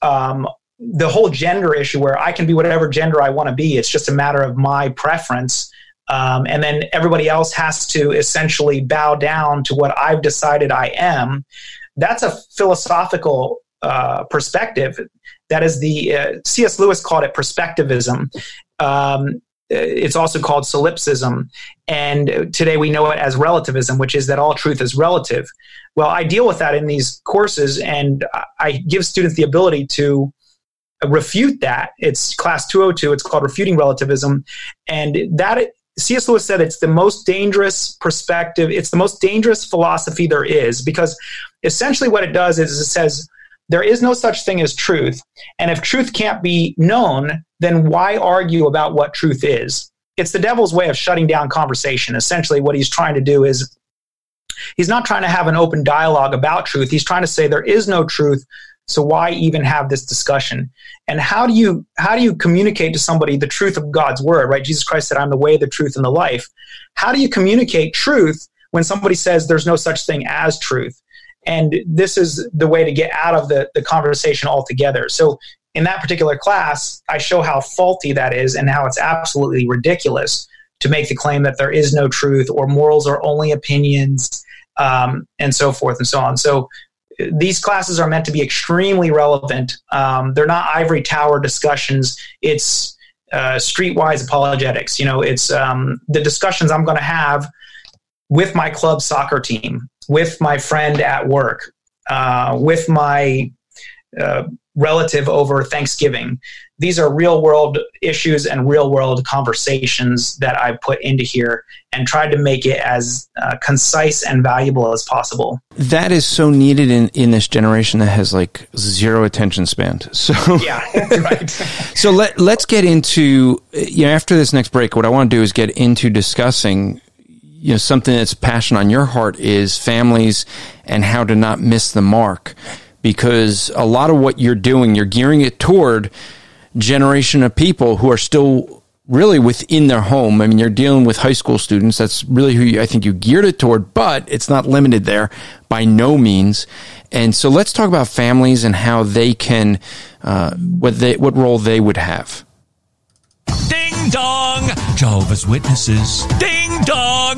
um, 0.02 0.46
the 0.78 1.08
whole 1.08 1.28
gender 1.28 1.74
issue 1.74 2.00
where 2.00 2.18
I 2.18 2.32
can 2.32 2.46
be 2.46 2.54
whatever 2.54 2.88
gender 2.88 3.22
I 3.22 3.30
want 3.30 3.48
to 3.48 3.54
be. 3.54 3.76
It's 3.76 3.88
just 3.88 4.08
a 4.08 4.12
matter 4.12 4.42
of 4.42 4.56
my 4.56 4.90
preference. 4.90 5.72
Um, 6.08 6.46
and 6.46 6.62
then 6.62 6.84
everybody 6.92 7.28
else 7.28 7.52
has 7.54 7.86
to 7.88 8.12
essentially 8.12 8.80
bow 8.80 9.14
down 9.14 9.64
to 9.64 9.74
what 9.74 9.96
I've 9.96 10.22
decided 10.22 10.70
I 10.70 10.92
am. 10.96 11.44
That's 11.96 12.22
a 12.22 12.36
philosophical 12.56 13.58
uh, 13.82 14.24
perspective. 14.24 14.98
That 15.48 15.62
is 15.62 15.80
the 15.80 16.16
uh, 16.16 16.32
C.S. 16.44 16.78
Lewis 16.78 17.00
called 17.00 17.24
it 17.24 17.34
perspectivism. 17.34 18.30
Um, 18.78 19.40
it's 19.70 20.16
also 20.16 20.40
called 20.40 20.66
solipsism. 20.66 21.50
And 21.88 22.54
today 22.54 22.76
we 22.76 22.90
know 22.90 23.10
it 23.10 23.18
as 23.18 23.36
relativism, 23.36 23.98
which 23.98 24.14
is 24.14 24.26
that 24.26 24.38
all 24.38 24.54
truth 24.54 24.80
is 24.80 24.94
relative. 24.94 25.46
Well, 25.96 26.08
I 26.08 26.24
deal 26.24 26.46
with 26.46 26.58
that 26.58 26.74
in 26.74 26.86
these 26.86 27.20
courses, 27.24 27.78
and 27.78 28.24
I 28.58 28.82
give 28.88 29.06
students 29.06 29.36
the 29.36 29.44
ability 29.44 29.86
to 29.88 30.32
refute 31.06 31.60
that. 31.60 31.90
It's 31.98 32.34
class 32.34 32.66
202, 32.68 33.12
it's 33.12 33.22
called 33.22 33.42
refuting 33.42 33.76
relativism. 33.76 34.44
And 34.88 35.16
that 35.38 35.68
C.S. 35.98 36.28
Lewis 36.28 36.44
said 36.44 36.60
it's 36.60 36.78
the 36.78 36.88
most 36.88 37.24
dangerous 37.24 37.96
perspective, 38.00 38.70
it's 38.70 38.90
the 38.90 38.96
most 38.96 39.20
dangerous 39.20 39.64
philosophy 39.64 40.26
there 40.26 40.44
is, 40.44 40.82
because 40.82 41.16
essentially 41.62 42.08
what 42.08 42.24
it 42.24 42.32
does 42.32 42.58
is 42.58 42.72
it 42.72 42.86
says, 42.86 43.28
there 43.68 43.82
is 43.82 44.02
no 44.02 44.12
such 44.12 44.44
thing 44.44 44.60
as 44.60 44.74
truth. 44.74 45.22
And 45.58 45.70
if 45.70 45.80
truth 45.80 46.12
can't 46.12 46.42
be 46.42 46.74
known, 46.76 47.44
then 47.60 47.88
why 47.88 48.16
argue 48.16 48.66
about 48.66 48.94
what 48.94 49.14
truth 49.14 49.42
is? 49.42 49.90
It's 50.16 50.32
the 50.32 50.38
devil's 50.38 50.74
way 50.74 50.88
of 50.88 50.96
shutting 50.96 51.26
down 51.26 51.48
conversation. 51.48 52.14
Essentially, 52.14 52.60
what 52.60 52.76
he's 52.76 52.90
trying 52.90 53.14
to 53.14 53.20
do 53.20 53.44
is 53.44 53.74
he's 54.76 54.88
not 54.88 55.04
trying 55.04 55.22
to 55.22 55.28
have 55.28 55.46
an 55.46 55.56
open 55.56 55.84
dialogue 55.84 56.34
about 56.34 56.66
truth. 56.66 56.90
He's 56.90 57.04
trying 57.04 57.22
to 57.22 57.28
say 57.28 57.46
there 57.46 57.62
is 57.62 57.88
no 57.88 58.04
truth. 58.04 58.44
So 58.86 59.02
why 59.02 59.30
even 59.30 59.64
have 59.64 59.88
this 59.88 60.04
discussion? 60.04 60.70
And 61.08 61.20
how 61.20 61.46
do 61.46 61.54
you 61.54 61.86
how 61.96 62.16
do 62.16 62.22
you 62.22 62.34
communicate 62.34 62.92
to 62.92 62.98
somebody 62.98 63.36
the 63.36 63.46
truth 63.46 63.76
of 63.76 63.90
God's 63.90 64.22
word, 64.22 64.48
right? 64.48 64.64
Jesus 64.64 64.84
Christ 64.84 65.08
said, 65.08 65.18
I'm 65.18 65.30
the 65.30 65.36
way, 65.36 65.56
the 65.56 65.66
truth, 65.66 65.96
and 65.96 66.04
the 66.04 66.10
life. 66.10 66.46
How 66.94 67.12
do 67.12 67.20
you 67.20 67.28
communicate 67.28 67.94
truth 67.94 68.48
when 68.72 68.84
somebody 68.84 69.14
says 69.14 69.46
there's 69.46 69.66
no 69.66 69.76
such 69.76 70.06
thing 70.06 70.26
as 70.26 70.58
truth? 70.58 71.00
And 71.46 71.76
this 71.86 72.16
is 72.16 72.48
the 72.52 72.66
way 72.66 72.84
to 72.84 72.92
get 72.92 73.10
out 73.12 73.34
of 73.34 73.48
the, 73.48 73.70
the 73.74 73.82
conversation 73.82 74.48
altogether. 74.48 75.08
So 75.08 75.38
in 75.74 75.84
that 75.84 76.00
particular 76.00 76.38
class, 76.38 77.02
I 77.08 77.18
show 77.18 77.42
how 77.42 77.60
faulty 77.60 78.12
that 78.12 78.32
is 78.32 78.54
and 78.54 78.70
how 78.70 78.86
it's 78.86 78.98
absolutely 78.98 79.66
ridiculous 79.68 80.46
to 80.80 80.88
make 80.88 81.08
the 81.08 81.14
claim 81.14 81.42
that 81.42 81.58
there 81.58 81.70
is 81.70 81.92
no 81.92 82.08
truth 82.08 82.48
or 82.50 82.66
morals 82.66 83.06
are 83.06 83.22
only 83.24 83.52
opinions 83.52 84.43
um, 84.76 85.26
and 85.38 85.54
so 85.54 85.72
forth 85.72 85.98
and 85.98 86.06
so 86.06 86.20
on. 86.20 86.36
So 86.36 86.68
these 87.32 87.60
classes 87.60 88.00
are 88.00 88.08
meant 88.08 88.24
to 88.26 88.32
be 88.32 88.42
extremely 88.42 89.10
relevant. 89.10 89.76
Um, 89.92 90.34
they're 90.34 90.46
not 90.46 90.74
ivory 90.74 91.02
tower 91.02 91.38
discussions. 91.38 92.18
It's 92.42 92.96
uh, 93.32 93.56
streetwise 93.56 94.24
apologetics. 94.26 94.98
You 94.98 95.06
know, 95.06 95.22
it's 95.22 95.50
um, 95.50 96.00
the 96.08 96.20
discussions 96.20 96.70
I'm 96.70 96.84
going 96.84 96.96
to 96.96 97.02
have 97.02 97.48
with 98.28 98.54
my 98.54 98.70
club 98.70 99.02
soccer 99.02 99.40
team, 99.40 99.88
with 100.08 100.40
my 100.40 100.58
friend 100.58 101.00
at 101.00 101.28
work, 101.28 101.72
uh, 102.10 102.56
with 102.60 102.88
my 102.88 103.50
uh, 104.18 104.44
relative 104.74 105.28
over 105.28 105.62
Thanksgiving. 105.62 106.40
These 106.78 106.98
are 106.98 107.12
real 107.12 107.40
world 107.40 107.78
issues 108.02 108.46
and 108.46 108.68
real 108.68 108.90
world 108.90 109.24
conversations 109.24 110.36
that 110.38 110.60
I 110.60 110.76
put 110.82 111.00
into 111.02 111.22
here 111.22 111.64
and 111.92 112.06
tried 112.06 112.32
to 112.32 112.38
make 112.38 112.66
it 112.66 112.80
as 112.80 113.28
uh, 113.40 113.56
concise 113.62 114.24
and 114.24 114.42
valuable 114.42 114.92
as 114.92 115.04
possible. 115.04 115.60
That 115.76 116.10
is 116.10 116.26
so 116.26 116.50
needed 116.50 116.90
in, 116.90 117.08
in 117.10 117.30
this 117.30 117.46
generation 117.46 118.00
that 118.00 118.06
has 118.06 118.34
like 118.34 118.68
zero 118.76 119.24
attention 119.24 119.66
span. 119.66 120.00
So 120.14 120.56
yeah, 120.56 120.82
right. 121.20 121.50
so 121.94 122.10
let 122.10 122.40
let's 122.40 122.64
get 122.64 122.84
into 122.84 123.62
you 123.72 124.06
know 124.06 124.12
after 124.12 124.34
this 124.36 124.52
next 124.52 124.70
break. 124.70 124.96
What 124.96 125.04
I 125.04 125.10
want 125.10 125.30
to 125.30 125.36
do 125.36 125.42
is 125.42 125.52
get 125.52 125.70
into 125.72 126.08
discussing 126.08 127.00
you 127.28 127.72
know 127.72 127.76
something 127.76 128.16
that's 128.16 128.32
passion 128.32 128.76
on 128.78 128.88
your 128.90 129.04
heart 129.04 129.38
is 129.38 129.76
families 129.76 130.46
and 130.86 131.04
how 131.04 131.24
to 131.24 131.34
not 131.34 131.60
miss 131.60 131.92
the 131.92 132.00
mark 132.00 132.54
because 133.04 133.70
a 133.76 133.84
lot 133.84 134.08
of 134.08 134.16
what 134.16 134.38
you're 134.38 134.54
doing, 134.54 134.94
you're 134.94 135.04
gearing 135.04 135.42
it 135.42 135.58
toward 135.60 136.10
generation 136.76 137.42
of 137.42 137.54
people 137.54 137.98
who 137.98 138.10
are 138.10 138.16
still 138.16 138.82
really 139.06 139.38
within 139.38 139.86
their 139.86 140.00
home. 140.00 140.40
I 140.40 140.46
mean, 140.46 140.58
you're 140.58 140.70
dealing 140.70 141.04
with 141.04 141.18
high 141.18 141.34
school 141.34 141.58
students. 141.58 141.98
That's 141.98 142.24
really 142.24 142.54
who 142.54 142.62
you, 142.62 142.80
I 142.80 142.86
think 142.86 143.04
you 143.04 143.12
geared 143.12 143.44
it 143.44 143.58
toward, 143.58 143.92
but 143.92 144.24
it's 144.28 144.48
not 144.48 144.66
limited 144.66 145.04
there 145.04 145.30
by 145.68 145.84
no 145.84 146.16
means. 146.16 146.66
And 147.12 147.34
so 147.34 147.48
let's 147.48 147.72
talk 147.72 147.88
about 147.88 148.08
families 148.08 148.64
and 148.64 148.74
how 148.74 149.02
they 149.02 149.34
can, 149.34 149.78
uh, 150.22 150.56
what 150.56 150.98
they, 150.98 151.16
what 151.16 151.36
role 151.36 151.58
they 151.58 151.80
would 151.80 151.98
have. 151.98 152.44
Ding 154.04 154.12
dong. 154.12 154.68
Jehovah's 154.96 155.46
Witnesses. 155.46 156.26
Ding 156.38 156.82
dong. 156.82 157.36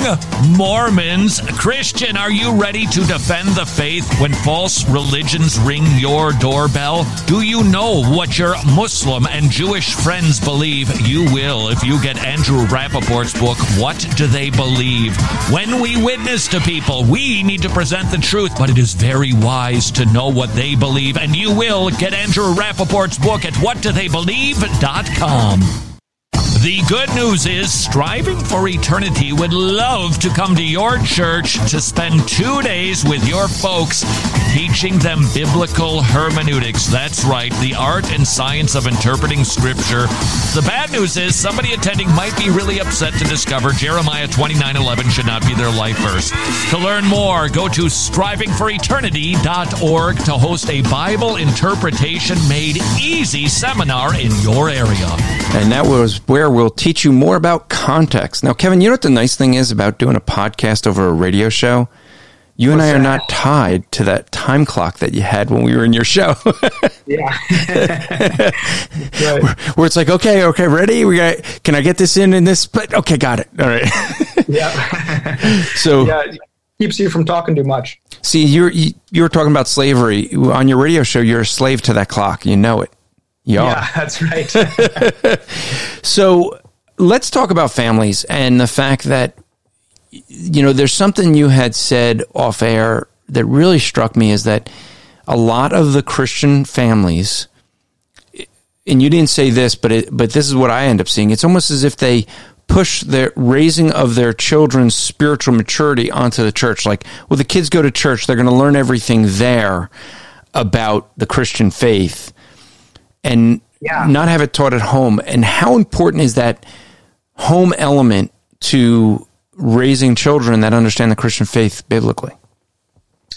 Mormons. 0.56 1.40
Christian, 1.52 2.16
are 2.16 2.32
you 2.32 2.60
ready 2.60 2.86
to 2.86 3.04
defend 3.04 3.50
the 3.50 3.64
faith 3.64 4.12
when 4.20 4.32
false 4.32 4.84
religions 4.88 5.60
ring 5.60 5.84
your 5.96 6.32
doorbell? 6.32 7.06
Do 7.26 7.42
you 7.42 7.62
know 7.62 8.02
what 8.02 8.36
your 8.36 8.56
Muslim 8.74 9.26
and 9.26 9.48
Jewish 9.48 9.94
friends 9.94 10.40
believe? 10.40 10.90
You 11.06 11.32
will 11.32 11.68
if 11.68 11.84
you 11.84 12.02
get 12.02 12.18
Andrew 12.18 12.66
Rappaport's 12.66 13.38
book, 13.38 13.58
What 13.78 14.04
Do 14.16 14.26
They 14.26 14.50
Believe? 14.50 15.16
When 15.52 15.80
we 15.80 16.02
witness 16.02 16.48
to 16.48 16.58
people, 16.58 17.04
we 17.04 17.44
need 17.44 17.62
to 17.62 17.68
present 17.68 18.10
the 18.10 18.18
truth, 18.18 18.58
but 18.58 18.70
it 18.70 18.78
is 18.78 18.92
very 18.92 19.32
wise 19.32 19.92
to 19.92 20.04
know 20.06 20.32
what 20.32 20.52
they 20.54 20.74
believe, 20.74 21.16
and 21.16 21.36
you 21.36 21.54
will 21.54 21.90
get 21.90 22.12
Andrew 22.12 22.52
Rappaport's 22.54 23.18
book 23.18 23.44
at 23.44 23.52
whatdotheybelieve.com. 23.54 25.95
The 26.66 26.82
good 26.88 27.14
news 27.14 27.46
is 27.46 27.72
Striving 27.72 28.40
for 28.40 28.66
Eternity 28.66 29.32
would 29.32 29.52
love 29.52 30.18
to 30.18 30.28
come 30.30 30.56
to 30.56 30.64
your 30.64 30.98
church 30.98 31.60
to 31.70 31.80
spend 31.80 32.26
two 32.26 32.60
days 32.60 33.04
with 33.04 33.24
your 33.28 33.46
folks 33.46 34.04
teaching 34.52 34.98
them 34.98 35.20
biblical 35.32 36.02
hermeneutics. 36.02 36.88
That's 36.88 37.24
right, 37.24 37.52
the 37.60 37.76
art 37.76 38.10
and 38.10 38.26
science 38.26 38.74
of 38.74 38.88
interpreting 38.88 39.44
scripture. 39.44 40.08
The 40.56 40.64
bad 40.66 40.90
news 40.90 41.16
is 41.16 41.36
somebody 41.36 41.72
attending 41.72 42.12
might 42.16 42.36
be 42.36 42.50
really 42.50 42.80
upset 42.80 43.12
to 43.12 43.24
discover 43.24 43.70
Jeremiah 43.70 44.26
29:11 44.26 45.08
should 45.10 45.26
not 45.26 45.46
be 45.46 45.54
their 45.54 45.70
life 45.70 45.98
verse. 45.98 46.32
To 46.70 46.78
learn 46.78 47.04
more, 47.04 47.48
go 47.48 47.68
to 47.68 47.82
strivingforeternity.org 47.82 50.18
to 50.24 50.32
host 50.32 50.68
a 50.68 50.82
Bible 50.82 51.36
interpretation 51.36 52.36
made 52.48 52.82
easy 52.98 53.46
seminar 53.46 54.18
in 54.18 54.32
your 54.40 54.68
area. 54.68 55.16
And 55.54 55.70
that 55.70 55.86
was 55.86 56.20
where 56.26 56.55
we'll 56.56 56.70
teach 56.70 57.04
you 57.04 57.12
more 57.12 57.36
about 57.36 57.68
context. 57.68 58.42
Now, 58.42 58.54
Kevin, 58.54 58.80
you 58.80 58.88
know 58.88 58.94
what 58.94 59.02
the 59.02 59.10
nice 59.10 59.36
thing 59.36 59.54
is 59.54 59.70
about 59.70 59.98
doing 59.98 60.16
a 60.16 60.20
podcast 60.20 60.86
over 60.86 61.06
a 61.06 61.12
radio 61.12 61.48
show? 61.48 61.88
You 62.58 62.72
and 62.72 62.80
I 62.80 62.90
are 62.92 62.98
not 62.98 63.28
tied 63.28 63.90
to 63.92 64.04
that 64.04 64.32
time 64.32 64.64
clock 64.64 65.00
that 65.00 65.12
you 65.12 65.20
had 65.20 65.50
when 65.50 65.62
we 65.62 65.76
were 65.76 65.84
in 65.84 65.92
your 65.92 66.04
show. 66.04 66.34
yeah. 67.06 67.36
where, 69.20 69.56
where, 69.74 69.86
it's 69.86 69.96
like, 69.96 70.08
okay, 70.08 70.42
okay, 70.44 70.66
ready? 70.66 71.04
We 71.04 71.18
got. 71.18 71.36
Can 71.64 71.74
I 71.74 71.82
get 71.82 71.98
this 71.98 72.16
in 72.16 72.32
in 72.32 72.44
this? 72.44 72.66
But 72.66 72.94
okay, 72.94 73.18
got 73.18 73.40
it. 73.40 73.48
All 73.60 73.66
right. 73.66 73.86
yeah. 74.48 75.36
so 75.74 76.06
yeah, 76.06 76.22
keeps 76.78 76.98
you 76.98 77.10
from 77.10 77.26
talking 77.26 77.54
too 77.54 77.64
much. 77.64 78.00
See, 78.22 78.46
you're 78.46 78.70
you, 78.70 78.94
you 79.10 79.20
were 79.20 79.28
talking 79.28 79.50
about 79.50 79.68
slavery 79.68 80.32
on 80.34 80.66
your 80.66 80.78
radio 80.78 81.02
show. 81.02 81.20
You're 81.20 81.40
a 81.40 81.46
slave 81.46 81.82
to 81.82 81.92
that 81.92 82.08
clock. 82.08 82.46
You 82.46 82.56
know 82.56 82.80
it. 82.80 82.90
Yeah, 83.46 83.88
that's 83.94 84.20
right. 84.20 84.50
so 86.02 86.60
let's 86.98 87.30
talk 87.30 87.50
about 87.50 87.70
families 87.70 88.24
and 88.24 88.60
the 88.60 88.66
fact 88.66 89.04
that 89.04 89.38
you 90.10 90.62
know 90.62 90.72
there's 90.72 90.92
something 90.92 91.34
you 91.34 91.48
had 91.48 91.74
said 91.74 92.24
off 92.34 92.62
air 92.62 93.08
that 93.28 93.44
really 93.44 93.78
struck 93.78 94.16
me 94.16 94.30
is 94.30 94.44
that 94.44 94.68
a 95.26 95.36
lot 95.36 95.72
of 95.72 95.92
the 95.92 96.02
Christian 96.02 96.64
families 96.64 97.48
and 98.86 99.02
you 99.02 99.10
didn't 99.10 99.28
say 99.28 99.50
this 99.50 99.74
but 99.74 99.92
it, 99.92 100.08
but 100.10 100.32
this 100.32 100.46
is 100.46 100.54
what 100.54 100.70
I 100.70 100.86
end 100.86 101.00
up 101.00 101.08
seeing. 101.08 101.30
It's 101.30 101.44
almost 101.44 101.70
as 101.70 101.84
if 101.84 101.96
they 101.96 102.26
push 102.66 103.02
the 103.02 103.32
raising 103.36 103.92
of 103.92 104.16
their 104.16 104.32
children's 104.32 104.94
spiritual 104.94 105.54
maturity 105.54 106.10
onto 106.10 106.42
the 106.42 106.52
church. 106.52 106.84
Like 106.84 107.04
well 107.28 107.36
the 107.36 107.44
kids 107.44 107.68
go 107.68 107.82
to 107.82 107.90
church. 107.92 108.26
They're 108.26 108.36
going 108.36 108.48
to 108.48 108.54
learn 108.54 108.74
everything 108.74 109.24
there 109.26 109.90
about 110.54 111.16
the 111.16 111.26
Christian 111.26 111.70
faith 111.70 112.32
and 113.26 113.60
yeah. 113.80 114.06
not 114.06 114.28
have 114.28 114.40
it 114.40 114.52
taught 114.52 114.72
at 114.72 114.80
home 114.80 115.20
and 115.26 115.44
how 115.44 115.76
important 115.76 116.22
is 116.22 116.34
that 116.34 116.64
home 117.34 117.74
element 117.76 118.32
to 118.60 119.26
raising 119.54 120.14
children 120.14 120.60
that 120.60 120.72
understand 120.72 121.10
the 121.10 121.16
Christian 121.16 121.46
faith 121.46 121.82
biblically? 121.88 122.32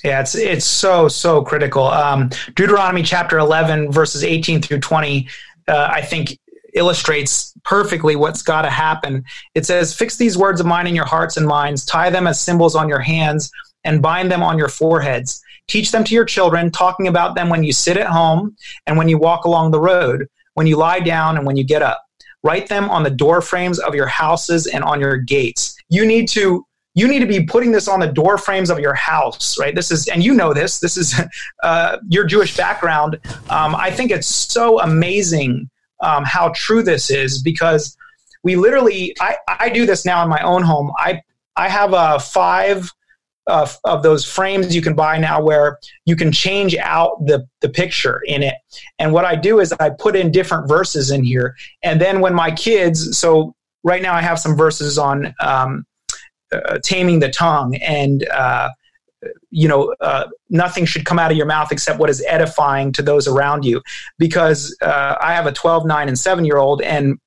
Yeah, 0.03 0.21
it's 0.21 0.33
it's 0.35 0.65
so 0.65 1.09
so 1.09 1.41
critical. 1.41 1.83
Um, 1.83 2.29
Deuteronomy 2.55 3.03
chapter 3.03 3.37
eleven, 3.37 3.91
verses 3.91 4.23
eighteen 4.23 4.61
through 4.61 4.79
twenty, 4.79 5.27
uh, 5.67 5.89
I 5.91 6.01
think 6.01 6.39
illustrates 6.73 7.53
perfectly 7.65 8.15
what's 8.15 8.41
got 8.41 8.61
to 8.61 8.69
happen. 8.69 9.25
It 9.55 9.65
says, 9.65 9.93
"Fix 9.93 10.15
these 10.15 10.37
words 10.37 10.61
of 10.61 10.67
mine 10.67 10.87
in 10.87 10.95
your 10.95 11.05
hearts 11.05 11.35
and 11.35 11.45
minds, 11.45 11.85
tie 11.85 12.09
them 12.09 12.27
as 12.27 12.39
symbols 12.39 12.75
on 12.75 12.87
your 12.87 12.99
hands, 12.99 13.51
and 13.83 14.01
bind 14.01 14.31
them 14.31 14.41
on 14.41 14.57
your 14.57 14.69
foreheads. 14.69 15.41
Teach 15.69 15.91
them 15.91 16.03
to 16.03 16.13
your 16.13 16.25
children, 16.25 16.71
talking 16.71 17.07
about 17.07 17.35
them 17.35 17.49
when 17.49 17.63
you 17.63 17.71
sit 17.71 17.95
at 17.95 18.07
home 18.07 18.55
and 18.85 18.97
when 18.97 19.07
you 19.07 19.17
walk 19.17 19.45
along 19.45 19.71
the 19.71 19.79
road, 19.79 20.27
when 20.55 20.67
you 20.67 20.75
lie 20.75 20.99
down 20.99 21.37
and 21.37 21.45
when 21.45 21.55
you 21.55 21.63
get 21.63 21.81
up." 21.81 22.03
Write 22.41 22.69
them 22.69 22.89
on 22.89 23.03
the 23.03 23.09
door 23.09 23.41
frames 23.41 23.79
of 23.79 23.95
your 23.95 24.07
houses 24.07 24.65
and 24.65 24.83
on 24.83 25.01
your 25.01 25.17
gates. 25.17 25.75
You 25.89 26.05
need 26.05 26.29
to 26.29 26.65
you 26.95 27.07
need 27.07 27.19
to 27.19 27.25
be 27.25 27.43
putting 27.43 27.71
this 27.71 27.87
on 27.87 27.99
the 27.99 28.07
door 28.07 28.37
frames 28.37 28.69
of 28.69 28.79
your 28.79 28.93
house, 28.93 29.57
right? 29.59 29.75
This 29.75 29.91
is, 29.91 30.07
and 30.07 30.23
you 30.23 30.33
know 30.33 30.53
this. 30.53 30.79
This 30.79 30.97
is 30.97 31.19
uh, 31.63 31.97
your 32.09 32.25
Jewish 32.25 32.57
background. 32.57 33.19
Um, 33.49 33.75
I 33.75 33.91
think 33.91 34.11
it's 34.11 34.27
so 34.27 34.81
amazing 34.81 35.69
um, 36.01 36.23
how 36.25 36.51
true 36.55 36.81
this 36.83 37.09
is 37.09 37.41
because 37.41 37.95
we 38.43 38.55
literally. 38.55 39.15
I, 39.19 39.35
I 39.47 39.69
do 39.69 39.85
this 39.85 40.05
now 40.05 40.23
in 40.23 40.29
my 40.29 40.41
own 40.41 40.63
home. 40.63 40.91
I 40.97 41.21
I 41.55 41.69
have 41.69 41.93
a 41.93 42.19
five 42.19 42.91
of, 43.49 43.77
of 43.83 44.03
those 44.03 44.23
frames 44.23 44.75
you 44.75 44.81
can 44.81 44.93
buy 44.93 45.17
now 45.17 45.41
where 45.41 45.79
you 46.05 46.15
can 46.15 46.31
change 46.31 46.75
out 46.77 47.25
the, 47.25 47.45
the 47.61 47.69
picture 47.69 48.21
in 48.25 48.43
it. 48.43 48.55
And 48.99 49.11
what 49.13 49.25
I 49.25 49.35
do 49.35 49.59
is 49.59 49.73
I 49.73 49.89
put 49.89 50.15
in 50.15 50.31
different 50.31 50.67
verses 50.67 51.11
in 51.11 51.23
here. 51.23 51.55
And 51.83 51.99
then 51.99 52.21
when 52.21 52.33
my 52.33 52.51
kids, 52.51 53.17
so 53.17 53.55
right 53.83 54.01
now 54.01 54.13
I 54.13 54.21
have 54.21 54.39
some 54.39 54.55
verses 54.55 54.97
on 54.97 55.33
um, 55.39 55.85
uh, 56.51 56.79
taming 56.83 57.19
the 57.19 57.29
tongue 57.29 57.75
and, 57.75 58.27
uh, 58.29 58.69
you 59.49 59.67
know, 59.67 59.93
uh, 59.99 60.27
nothing 60.49 60.85
should 60.85 61.05
come 61.05 61.19
out 61.19 61.31
of 61.31 61.35
your 61.35 61.45
mouth 61.45 61.71
except 61.71 61.99
what 61.99 62.09
is 62.09 62.23
edifying 62.27 62.91
to 62.93 63.01
those 63.01 63.27
around 63.27 63.65
you. 63.65 63.81
Because 64.17 64.75
uh, 64.81 65.15
I 65.19 65.33
have 65.33 65.45
a 65.45 65.51
12, 65.51 65.85
9, 65.85 66.07
and 66.07 66.17
7 66.17 66.45
year 66.45 66.57
old, 66.57 66.81
and 66.81 67.19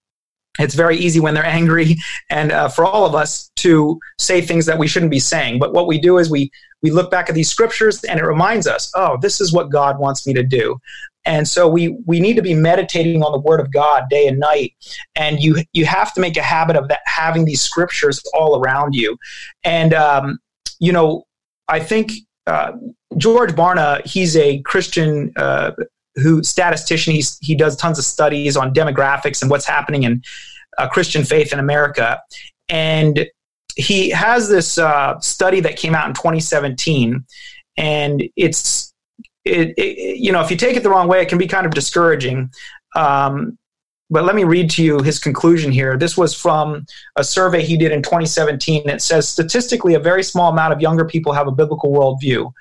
it's 0.58 0.74
very 0.74 0.96
easy 0.96 1.20
when 1.20 1.34
they're 1.34 1.44
angry 1.44 1.96
and 2.30 2.52
uh, 2.52 2.68
for 2.68 2.84
all 2.84 3.06
of 3.06 3.14
us 3.14 3.50
to 3.56 3.98
say 4.18 4.40
things 4.40 4.66
that 4.66 4.78
we 4.78 4.86
shouldn't 4.86 5.10
be 5.10 5.20
saying. 5.20 5.58
But 5.58 5.72
what 5.72 5.86
we 5.86 5.98
do 5.98 6.18
is 6.18 6.30
we 6.30 6.50
we 6.82 6.90
look 6.90 7.10
back 7.10 7.28
at 7.28 7.34
these 7.34 7.48
scriptures 7.48 8.02
and 8.04 8.18
it 8.18 8.24
reminds 8.24 8.66
us 8.66 8.90
oh 8.96 9.16
this 9.22 9.40
is 9.40 9.52
what 9.52 9.70
god 9.70 9.98
wants 9.98 10.26
me 10.26 10.34
to 10.34 10.42
do. 10.42 10.78
And 11.24 11.46
so 11.46 11.68
we 11.68 11.96
we 12.06 12.18
need 12.18 12.34
to 12.36 12.42
be 12.42 12.54
meditating 12.54 13.22
on 13.22 13.32
the 13.32 13.38
word 13.38 13.60
of 13.60 13.72
god 13.72 14.04
day 14.10 14.26
and 14.26 14.38
night. 14.38 14.74
And 15.14 15.40
you 15.40 15.62
you 15.72 15.86
have 15.86 16.12
to 16.14 16.20
make 16.20 16.36
a 16.36 16.42
habit 16.42 16.76
of 16.76 16.88
that 16.88 17.00
having 17.06 17.44
these 17.44 17.62
scriptures 17.62 18.20
all 18.34 18.60
around 18.60 18.94
you. 18.94 19.16
And 19.64 19.94
um, 19.94 20.38
you 20.82 20.92
know 20.92 21.24
i 21.68 21.78
think 21.78 22.12
uh, 22.46 22.72
george 23.16 23.52
barna 23.52 24.04
he's 24.04 24.36
a 24.36 24.60
christian 24.62 25.32
uh, 25.36 25.70
who 26.16 26.42
statistician. 26.42 27.14
He's, 27.14 27.38
he 27.40 27.54
does 27.54 27.76
tons 27.76 27.98
of 27.98 28.04
studies 28.04 28.56
on 28.56 28.74
demographics 28.74 29.42
and 29.42 29.50
what's 29.50 29.66
happening 29.66 30.02
in 30.02 30.22
uh, 30.78 30.88
Christian 30.88 31.24
faith 31.24 31.52
in 31.52 31.58
America. 31.58 32.20
And 32.68 33.26
he 33.76 34.10
has 34.10 34.48
this 34.48 34.78
uh, 34.78 35.18
study 35.20 35.60
that 35.60 35.76
came 35.76 35.94
out 35.94 36.08
in 36.08 36.14
2017, 36.14 37.24
and 37.76 38.22
it's 38.36 38.92
it, 39.44 39.74
it, 39.76 40.18
you 40.18 40.30
know 40.30 40.40
if 40.40 40.50
you 40.50 40.56
take 40.56 40.76
it 40.76 40.82
the 40.82 40.90
wrong 40.90 41.08
way, 41.08 41.22
it 41.22 41.28
can 41.28 41.38
be 41.38 41.46
kind 41.46 41.66
of 41.66 41.72
discouraging. 41.72 42.50
Um, 42.94 43.58
but 44.10 44.24
let 44.24 44.34
me 44.34 44.44
read 44.44 44.68
to 44.72 44.84
you 44.84 45.00
his 45.00 45.18
conclusion 45.18 45.72
here. 45.72 45.96
This 45.96 46.18
was 46.18 46.34
from 46.34 46.84
a 47.16 47.24
survey 47.24 47.64
he 47.64 47.78
did 47.78 47.92
in 47.92 48.02
2017. 48.02 48.86
It 48.88 49.00
says 49.00 49.26
statistically, 49.26 49.94
a 49.94 49.98
very 49.98 50.22
small 50.22 50.52
amount 50.52 50.74
of 50.74 50.82
younger 50.82 51.06
people 51.06 51.32
have 51.32 51.48
a 51.48 51.52
biblical 51.52 51.90
worldview 51.90 52.52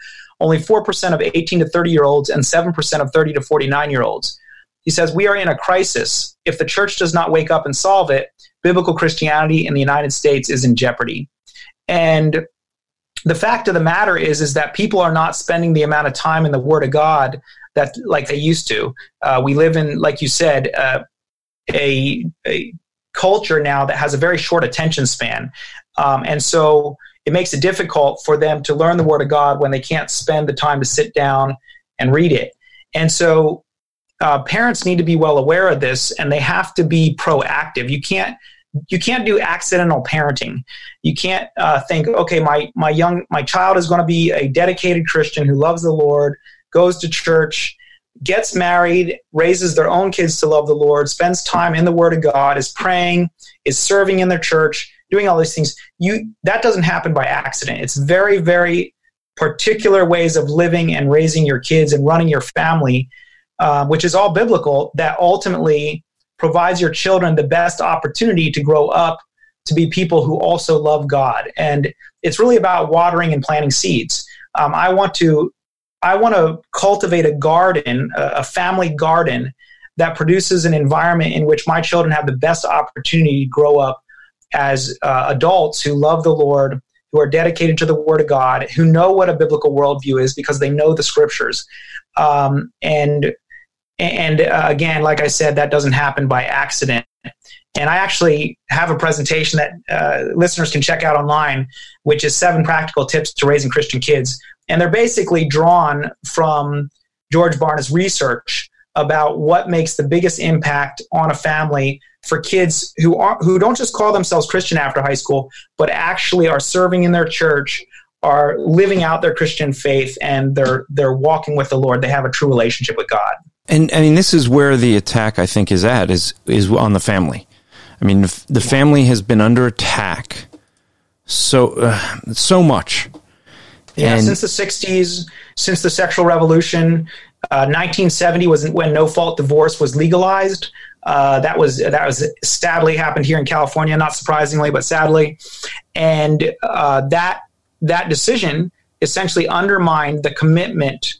only 0.42 0.58
4% 0.58 1.14
of 1.14 1.22
18 1.22 1.60
to 1.60 1.66
30 1.66 1.92
year 1.92 2.04
olds 2.04 2.30
and 2.30 2.44
7% 2.44 3.00
of 3.00 3.12
30 3.12 3.34
to 3.34 3.42
49 3.42 3.92
year 3.92 4.02
olds. 4.02 4.40
He 4.82 4.92
says, 4.92 5.14
We 5.14 5.28
are 5.28 5.36
in 5.36 5.48
a 5.48 5.58
crisis. 5.58 6.36
If 6.46 6.58
the 6.58 6.66
church 6.66 6.98
does 6.98 7.14
not 7.14 7.32
wake 7.32 7.52
up 7.52 7.66
and 7.66 7.76
solve 7.76 8.10
it, 8.10 8.30
biblical 8.64 8.96
Christianity 8.96 9.66
in 9.66 9.74
the 9.74 9.80
United 9.80 10.12
States 10.12 10.50
is 10.50 10.66
in 10.66 10.76
jeopardy. 10.76 11.30
And 11.88 12.46
the 13.26 13.36
fact 13.36 13.68
of 13.68 13.74
the 13.74 13.80
matter 13.80 14.18
is, 14.18 14.42
is 14.42 14.54
that 14.56 14.74
people 14.74 15.00
are 15.00 15.14
not 15.14 15.36
spending 15.36 15.74
the 15.74 15.84
amount 15.84 16.08
of 16.08 16.14
time 16.14 16.46
in 16.46 16.52
the 16.52 16.60
Word 16.60 16.84
of 16.84 16.90
God 16.90 17.40
that 17.76 17.96
like 18.06 18.28
they 18.28 18.36
used 18.36 18.68
to. 18.70 18.94
Uh, 19.22 19.42
we 19.44 19.54
live 19.54 19.78
in, 19.78 20.00
like 20.00 20.22
you 20.22 20.28
said, 20.28 20.74
uh, 20.76 21.04
a, 21.74 22.26
a 22.48 22.74
culture 23.14 23.62
now 23.62 23.86
that 23.86 23.98
has 23.98 24.14
a 24.14 24.18
very 24.18 24.38
short 24.38 24.64
attention 24.64 25.06
span. 25.06 25.52
Um, 25.98 26.24
and 26.26 26.42
so 26.42 26.98
it 27.26 27.34
makes 27.34 27.54
it 27.54 27.62
difficult 27.62 28.22
for 28.26 28.38
them 28.38 28.64
to 28.64 28.76
learn 28.76 28.98
the 28.98 29.04
Word 29.04 29.22
of 29.22 29.30
God 29.30 29.60
when 29.60 29.72
they 29.72 29.80
can't 29.80 30.10
spend 30.10 30.48
the 30.50 30.54
time 30.54 30.80
to 30.80 30.86
sit 30.86 31.14
down 31.14 31.56
and 32.00 32.14
read 32.14 32.32
it. 32.32 32.54
And 32.94 33.12
so 33.12 33.64
uh, 34.22 34.44
parents 34.44 34.86
need 34.86 34.98
to 34.98 35.04
be 35.04 35.16
well 35.16 35.38
aware 35.38 35.70
of 35.70 35.80
this 35.80 36.12
and 36.12 36.32
they 36.32 36.40
have 36.40 36.74
to 36.76 36.84
be 36.84 37.16
proactive. 37.16 37.90
You 37.90 38.02
can't 38.02 38.38
you 38.88 39.00
can't 39.00 39.26
do 39.26 39.38
accidental 39.40 40.02
parenting. 40.02 40.64
You 41.04 41.14
can't 41.14 41.50
uh, 41.58 41.82
think, 41.82 42.08
okay, 42.08 42.40
my 42.40 42.72
my 42.76 42.90
young 42.90 43.26
my 43.30 43.44
child 43.44 43.78
is 43.78 43.88
going 43.88 44.00
to 44.00 44.06
be 44.06 44.32
a 44.32 44.48
dedicated 44.48 45.08
Christian 45.08 45.48
who 45.48 45.56
loves 45.56 45.82
the 45.82 45.92
Lord, 45.92 46.38
goes 46.72 46.98
to 47.00 47.10
church, 47.10 47.76
gets 48.24 48.56
married, 48.56 49.20
raises 49.34 49.76
their 49.76 49.90
own 49.90 50.12
kids 50.12 50.40
to 50.40 50.48
love 50.48 50.68
the 50.68 50.74
Lord, 50.74 51.10
spends 51.10 51.44
time 51.44 51.76
in 51.76 51.86
the 51.86 51.92
Word 51.92 52.14
of 52.14 52.22
God, 52.22 52.58
is 52.58 52.70
praying, 52.70 53.30
is 53.66 53.78
serving 53.78 54.20
in 54.20 54.30
their 54.30 54.40
church, 54.40 54.94
doing 55.12 55.28
all 55.28 55.38
these 55.38 55.54
things. 55.54 55.76
You 56.00 56.34
that 56.44 56.62
doesn't 56.62 56.84
happen 56.84 57.14
by 57.14 57.26
accident. 57.26 57.82
It's 57.82 57.98
very, 57.98 58.40
very 58.40 58.96
particular 59.36 60.06
ways 60.06 60.36
of 60.36 60.50
living 60.50 60.96
and 60.96 61.12
raising 61.12 61.46
your 61.46 61.60
kids 61.60 61.94
and 61.94 62.06
running 62.06 62.28
your 62.28 62.42
family, 62.42 63.10
uh, 63.60 63.86
which 63.86 64.04
is 64.04 64.16
all 64.16 64.34
biblical, 64.34 64.92
that 64.96 65.20
ultimately 65.20 66.04
provides 66.40 66.82
your 66.82 66.90
children 66.90 67.36
the 67.36 67.44
best 67.44 67.82
opportunity 67.82 68.50
to 68.52 68.64
grow 68.64 68.88
up 68.88 69.20
to 69.66 69.74
be 69.74 69.88
people 69.88 70.26
who 70.26 70.40
also 70.40 70.78
love 70.78 71.08
God. 71.08 71.52
And 71.56 71.94
it's 72.24 72.40
really 72.40 72.58
about 72.58 72.90
watering 72.90 73.32
and 73.32 73.44
planting 73.44 73.72
seeds. 73.72 74.28
Um, 74.58 74.74
I 74.74 74.92
want 74.92 75.14
to 75.16 75.54
I 76.02 76.16
want 76.16 76.34
to 76.34 76.60
cultivate 76.74 77.26
a 77.28 77.32
garden, 77.32 78.10
a 78.16 78.44
family 78.44 78.90
garden 78.90 79.54
that 79.98 80.16
produces 80.16 80.66
an 80.66 80.74
environment 80.74 81.34
in 81.34 81.46
which 81.46 81.68
my 81.68 81.80
children 81.80 82.12
have 82.12 82.26
the 82.26 82.38
best 82.38 82.66
opportunity 82.66 83.46
to 83.46 83.50
grow 83.50 83.78
up 83.78 84.02
as 84.54 84.98
uh, 85.02 85.26
adults 85.30 85.82
who 85.82 85.94
love 85.94 86.24
the 86.24 86.34
Lord, 86.34 86.82
who 87.12 87.20
are 87.20 87.28
dedicated 87.28 87.78
to 87.80 87.86
the 87.86 87.96
Word 87.96 88.22
of 88.22 88.28
God, 88.28 88.70
who 88.72 88.86
know 88.86 89.12
what 89.12 89.30
a 89.30 89.36
biblical 89.36 89.74
worldview 89.74 90.22
is 90.22 90.34
because 90.34 90.60
they 90.60 90.70
know 90.70 90.94
the 90.94 91.04
Scriptures. 91.04 91.66
Um, 92.18 92.72
and 92.82 93.34
and 94.00 94.42
uh, 94.42 94.66
again, 94.66 95.04
like 95.04 95.22
I 95.22 95.28
said, 95.28 95.56
that 95.56 95.70
doesn't 95.70 95.92
happen 95.92 96.28
by 96.28 96.44
accident. 96.44 97.06
And 97.78 97.90
I 97.90 97.98
actually 97.98 98.58
have 98.70 98.90
a 98.90 98.98
presentation 98.98 99.58
that 99.58 99.74
uh, 99.90 100.34
listeners 100.36 100.72
can 100.72 100.82
check 100.82 101.04
out 101.04 101.16
online, 101.16 101.68
which 102.04 102.24
is 102.24 102.36
seven 102.36 102.64
practical 102.64 103.06
tips 103.06 103.32
to 103.36 103.46
raising 103.46 103.70
Christian 103.70 104.02
kids. 104.02 104.42
And 104.68 104.82
they're 104.82 104.90
basically 104.90 105.46
drawn 105.46 106.10
from 106.26 106.90
George 107.32 107.60
Barna's 107.60 107.92
research 107.92 108.70
about 108.96 109.40
what 109.40 109.70
makes 109.70 109.96
the 109.96 110.08
biggest 110.08 110.40
impact 110.40 111.02
on 111.14 111.32
a 111.32 111.36
family 111.36 112.02
for 112.24 112.40
kids 112.40 112.94
who 112.98 113.16
are 113.18 113.38
who 113.40 113.60
don't 113.60 113.78
just 113.78 113.94
call 113.94 114.14
themselves 114.14 114.48
Christian 114.48 114.78
after 114.78 115.02
high 115.02 115.16
school, 115.16 115.50
but 115.78 115.90
actually 115.90 116.48
are 116.48 116.60
serving 116.60 117.04
in 117.04 117.12
their 117.12 117.26
church, 117.26 117.84
are 118.24 118.58
living 118.60 119.04
out 119.04 119.22
their 119.22 119.34
Christian 119.34 119.74
faith, 119.74 120.18
and 120.22 120.56
they're 120.56 120.86
they're 120.90 121.14
walking 121.14 121.56
with 121.56 121.70
the 121.70 121.78
Lord. 121.78 122.02
They 122.02 122.10
have 122.10 122.26
a 122.26 122.30
true 122.30 122.48
relationship 122.48 122.98
with 122.98 123.10
God. 123.10 123.34
And 123.68 123.92
I 123.94 124.02
mean, 124.02 124.16
this 124.16 124.34
is 124.34 124.50
where 124.50 124.78
the 124.78 124.96
attack 124.96 125.40
I 125.40 125.46
think 125.46 125.72
is 125.72 125.84
at 125.84 126.12
is 126.12 126.34
is 126.46 126.70
on 126.70 126.94
the 126.94 127.00
family. 127.00 127.48
I 128.02 128.06
mean, 128.06 128.22
the 128.22 128.62
family 128.62 129.06
has 129.06 129.22
been 129.22 129.42
under 129.42 129.68
attack 129.68 130.48
so 131.26 131.74
uh, 131.74 132.20
so 132.34 132.62
much. 132.62 133.10
Yeah, 133.96 134.16
and 134.16 134.24
since 134.24 134.42
the 134.42 134.48
'60s, 134.48 135.26
since 135.56 135.82
the 135.82 135.90
sexual 135.90 136.26
revolution, 136.26 137.08
uh, 137.50 137.66
1970 137.68 138.48
was 138.48 138.70
when 138.70 138.94
no 138.94 139.08
fault 139.08 139.38
divorce 139.38 139.80
was 139.80 139.96
legalized. 139.96 140.72
Uh, 141.04 141.40
that 141.40 141.58
was 141.58 141.78
that 141.78 142.06
was 142.06 142.30
sadly 142.44 142.96
happened 142.96 143.26
here 143.26 143.40
in 143.40 143.46
California, 143.46 143.98
not 143.98 144.14
surprisingly, 144.14 144.70
but 144.70 144.84
sadly, 144.84 145.40
and 145.96 146.54
uh, 146.62 147.02
that 147.10 147.42
that 147.82 148.08
decision 148.08 148.72
essentially 149.02 149.48
undermined 149.48 150.22
the 150.22 150.32
commitment 150.32 151.16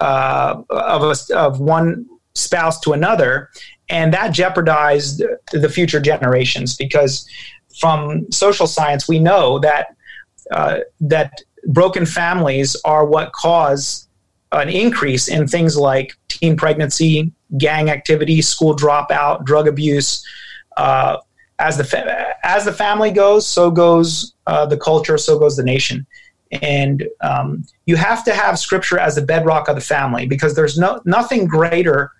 uh, 0.00 0.60
of 0.70 1.02
a, 1.02 1.36
of 1.36 1.60
one 1.60 2.06
spouse 2.34 2.80
to 2.80 2.92
another, 2.92 3.50
and 3.88 4.12
that 4.12 4.32
jeopardized 4.32 5.22
the 5.52 5.68
future 5.68 6.00
generations 6.00 6.74
because 6.74 7.28
from 7.78 8.30
social 8.32 8.66
science 8.66 9.06
we 9.06 9.20
know 9.20 9.60
that 9.60 9.94
uh, 10.50 10.78
that 11.00 11.40
broken 11.66 12.04
families 12.04 12.76
are 12.84 13.04
what 13.04 13.32
cause 13.32 14.08
an 14.52 14.68
increase 14.68 15.28
in 15.28 15.46
things 15.46 15.76
like 15.76 16.16
teen 16.28 16.56
pregnancy, 16.56 17.32
gang 17.58 17.90
activity, 17.90 18.42
school 18.42 18.74
dropout, 18.74 19.44
drug 19.44 19.68
abuse. 19.68 20.24
Uh, 20.76 21.18
as 21.58 21.76
the 21.76 22.34
as 22.42 22.64
the 22.64 22.72
family 22.72 23.10
goes, 23.10 23.46
so 23.46 23.70
goes 23.70 24.34
uh, 24.46 24.64
the 24.64 24.78
culture, 24.78 25.18
so 25.18 25.38
goes 25.38 25.56
the 25.56 25.62
nation. 25.62 26.06
And 26.62 27.06
um, 27.20 27.64
you 27.86 27.96
have 27.96 28.24
to 28.24 28.34
have 28.34 28.58
scripture 28.58 28.98
as 28.98 29.14
the 29.14 29.22
bedrock 29.22 29.68
of 29.68 29.74
the 29.74 29.80
family 29.80 30.26
because 30.26 30.54
there's 30.54 30.78
no 30.78 31.00
nothing 31.04 31.46
greater 31.46 32.10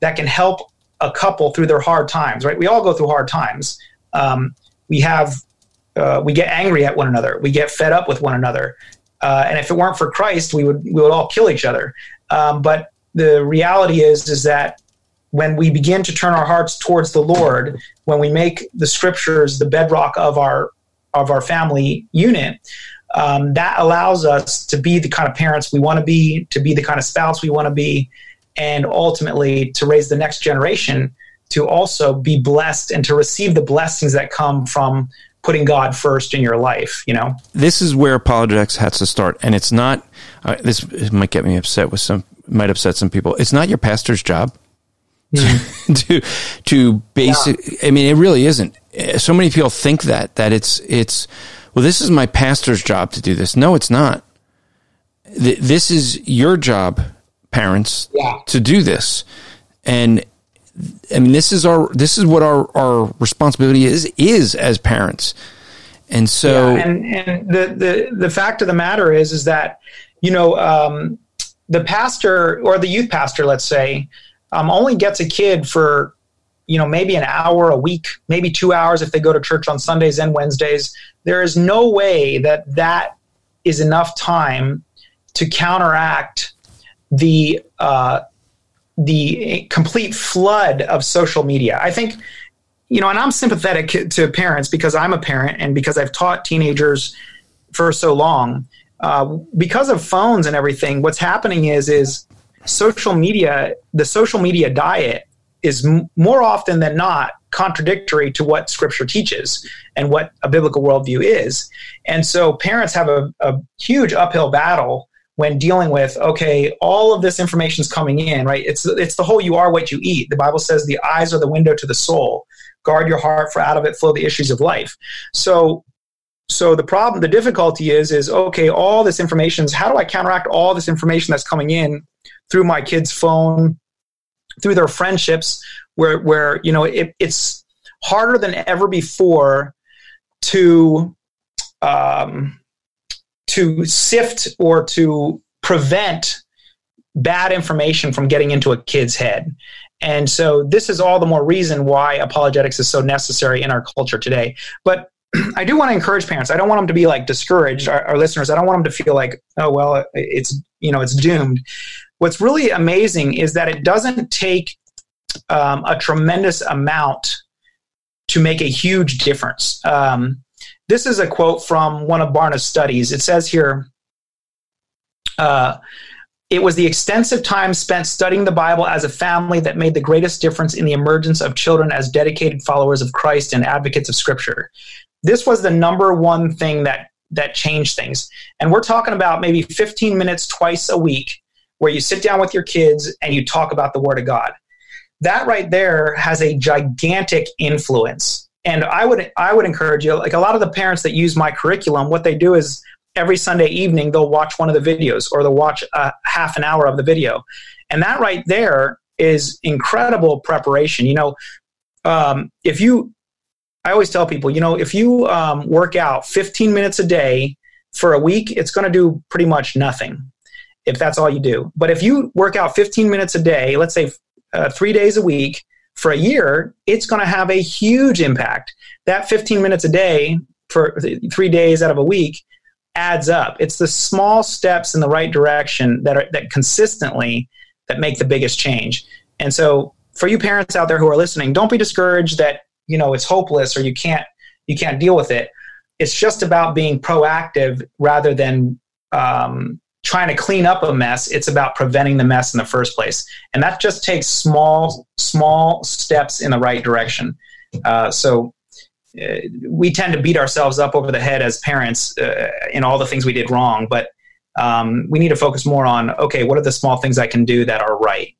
that 0.00 0.16
can 0.16 0.26
help 0.26 0.70
a 1.00 1.10
couple 1.10 1.52
through 1.52 1.66
their 1.66 1.80
hard 1.80 2.08
times, 2.08 2.44
right? 2.44 2.58
We 2.58 2.66
all 2.66 2.82
go 2.82 2.92
through 2.92 3.08
hard 3.08 3.28
times. 3.28 3.78
Um, 4.12 4.54
we 4.88 5.00
have, 5.00 5.34
uh, 5.96 6.22
we 6.24 6.32
get 6.32 6.48
angry 6.48 6.84
at 6.84 6.96
one 6.96 7.08
another. 7.08 7.38
We 7.42 7.50
get 7.50 7.70
fed 7.70 7.92
up 7.92 8.08
with 8.08 8.20
one 8.20 8.34
another. 8.34 8.76
Uh, 9.24 9.46
and 9.48 9.58
if 9.58 9.70
it 9.70 9.74
weren't 9.74 9.96
for 9.96 10.10
Christ, 10.10 10.52
we 10.52 10.64
would 10.64 10.84
we 10.84 11.00
would 11.00 11.10
all 11.10 11.28
kill 11.28 11.48
each 11.48 11.64
other. 11.64 11.94
Um, 12.28 12.60
but 12.60 12.90
the 13.14 13.42
reality 13.42 14.02
is 14.02 14.28
is 14.28 14.42
that 14.42 14.82
when 15.30 15.56
we 15.56 15.70
begin 15.70 16.02
to 16.02 16.12
turn 16.12 16.34
our 16.34 16.44
hearts 16.44 16.78
towards 16.78 17.12
the 17.12 17.22
Lord, 17.22 17.80
when 18.04 18.18
we 18.18 18.30
make 18.30 18.68
the 18.74 18.86
Scriptures 18.86 19.58
the 19.58 19.64
bedrock 19.64 20.14
of 20.18 20.36
our 20.36 20.72
of 21.14 21.30
our 21.30 21.40
family 21.40 22.06
unit, 22.12 22.60
um, 23.14 23.54
that 23.54 23.78
allows 23.78 24.26
us 24.26 24.66
to 24.66 24.76
be 24.76 24.98
the 24.98 25.08
kind 25.08 25.26
of 25.26 25.34
parents 25.34 25.72
we 25.72 25.80
want 25.80 25.98
to 25.98 26.04
be, 26.04 26.46
to 26.50 26.60
be 26.60 26.74
the 26.74 26.82
kind 26.82 26.98
of 26.98 27.04
spouse 27.04 27.42
we 27.42 27.48
want 27.48 27.66
to 27.66 27.74
be, 27.74 28.10
and 28.58 28.84
ultimately 28.84 29.70
to 29.72 29.86
raise 29.86 30.10
the 30.10 30.16
next 30.16 30.40
generation 30.40 31.14
to 31.48 31.66
also 31.66 32.12
be 32.12 32.38
blessed 32.38 32.90
and 32.90 33.04
to 33.06 33.14
receive 33.14 33.54
the 33.54 33.62
blessings 33.62 34.12
that 34.12 34.30
come 34.30 34.66
from 34.66 35.08
putting 35.44 35.64
God 35.64 35.94
first 35.94 36.34
in 36.34 36.40
your 36.40 36.56
life, 36.56 37.04
you 37.06 37.14
know? 37.14 37.36
This 37.52 37.82
is 37.82 37.94
where 37.94 38.14
apologetics 38.14 38.76
has 38.76 38.98
to 38.98 39.06
start. 39.06 39.38
And 39.42 39.54
it's 39.54 39.70
not, 39.70 40.06
uh, 40.42 40.56
this 40.56 41.12
might 41.12 41.30
get 41.30 41.44
me 41.44 41.56
upset 41.56 41.92
with 41.92 42.00
some, 42.00 42.24
might 42.48 42.70
upset 42.70 42.96
some 42.96 43.10
people. 43.10 43.34
It's 43.36 43.52
not 43.52 43.68
your 43.68 43.78
pastor's 43.78 44.22
job 44.22 44.56
mm-hmm. 45.34 45.92
to, 45.94 46.20
to 46.64 46.92
basic, 47.12 47.58
yeah. 47.66 47.88
I 47.88 47.90
mean, 47.90 48.06
it 48.06 48.18
really 48.18 48.46
isn't. 48.46 48.76
So 49.18 49.34
many 49.34 49.50
people 49.50 49.70
think 49.70 50.04
that, 50.04 50.36
that 50.36 50.52
it's, 50.52 50.80
it's, 50.80 51.28
well, 51.74 51.82
this 51.82 52.00
is 52.00 52.10
my 52.10 52.26
pastor's 52.26 52.82
job 52.82 53.12
to 53.12 53.20
do 53.20 53.34
this. 53.34 53.54
No, 53.54 53.74
it's 53.74 53.90
not. 53.90 54.24
This 55.24 55.90
is 55.90 56.26
your 56.26 56.56
job 56.56 57.00
parents 57.50 58.08
yeah. 58.14 58.38
to 58.46 58.60
do 58.60 58.82
this. 58.82 59.24
And 59.84 60.24
I 61.14 61.20
mean, 61.20 61.32
this 61.32 61.52
is 61.52 61.64
our, 61.64 61.88
this 61.92 62.18
is 62.18 62.26
what 62.26 62.42
our, 62.42 62.68
our 62.76 63.14
responsibility 63.20 63.84
is, 63.84 64.12
is 64.16 64.54
as 64.54 64.78
parents. 64.78 65.34
And 66.10 66.28
so, 66.28 66.74
yeah, 66.74 66.82
and, 66.82 67.06
and 67.06 67.48
the, 67.48 67.66
the, 67.66 68.08
the 68.16 68.30
fact 68.30 68.60
of 68.60 68.68
the 68.68 68.74
matter 68.74 69.12
is, 69.12 69.32
is 69.32 69.44
that, 69.44 69.80
you 70.20 70.30
know, 70.30 70.56
um, 70.58 71.18
the 71.68 71.84
pastor 71.84 72.60
or 72.62 72.78
the 72.78 72.88
youth 72.88 73.08
pastor, 73.10 73.46
let's 73.46 73.64
say, 73.64 74.08
um, 74.52 74.70
only 74.70 74.96
gets 74.96 75.20
a 75.20 75.28
kid 75.28 75.68
for, 75.68 76.14
you 76.66 76.78
know, 76.78 76.86
maybe 76.86 77.14
an 77.16 77.24
hour 77.24 77.70
a 77.70 77.76
week, 77.76 78.06
maybe 78.28 78.50
two 78.50 78.72
hours 78.72 79.02
if 79.02 79.12
they 79.12 79.20
go 79.20 79.32
to 79.32 79.40
church 79.40 79.68
on 79.68 79.78
Sundays 79.78 80.18
and 80.18 80.34
Wednesdays. 80.34 80.94
There 81.24 81.42
is 81.42 81.56
no 81.56 81.88
way 81.88 82.38
that 82.38 82.72
that 82.74 83.16
is 83.64 83.80
enough 83.80 84.16
time 84.16 84.84
to 85.34 85.48
counteract 85.48 86.52
the 87.10 87.60
uh, 87.78 88.20
the 88.96 89.66
complete 89.70 90.14
flood 90.14 90.82
of 90.82 91.04
social 91.04 91.42
media. 91.42 91.78
I 91.82 91.90
think, 91.90 92.14
you 92.88 93.00
know, 93.00 93.08
and 93.08 93.18
I'm 93.18 93.30
sympathetic 93.30 94.10
to 94.10 94.28
parents 94.28 94.68
because 94.68 94.94
I'm 94.94 95.12
a 95.12 95.18
parent 95.18 95.60
and 95.60 95.74
because 95.74 95.98
I've 95.98 96.12
taught 96.12 96.44
teenagers 96.44 97.16
for 97.72 97.92
so 97.92 98.14
long. 98.14 98.66
Uh, 99.00 99.38
because 99.56 99.88
of 99.88 100.02
phones 100.02 100.46
and 100.46 100.54
everything, 100.54 101.02
what's 101.02 101.18
happening 101.18 101.66
is 101.66 101.88
is 101.88 102.26
social 102.64 103.14
media. 103.14 103.74
The 103.92 104.04
social 104.04 104.40
media 104.40 104.70
diet 104.70 105.24
is 105.62 105.84
m- 105.84 106.08
more 106.16 106.42
often 106.42 106.78
than 106.78 106.96
not 106.96 107.32
contradictory 107.50 108.30
to 108.32 108.44
what 108.44 108.70
Scripture 108.70 109.06
teaches 109.06 109.68
and 109.96 110.10
what 110.10 110.32
a 110.42 110.48
biblical 110.48 110.82
worldview 110.82 111.22
is. 111.22 111.68
And 112.06 112.24
so 112.24 112.54
parents 112.54 112.94
have 112.94 113.08
a, 113.08 113.32
a 113.40 113.60
huge 113.80 114.12
uphill 114.12 114.50
battle 114.50 115.08
when 115.36 115.58
dealing 115.58 115.90
with 115.90 116.16
okay 116.18 116.76
all 116.80 117.12
of 117.12 117.22
this 117.22 117.40
information 117.40 117.82
is 117.82 117.90
coming 117.90 118.20
in 118.20 118.46
right? 118.46 118.64
It's 118.64 118.86
it's 118.86 119.16
the 119.16 119.24
whole 119.24 119.40
you 119.40 119.56
are 119.56 119.72
what 119.72 119.90
you 119.90 119.98
eat. 120.02 120.30
The 120.30 120.36
bible 120.36 120.58
says 120.58 120.86
the 120.86 120.98
eyes 121.04 121.34
are 121.34 121.40
the 121.40 121.50
window 121.50 121.74
to 121.74 121.86
the 121.86 121.94
soul. 121.94 122.46
Guard 122.84 123.08
your 123.08 123.18
heart 123.18 123.52
for 123.52 123.60
out 123.60 123.76
of 123.76 123.84
it 123.84 123.96
flow 123.96 124.12
the 124.12 124.24
issues 124.24 124.50
of 124.50 124.60
life. 124.60 124.96
So 125.32 125.84
so 126.48 126.74
the 126.74 126.84
problem 126.84 127.20
the 127.20 127.28
difficulty 127.28 127.90
is 127.90 128.12
is 128.12 128.28
okay 128.28 128.68
all 128.68 129.02
this 129.02 129.18
information 129.18 129.64
is 129.64 129.72
how 129.72 129.90
do 129.90 129.96
i 129.96 130.04
counteract 130.04 130.46
all 130.46 130.74
this 130.74 130.88
information 130.88 131.32
that's 131.32 131.42
coming 131.42 131.70
in 131.70 132.02
through 132.50 132.64
my 132.64 132.82
kid's 132.82 133.10
phone 133.10 133.78
through 134.62 134.74
their 134.74 134.88
friendships 134.88 135.64
where 135.94 136.18
where 136.20 136.60
you 136.62 136.70
know 136.70 136.84
it, 136.84 137.14
it's 137.18 137.64
harder 138.02 138.38
than 138.38 138.54
ever 138.66 138.86
before 138.86 139.74
to 140.42 141.16
um, 141.80 142.60
to 143.54 143.84
sift 143.84 144.48
or 144.58 144.84
to 144.84 145.40
prevent 145.62 146.42
bad 147.14 147.52
information 147.52 148.12
from 148.12 148.26
getting 148.26 148.50
into 148.50 148.72
a 148.72 148.82
kid's 148.82 149.14
head. 149.14 149.54
And 150.00 150.28
so 150.28 150.64
this 150.64 150.90
is 150.90 151.00
all 151.00 151.20
the 151.20 151.26
more 151.26 151.44
reason 151.44 151.84
why 151.84 152.14
apologetics 152.14 152.80
is 152.80 152.88
so 152.88 153.00
necessary 153.00 153.62
in 153.62 153.70
our 153.70 153.82
culture 153.96 154.18
today. 154.18 154.56
But 154.84 155.08
I 155.56 155.64
do 155.64 155.76
want 155.76 155.90
to 155.90 155.94
encourage 155.94 156.26
parents. 156.26 156.50
I 156.50 156.56
don't 156.56 156.68
want 156.68 156.80
them 156.80 156.88
to 156.88 156.94
be 156.94 157.06
like 157.06 157.26
discouraged. 157.26 157.88
Our, 157.88 158.04
our, 158.06 158.18
listeners, 158.18 158.50
I 158.50 158.56
don't 158.56 158.66
want 158.66 158.78
them 158.78 158.92
to 158.92 159.04
feel 159.04 159.14
like, 159.14 159.40
oh 159.56 159.70
well, 159.70 160.04
it's 160.14 160.60
you 160.80 160.90
know, 160.90 161.00
it's 161.00 161.14
doomed. 161.14 161.60
what's 162.18 162.40
really 162.40 162.70
amazing 162.70 163.34
is 163.34 163.54
that 163.54 163.68
it 163.68 163.84
doesn't 163.84 164.30
take 164.30 164.76
um, 165.48 165.84
a 165.86 165.96
tremendous 165.96 166.60
amount 166.60 167.36
to 168.28 168.40
make 168.40 168.60
a 168.60 168.68
huge 168.68 169.18
difference. 169.18 169.80
Um, 169.84 170.43
this 170.88 171.06
is 171.06 171.18
a 171.18 171.26
quote 171.26 171.64
from 171.64 172.06
one 172.06 172.20
of 172.20 172.32
Barna's 172.32 172.64
studies. 172.64 173.12
It 173.12 173.22
says 173.22 173.48
here, 173.48 173.88
uh, 175.38 175.78
it 176.50 176.62
was 176.62 176.76
the 176.76 176.86
extensive 176.86 177.42
time 177.42 177.74
spent 177.74 178.06
studying 178.06 178.44
the 178.44 178.52
Bible 178.52 178.86
as 178.86 179.02
a 179.02 179.08
family 179.08 179.60
that 179.60 179.76
made 179.76 179.94
the 179.94 180.00
greatest 180.00 180.40
difference 180.42 180.74
in 180.74 180.84
the 180.84 180.92
emergence 180.92 181.40
of 181.40 181.54
children 181.54 181.90
as 181.90 182.10
dedicated 182.10 182.62
followers 182.62 183.02
of 183.02 183.12
Christ 183.12 183.52
and 183.52 183.64
advocates 183.64 184.08
of 184.08 184.14
Scripture. 184.14 184.70
This 185.22 185.46
was 185.46 185.62
the 185.62 185.70
number 185.70 186.14
one 186.14 186.52
thing 186.52 186.84
that 186.84 187.08
that 187.30 187.54
changed 187.54 187.96
things. 187.96 188.28
And 188.60 188.70
we're 188.70 188.80
talking 188.80 189.14
about 189.14 189.40
maybe 189.40 189.62
15 189.62 190.16
minutes 190.16 190.46
twice 190.46 190.88
a 190.88 190.98
week 190.98 191.42
where 191.78 191.90
you 191.90 192.00
sit 192.00 192.22
down 192.22 192.40
with 192.40 192.54
your 192.54 192.62
kids 192.62 193.16
and 193.22 193.34
you 193.34 193.44
talk 193.44 193.72
about 193.72 193.92
the 193.92 194.00
Word 194.00 194.18
of 194.18 194.26
God. 194.26 194.52
That 195.22 195.46
right 195.46 195.70
there 195.70 196.14
has 196.16 196.42
a 196.42 196.56
gigantic 196.56 197.48
influence. 197.58 198.43
And 198.64 198.84
I 198.84 199.04
would 199.04 199.30
I 199.36 199.52
would 199.52 199.66
encourage 199.66 200.04
you, 200.04 200.14
like 200.14 200.32
a 200.32 200.38
lot 200.38 200.54
of 200.54 200.60
the 200.60 200.70
parents 200.70 201.02
that 201.02 201.12
use 201.12 201.36
my 201.36 201.50
curriculum, 201.50 202.08
what 202.08 202.24
they 202.24 202.34
do 202.34 202.54
is 202.54 202.82
every 203.16 203.36
Sunday 203.36 203.68
evening 203.68 204.10
they'll 204.10 204.30
watch 204.30 204.54
one 204.58 204.68
of 204.68 204.82
the 204.82 204.96
videos 204.96 205.28
or 205.30 205.42
they'll 205.42 205.54
watch 205.54 205.84
a 205.92 206.12
half 206.24 206.56
an 206.56 206.64
hour 206.64 206.86
of 206.86 206.96
the 206.96 207.02
video. 207.02 207.42
And 207.90 208.02
that 208.02 208.20
right 208.20 208.42
there 208.46 208.98
is 209.18 209.58
incredible 209.62 210.40
preparation. 210.40 211.06
You 211.06 211.14
know, 211.14 211.34
um, 212.04 212.50
if 212.64 212.80
you, 212.80 213.12
I 213.84 213.92
always 213.92 214.10
tell 214.10 214.26
people, 214.26 214.50
you 214.50 214.60
know, 214.60 214.78
if 214.78 214.94
you 214.94 215.26
um, 215.28 215.66
work 215.68 215.94
out 215.94 216.26
15 216.26 216.72
minutes 216.72 216.98
a 216.98 217.06
day 217.06 217.56
for 217.92 218.14
a 218.14 218.18
week, 218.18 218.50
it's 218.50 218.70
going 218.70 218.84
to 218.84 218.90
do 218.90 219.22
pretty 219.30 219.46
much 219.46 219.76
nothing 219.76 220.32
if 220.86 220.98
that's 220.98 221.18
all 221.18 221.30
you 221.30 221.40
do. 221.40 221.72
But 221.76 221.90
if 221.90 222.02
you 222.02 222.30
work 222.34 222.56
out 222.56 222.74
15 222.74 223.08
minutes 223.08 223.34
a 223.34 223.42
day, 223.42 223.76
let's 223.76 223.94
say 223.94 224.10
uh, 224.52 224.70
three 224.70 224.92
days 224.92 225.16
a 225.16 225.22
week 225.22 225.64
for 225.94 226.10
a 226.10 226.16
year, 226.16 226.74
it's 226.86 227.06
going 227.06 227.20
to 227.20 227.26
have 227.26 227.50
a 227.50 227.60
huge 227.60 228.20
impact. 228.20 228.74
That 229.06 229.28
15 229.28 229.62
minutes 229.62 229.84
a 229.84 229.88
day 229.88 230.38
for 230.68 230.98
three 231.32 231.48
days 231.48 231.82
out 231.82 231.90
of 231.90 231.98
a 231.98 232.02
week 232.02 232.42
adds 232.94 233.28
up. 233.28 233.56
It's 233.60 233.78
the 233.78 233.86
small 233.86 234.42
steps 234.42 234.94
in 234.94 235.00
the 235.00 235.08
right 235.08 235.30
direction 235.30 236.02
that 236.04 236.16
are 236.16 236.26
that 236.32 236.50
consistently 236.50 237.48
that 237.88 238.00
make 238.00 238.18
the 238.18 238.24
biggest 238.24 238.58
change. 238.58 239.06
And 239.38 239.52
so 239.52 239.94
for 240.14 240.26
you 240.26 240.38
parents 240.38 240.76
out 240.76 240.88
there 240.88 240.98
who 240.98 241.08
are 241.08 241.16
listening, 241.16 241.52
don't 241.52 241.70
be 241.70 241.78
discouraged 241.78 242.38
that, 242.38 242.60
you 242.86 242.96
know, 242.96 243.14
it's 243.14 243.24
hopeless 243.24 243.76
or 243.76 243.82
you 243.82 243.94
can't 243.94 244.24
you 244.66 244.76
can't 244.76 245.00
deal 245.00 245.16
with 245.16 245.30
it. 245.30 245.50
It's 245.98 246.14
just 246.14 246.42
about 246.42 246.74
being 246.74 246.98
proactive 246.98 247.82
rather 247.98 248.34
than 248.34 248.80
um, 249.12 249.80
trying 250.04 250.28
to 250.28 250.34
clean 250.34 250.66
up 250.66 250.82
a 250.82 250.94
mess. 250.94 251.28
It's 251.30 251.48
about 251.48 251.74
preventing 251.74 252.18
the 252.18 252.24
mess 252.24 252.54
in 252.54 252.58
the 252.58 252.64
first 252.64 252.94
place, 252.94 253.26
and 253.52 253.62
that 253.62 253.80
just 253.80 254.04
takes 254.04 254.26
small, 254.26 255.06
small 255.18 255.82
steps 255.82 256.40
in 256.40 256.50
the 256.50 256.58
right 256.58 256.84
direction. 256.84 257.36
Uh, 257.84 258.10
so 258.10 258.54
uh, 259.20 259.36
we 259.68 259.92
tend 259.92 260.12
to 260.12 260.20
beat 260.20 260.36
ourselves 260.36 260.78
up 260.78 260.94
over 260.94 261.10
the 261.10 261.20
head 261.20 261.42
as 261.42 261.58
parents 261.58 262.16
uh, 262.18 262.50
in 262.72 262.84
all 262.84 262.98
the 262.98 263.06
things 263.06 263.24
we 263.24 263.32
did 263.32 263.50
wrong, 263.50 263.86
but 263.88 264.10
um, 264.56 265.06
we 265.10 265.18
need 265.18 265.30
to 265.30 265.36
focus 265.36 265.66
more 265.66 265.86
on 265.86 266.10
okay, 266.12 266.44
what 266.44 266.58
are 266.58 266.62
the 266.62 266.72
small 266.72 266.98
things 266.98 267.18
I 267.18 267.26
can 267.26 267.44
do 267.44 267.64
that 267.64 267.82
are 267.82 267.98
right? 267.98 268.36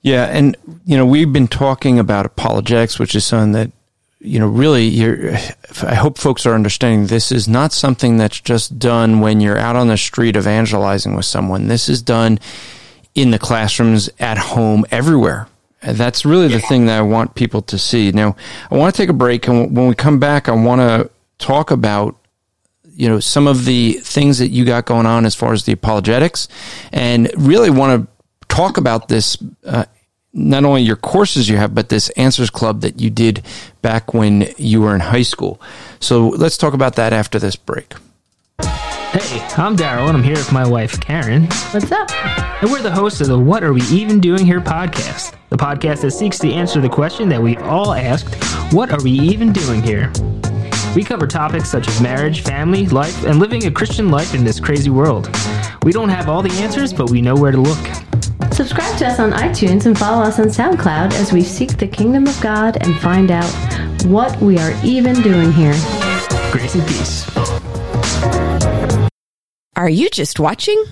Yeah, 0.00 0.26
and 0.26 0.56
you 0.84 0.96
know 0.96 1.04
we've 1.04 1.32
been 1.32 1.48
talking 1.48 1.98
about 1.98 2.26
apologetics, 2.26 2.98
which 2.98 3.14
is 3.14 3.24
something 3.24 3.52
that 3.52 3.72
you 4.26 4.38
know 4.40 4.48
really 4.48 4.84
you're. 4.84 5.34
I 5.82 5.94
hope 5.94 6.18
folks 6.18 6.46
are 6.46 6.54
understanding 6.54 7.06
this 7.06 7.30
is 7.30 7.48
not 7.48 7.72
something 7.72 8.16
that's 8.16 8.40
just 8.40 8.78
done 8.78 9.20
when 9.20 9.40
you're 9.40 9.58
out 9.58 9.76
on 9.76 9.88
the 9.88 9.96
street 9.96 10.36
evangelizing 10.36 11.14
with 11.14 11.24
someone. 11.24 11.68
This 11.68 11.88
is 11.88 12.02
done 12.02 12.38
in 13.14 13.30
the 13.30 13.38
classrooms, 13.38 14.10
at 14.18 14.36
home, 14.36 14.84
everywhere. 14.90 15.48
That's 15.82 16.24
really 16.24 16.48
the 16.48 16.60
thing 16.60 16.86
that 16.86 16.98
I 16.98 17.02
want 17.02 17.34
people 17.34 17.62
to 17.62 17.78
see. 17.78 18.10
Now, 18.10 18.36
I 18.70 18.76
want 18.76 18.94
to 18.94 19.02
take 19.02 19.08
a 19.08 19.14
break, 19.14 19.46
and 19.46 19.76
when 19.76 19.86
we 19.86 19.94
come 19.94 20.18
back, 20.18 20.48
I 20.48 20.52
want 20.52 20.80
to 20.80 21.10
talk 21.38 21.70
about 21.70 22.16
you 22.96 23.08
know 23.08 23.20
some 23.20 23.46
of 23.46 23.64
the 23.64 23.92
things 23.94 24.38
that 24.38 24.48
you 24.48 24.64
got 24.64 24.86
going 24.86 25.06
on 25.06 25.24
as 25.24 25.34
far 25.34 25.52
as 25.52 25.64
the 25.64 25.72
apologetics, 25.72 26.48
and 26.92 27.30
really 27.36 27.70
want 27.70 28.02
to 28.02 28.46
talk 28.48 28.76
about 28.76 29.08
this. 29.08 29.36
Uh, 29.64 29.84
not 30.36 30.64
only 30.64 30.82
your 30.82 30.96
courses 30.96 31.48
you 31.48 31.56
have, 31.56 31.74
but 31.74 31.88
this 31.88 32.10
Answers 32.10 32.50
Club 32.50 32.82
that 32.82 33.00
you 33.00 33.08
did 33.08 33.42
back 33.80 34.12
when 34.12 34.48
you 34.58 34.82
were 34.82 34.94
in 34.94 35.00
high 35.00 35.22
school. 35.22 35.60
So 35.98 36.28
let's 36.28 36.58
talk 36.58 36.74
about 36.74 36.96
that 36.96 37.12
after 37.12 37.38
this 37.38 37.56
break. 37.56 37.94
Hey, 38.60 39.40
I'm 39.56 39.76
Daryl, 39.76 40.08
and 40.08 40.16
I'm 40.16 40.22
here 40.22 40.34
with 40.34 40.52
my 40.52 40.66
wife, 40.66 41.00
Karen. 41.00 41.44
What's 41.70 41.90
up? 41.90 42.10
And 42.62 42.70
we're 42.70 42.82
the 42.82 42.90
hosts 42.90 43.22
of 43.22 43.28
the 43.28 43.38
What 43.38 43.64
Are 43.64 43.72
We 43.72 43.80
Even 43.84 44.20
Doing 44.20 44.44
Here 44.44 44.60
podcast, 44.60 45.34
the 45.48 45.56
podcast 45.56 46.02
that 46.02 46.10
seeks 46.10 46.38
to 46.40 46.52
answer 46.52 46.82
the 46.82 46.88
question 46.88 47.30
that 47.30 47.40
we've 47.40 47.62
all 47.62 47.94
asked 47.94 48.34
What 48.74 48.90
are 48.92 49.02
we 49.02 49.12
even 49.12 49.52
doing 49.52 49.82
here? 49.82 50.12
We 50.94 51.02
cover 51.02 51.26
topics 51.26 51.70
such 51.70 51.88
as 51.88 52.00
marriage, 52.00 52.42
family, 52.42 52.86
life, 52.86 53.24
and 53.24 53.38
living 53.38 53.66
a 53.66 53.70
Christian 53.70 54.10
life 54.10 54.34
in 54.34 54.44
this 54.44 54.60
crazy 54.60 54.90
world. 54.90 55.30
We 55.82 55.92
don't 55.92 56.10
have 56.10 56.28
all 56.28 56.42
the 56.42 56.52
answers, 56.62 56.92
but 56.92 57.10
we 57.10 57.22
know 57.22 57.36
where 57.36 57.52
to 57.52 57.58
look. 57.58 57.78
Subscribe 58.56 58.96
to 58.96 59.06
us 59.06 59.20
on 59.20 59.32
iTunes 59.32 59.84
and 59.84 59.98
follow 59.98 60.22
us 60.22 60.38
on 60.38 60.46
SoundCloud 60.46 61.12
as 61.20 61.30
we 61.30 61.42
seek 61.42 61.76
the 61.76 61.86
kingdom 61.86 62.26
of 62.26 62.40
God 62.40 62.78
and 62.82 62.98
find 63.00 63.30
out 63.30 63.44
what 64.06 64.34
we 64.40 64.56
are 64.56 64.72
even 64.82 65.20
doing 65.20 65.52
here. 65.52 65.74
Grace 66.50 66.74
and 66.74 66.88
peace. 66.88 67.36
Are 69.76 69.90
you 69.90 70.08
just 70.08 70.40
watching? 70.40 70.82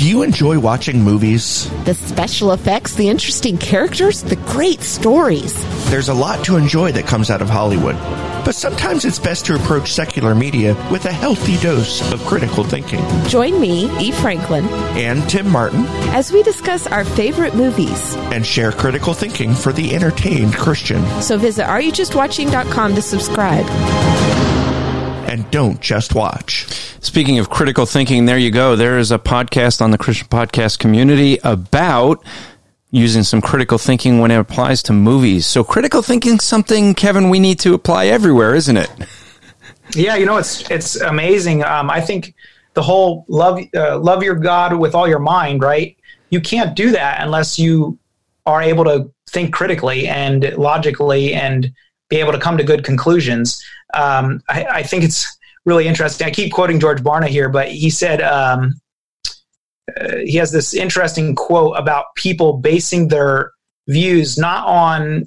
Do 0.00 0.08
you 0.08 0.22
enjoy 0.22 0.58
watching 0.58 1.02
movies? 1.02 1.68
The 1.84 1.92
special 1.92 2.52
effects, 2.52 2.94
the 2.94 3.10
interesting 3.10 3.58
characters, 3.58 4.22
the 4.22 4.36
great 4.36 4.80
stories. 4.80 5.52
There's 5.90 6.08
a 6.08 6.14
lot 6.14 6.42
to 6.46 6.56
enjoy 6.56 6.92
that 6.92 7.06
comes 7.06 7.28
out 7.28 7.42
of 7.42 7.50
Hollywood. 7.50 7.96
But 8.42 8.54
sometimes 8.54 9.04
it's 9.04 9.18
best 9.18 9.44
to 9.44 9.56
approach 9.56 9.92
secular 9.92 10.34
media 10.34 10.74
with 10.90 11.04
a 11.04 11.12
healthy 11.12 11.58
dose 11.58 12.00
of 12.14 12.24
critical 12.24 12.64
thinking. 12.64 13.04
Join 13.26 13.60
me, 13.60 13.90
E. 14.00 14.10
Franklin, 14.10 14.64
and 14.96 15.28
Tim 15.28 15.46
Martin 15.50 15.84
as 16.14 16.32
we 16.32 16.42
discuss 16.44 16.86
our 16.86 17.04
favorite 17.04 17.54
movies 17.54 18.16
and 18.32 18.46
share 18.46 18.72
critical 18.72 19.12
thinking 19.12 19.52
for 19.52 19.70
the 19.70 19.94
entertained 19.94 20.54
Christian. 20.54 21.04
So 21.20 21.36
visit 21.36 21.66
areyoujustwatching.com 21.66 22.94
to 22.94 23.02
subscribe 23.02 23.66
and 25.30 25.48
don't 25.52 25.80
just 25.80 26.12
watch. 26.12 26.66
Speaking 27.00 27.38
of 27.38 27.48
critical 27.48 27.86
thinking, 27.86 28.26
there 28.26 28.36
you 28.36 28.50
go. 28.50 28.74
There 28.74 28.98
is 28.98 29.12
a 29.12 29.18
podcast 29.18 29.80
on 29.80 29.92
the 29.92 29.98
Christian 29.98 30.26
podcast 30.26 30.80
community 30.80 31.38
about 31.44 32.24
using 32.90 33.22
some 33.22 33.40
critical 33.40 33.78
thinking 33.78 34.18
when 34.18 34.32
it 34.32 34.40
applies 34.40 34.82
to 34.82 34.92
movies. 34.92 35.46
So 35.46 35.62
critical 35.62 36.02
thinking 36.02 36.40
something, 36.40 36.94
Kevin, 36.94 37.30
we 37.30 37.38
need 37.38 37.60
to 37.60 37.74
apply 37.74 38.06
everywhere, 38.06 38.56
isn't 38.56 38.76
it? 38.76 38.90
Yeah, 39.94 40.16
you 40.16 40.26
know, 40.26 40.36
it's 40.36 40.68
it's 40.68 41.00
amazing. 41.00 41.62
Um, 41.62 41.90
I 41.90 42.00
think 42.00 42.34
the 42.74 42.82
whole 42.82 43.24
love 43.28 43.60
uh, 43.76 44.00
love 44.00 44.24
your 44.24 44.34
God 44.34 44.76
with 44.76 44.96
all 44.96 45.06
your 45.06 45.20
mind, 45.20 45.62
right? 45.62 45.96
You 46.30 46.40
can't 46.40 46.74
do 46.74 46.90
that 46.90 47.22
unless 47.22 47.56
you 47.56 47.98
are 48.46 48.62
able 48.62 48.82
to 48.84 49.12
think 49.28 49.54
critically 49.54 50.08
and 50.08 50.56
logically 50.56 51.34
and 51.34 51.72
be 52.08 52.16
able 52.16 52.32
to 52.32 52.38
come 52.38 52.58
to 52.58 52.64
good 52.64 52.84
conclusions. 52.84 53.62
Um, 53.94 54.42
I, 54.48 54.64
I, 54.64 54.82
think 54.82 55.04
it's 55.04 55.26
really 55.64 55.86
interesting. 55.86 56.26
I 56.26 56.30
keep 56.30 56.52
quoting 56.52 56.80
George 56.80 57.02
Barna 57.02 57.26
here, 57.26 57.48
but 57.48 57.68
he 57.68 57.90
said 57.90 58.22
um, 58.22 58.80
uh, 60.00 60.16
he 60.24 60.36
has 60.36 60.52
this 60.52 60.74
interesting 60.74 61.34
quote 61.34 61.76
about 61.76 62.06
people 62.16 62.54
basing 62.54 63.08
their 63.08 63.52
views 63.88 64.38
not 64.38 64.66
on 64.66 65.26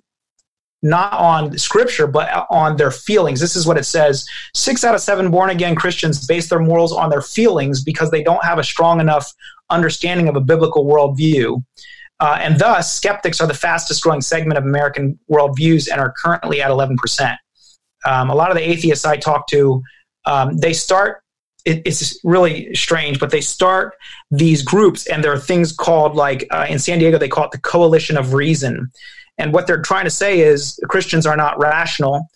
not 0.81 1.11
on 1.13 1.57
scripture 1.57 2.07
but 2.07 2.45
on 2.49 2.77
their 2.77 2.91
feelings 2.91 3.39
this 3.39 3.55
is 3.55 3.65
what 3.65 3.77
it 3.77 3.83
says 3.83 4.25
six 4.53 4.83
out 4.83 4.93
of 4.93 5.01
seven 5.01 5.31
born 5.31 5.49
again 5.49 5.75
christians 5.75 6.25
base 6.27 6.49
their 6.49 6.59
morals 6.59 6.93
on 6.93 7.09
their 7.09 7.21
feelings 7.21 7.83
because 7.83 8.11
they 8.11 8.23
don't 8.23 8.43
have 8.45 8.59
a 8.59 8.63
strong 8.63 9.01
enough 9.01 9.33
understanding 9.69 10.29
of 10.29 10.35
a 10.35 10.41
biblical 10.41 10.85
worldview 10.85 11.61
uh, 12.23 12.37
and 12.39 12.57
thus, 12.57 12.93
skeptics 12.93 13.41
are 13.41 13.47
the 13.47 13.53
fastest 13.53 14.01
growing 14.01 14.21
segment 14.21 14.57
of 14.57 14.63
American 14.63 15.19
worldviews 15.29 15.91
and 15.91 15.99
are 15.99 16.13
currently 16.23 16.61
at 16.61 16.69
11%. 16.69 17.35
Um, 18.05 18.29
a 18.29 18.35
lot 18.35 18.51
of 18.51 18.57
the 18.57 18.67
atheists 18.67 19.05
I 19.05 19.17
talk 19.17 19.47
to, 19.47 19.81
um, 20.25 20.57
they 20.57 20.73
start, 20.73 21.21
it, 21.65 21.81
it's 21.85 22.19
really 22.23 22.73
strange, 22.75 23.19
but 23.19 23.29
they 23.31 23.41
start 23.41 23.95
these 24.31 24.61
groups, 24.61 25.07
and 25.07 25.23
there 25.23 25.31
are 25.31 25.39
things 25.39 25.71
called, 25.71 26.15
like 26.15 26.47
uh, 26.51 26.65
in 26.69 26.79
San 26.79 26.99
Diego, 26.99 27.17
they 27.17 27.29
call 27.29 27.45
it 27.45 27.51
the 27.51 27.59
Coalition 27.59 28.17
of 28.17 28.33
Reason. 28.33 28.91
And 29.37 29.53
what 29.53 29.65
they're 29.67 29.81
trying 29.81 30.03
to 30.05 30.11
say 30.11 30.41
is 30.41 30.79
Christians 30.89 31.25
are 31.25 31.37
not 31.37 31.57
rational. 31.59 32.27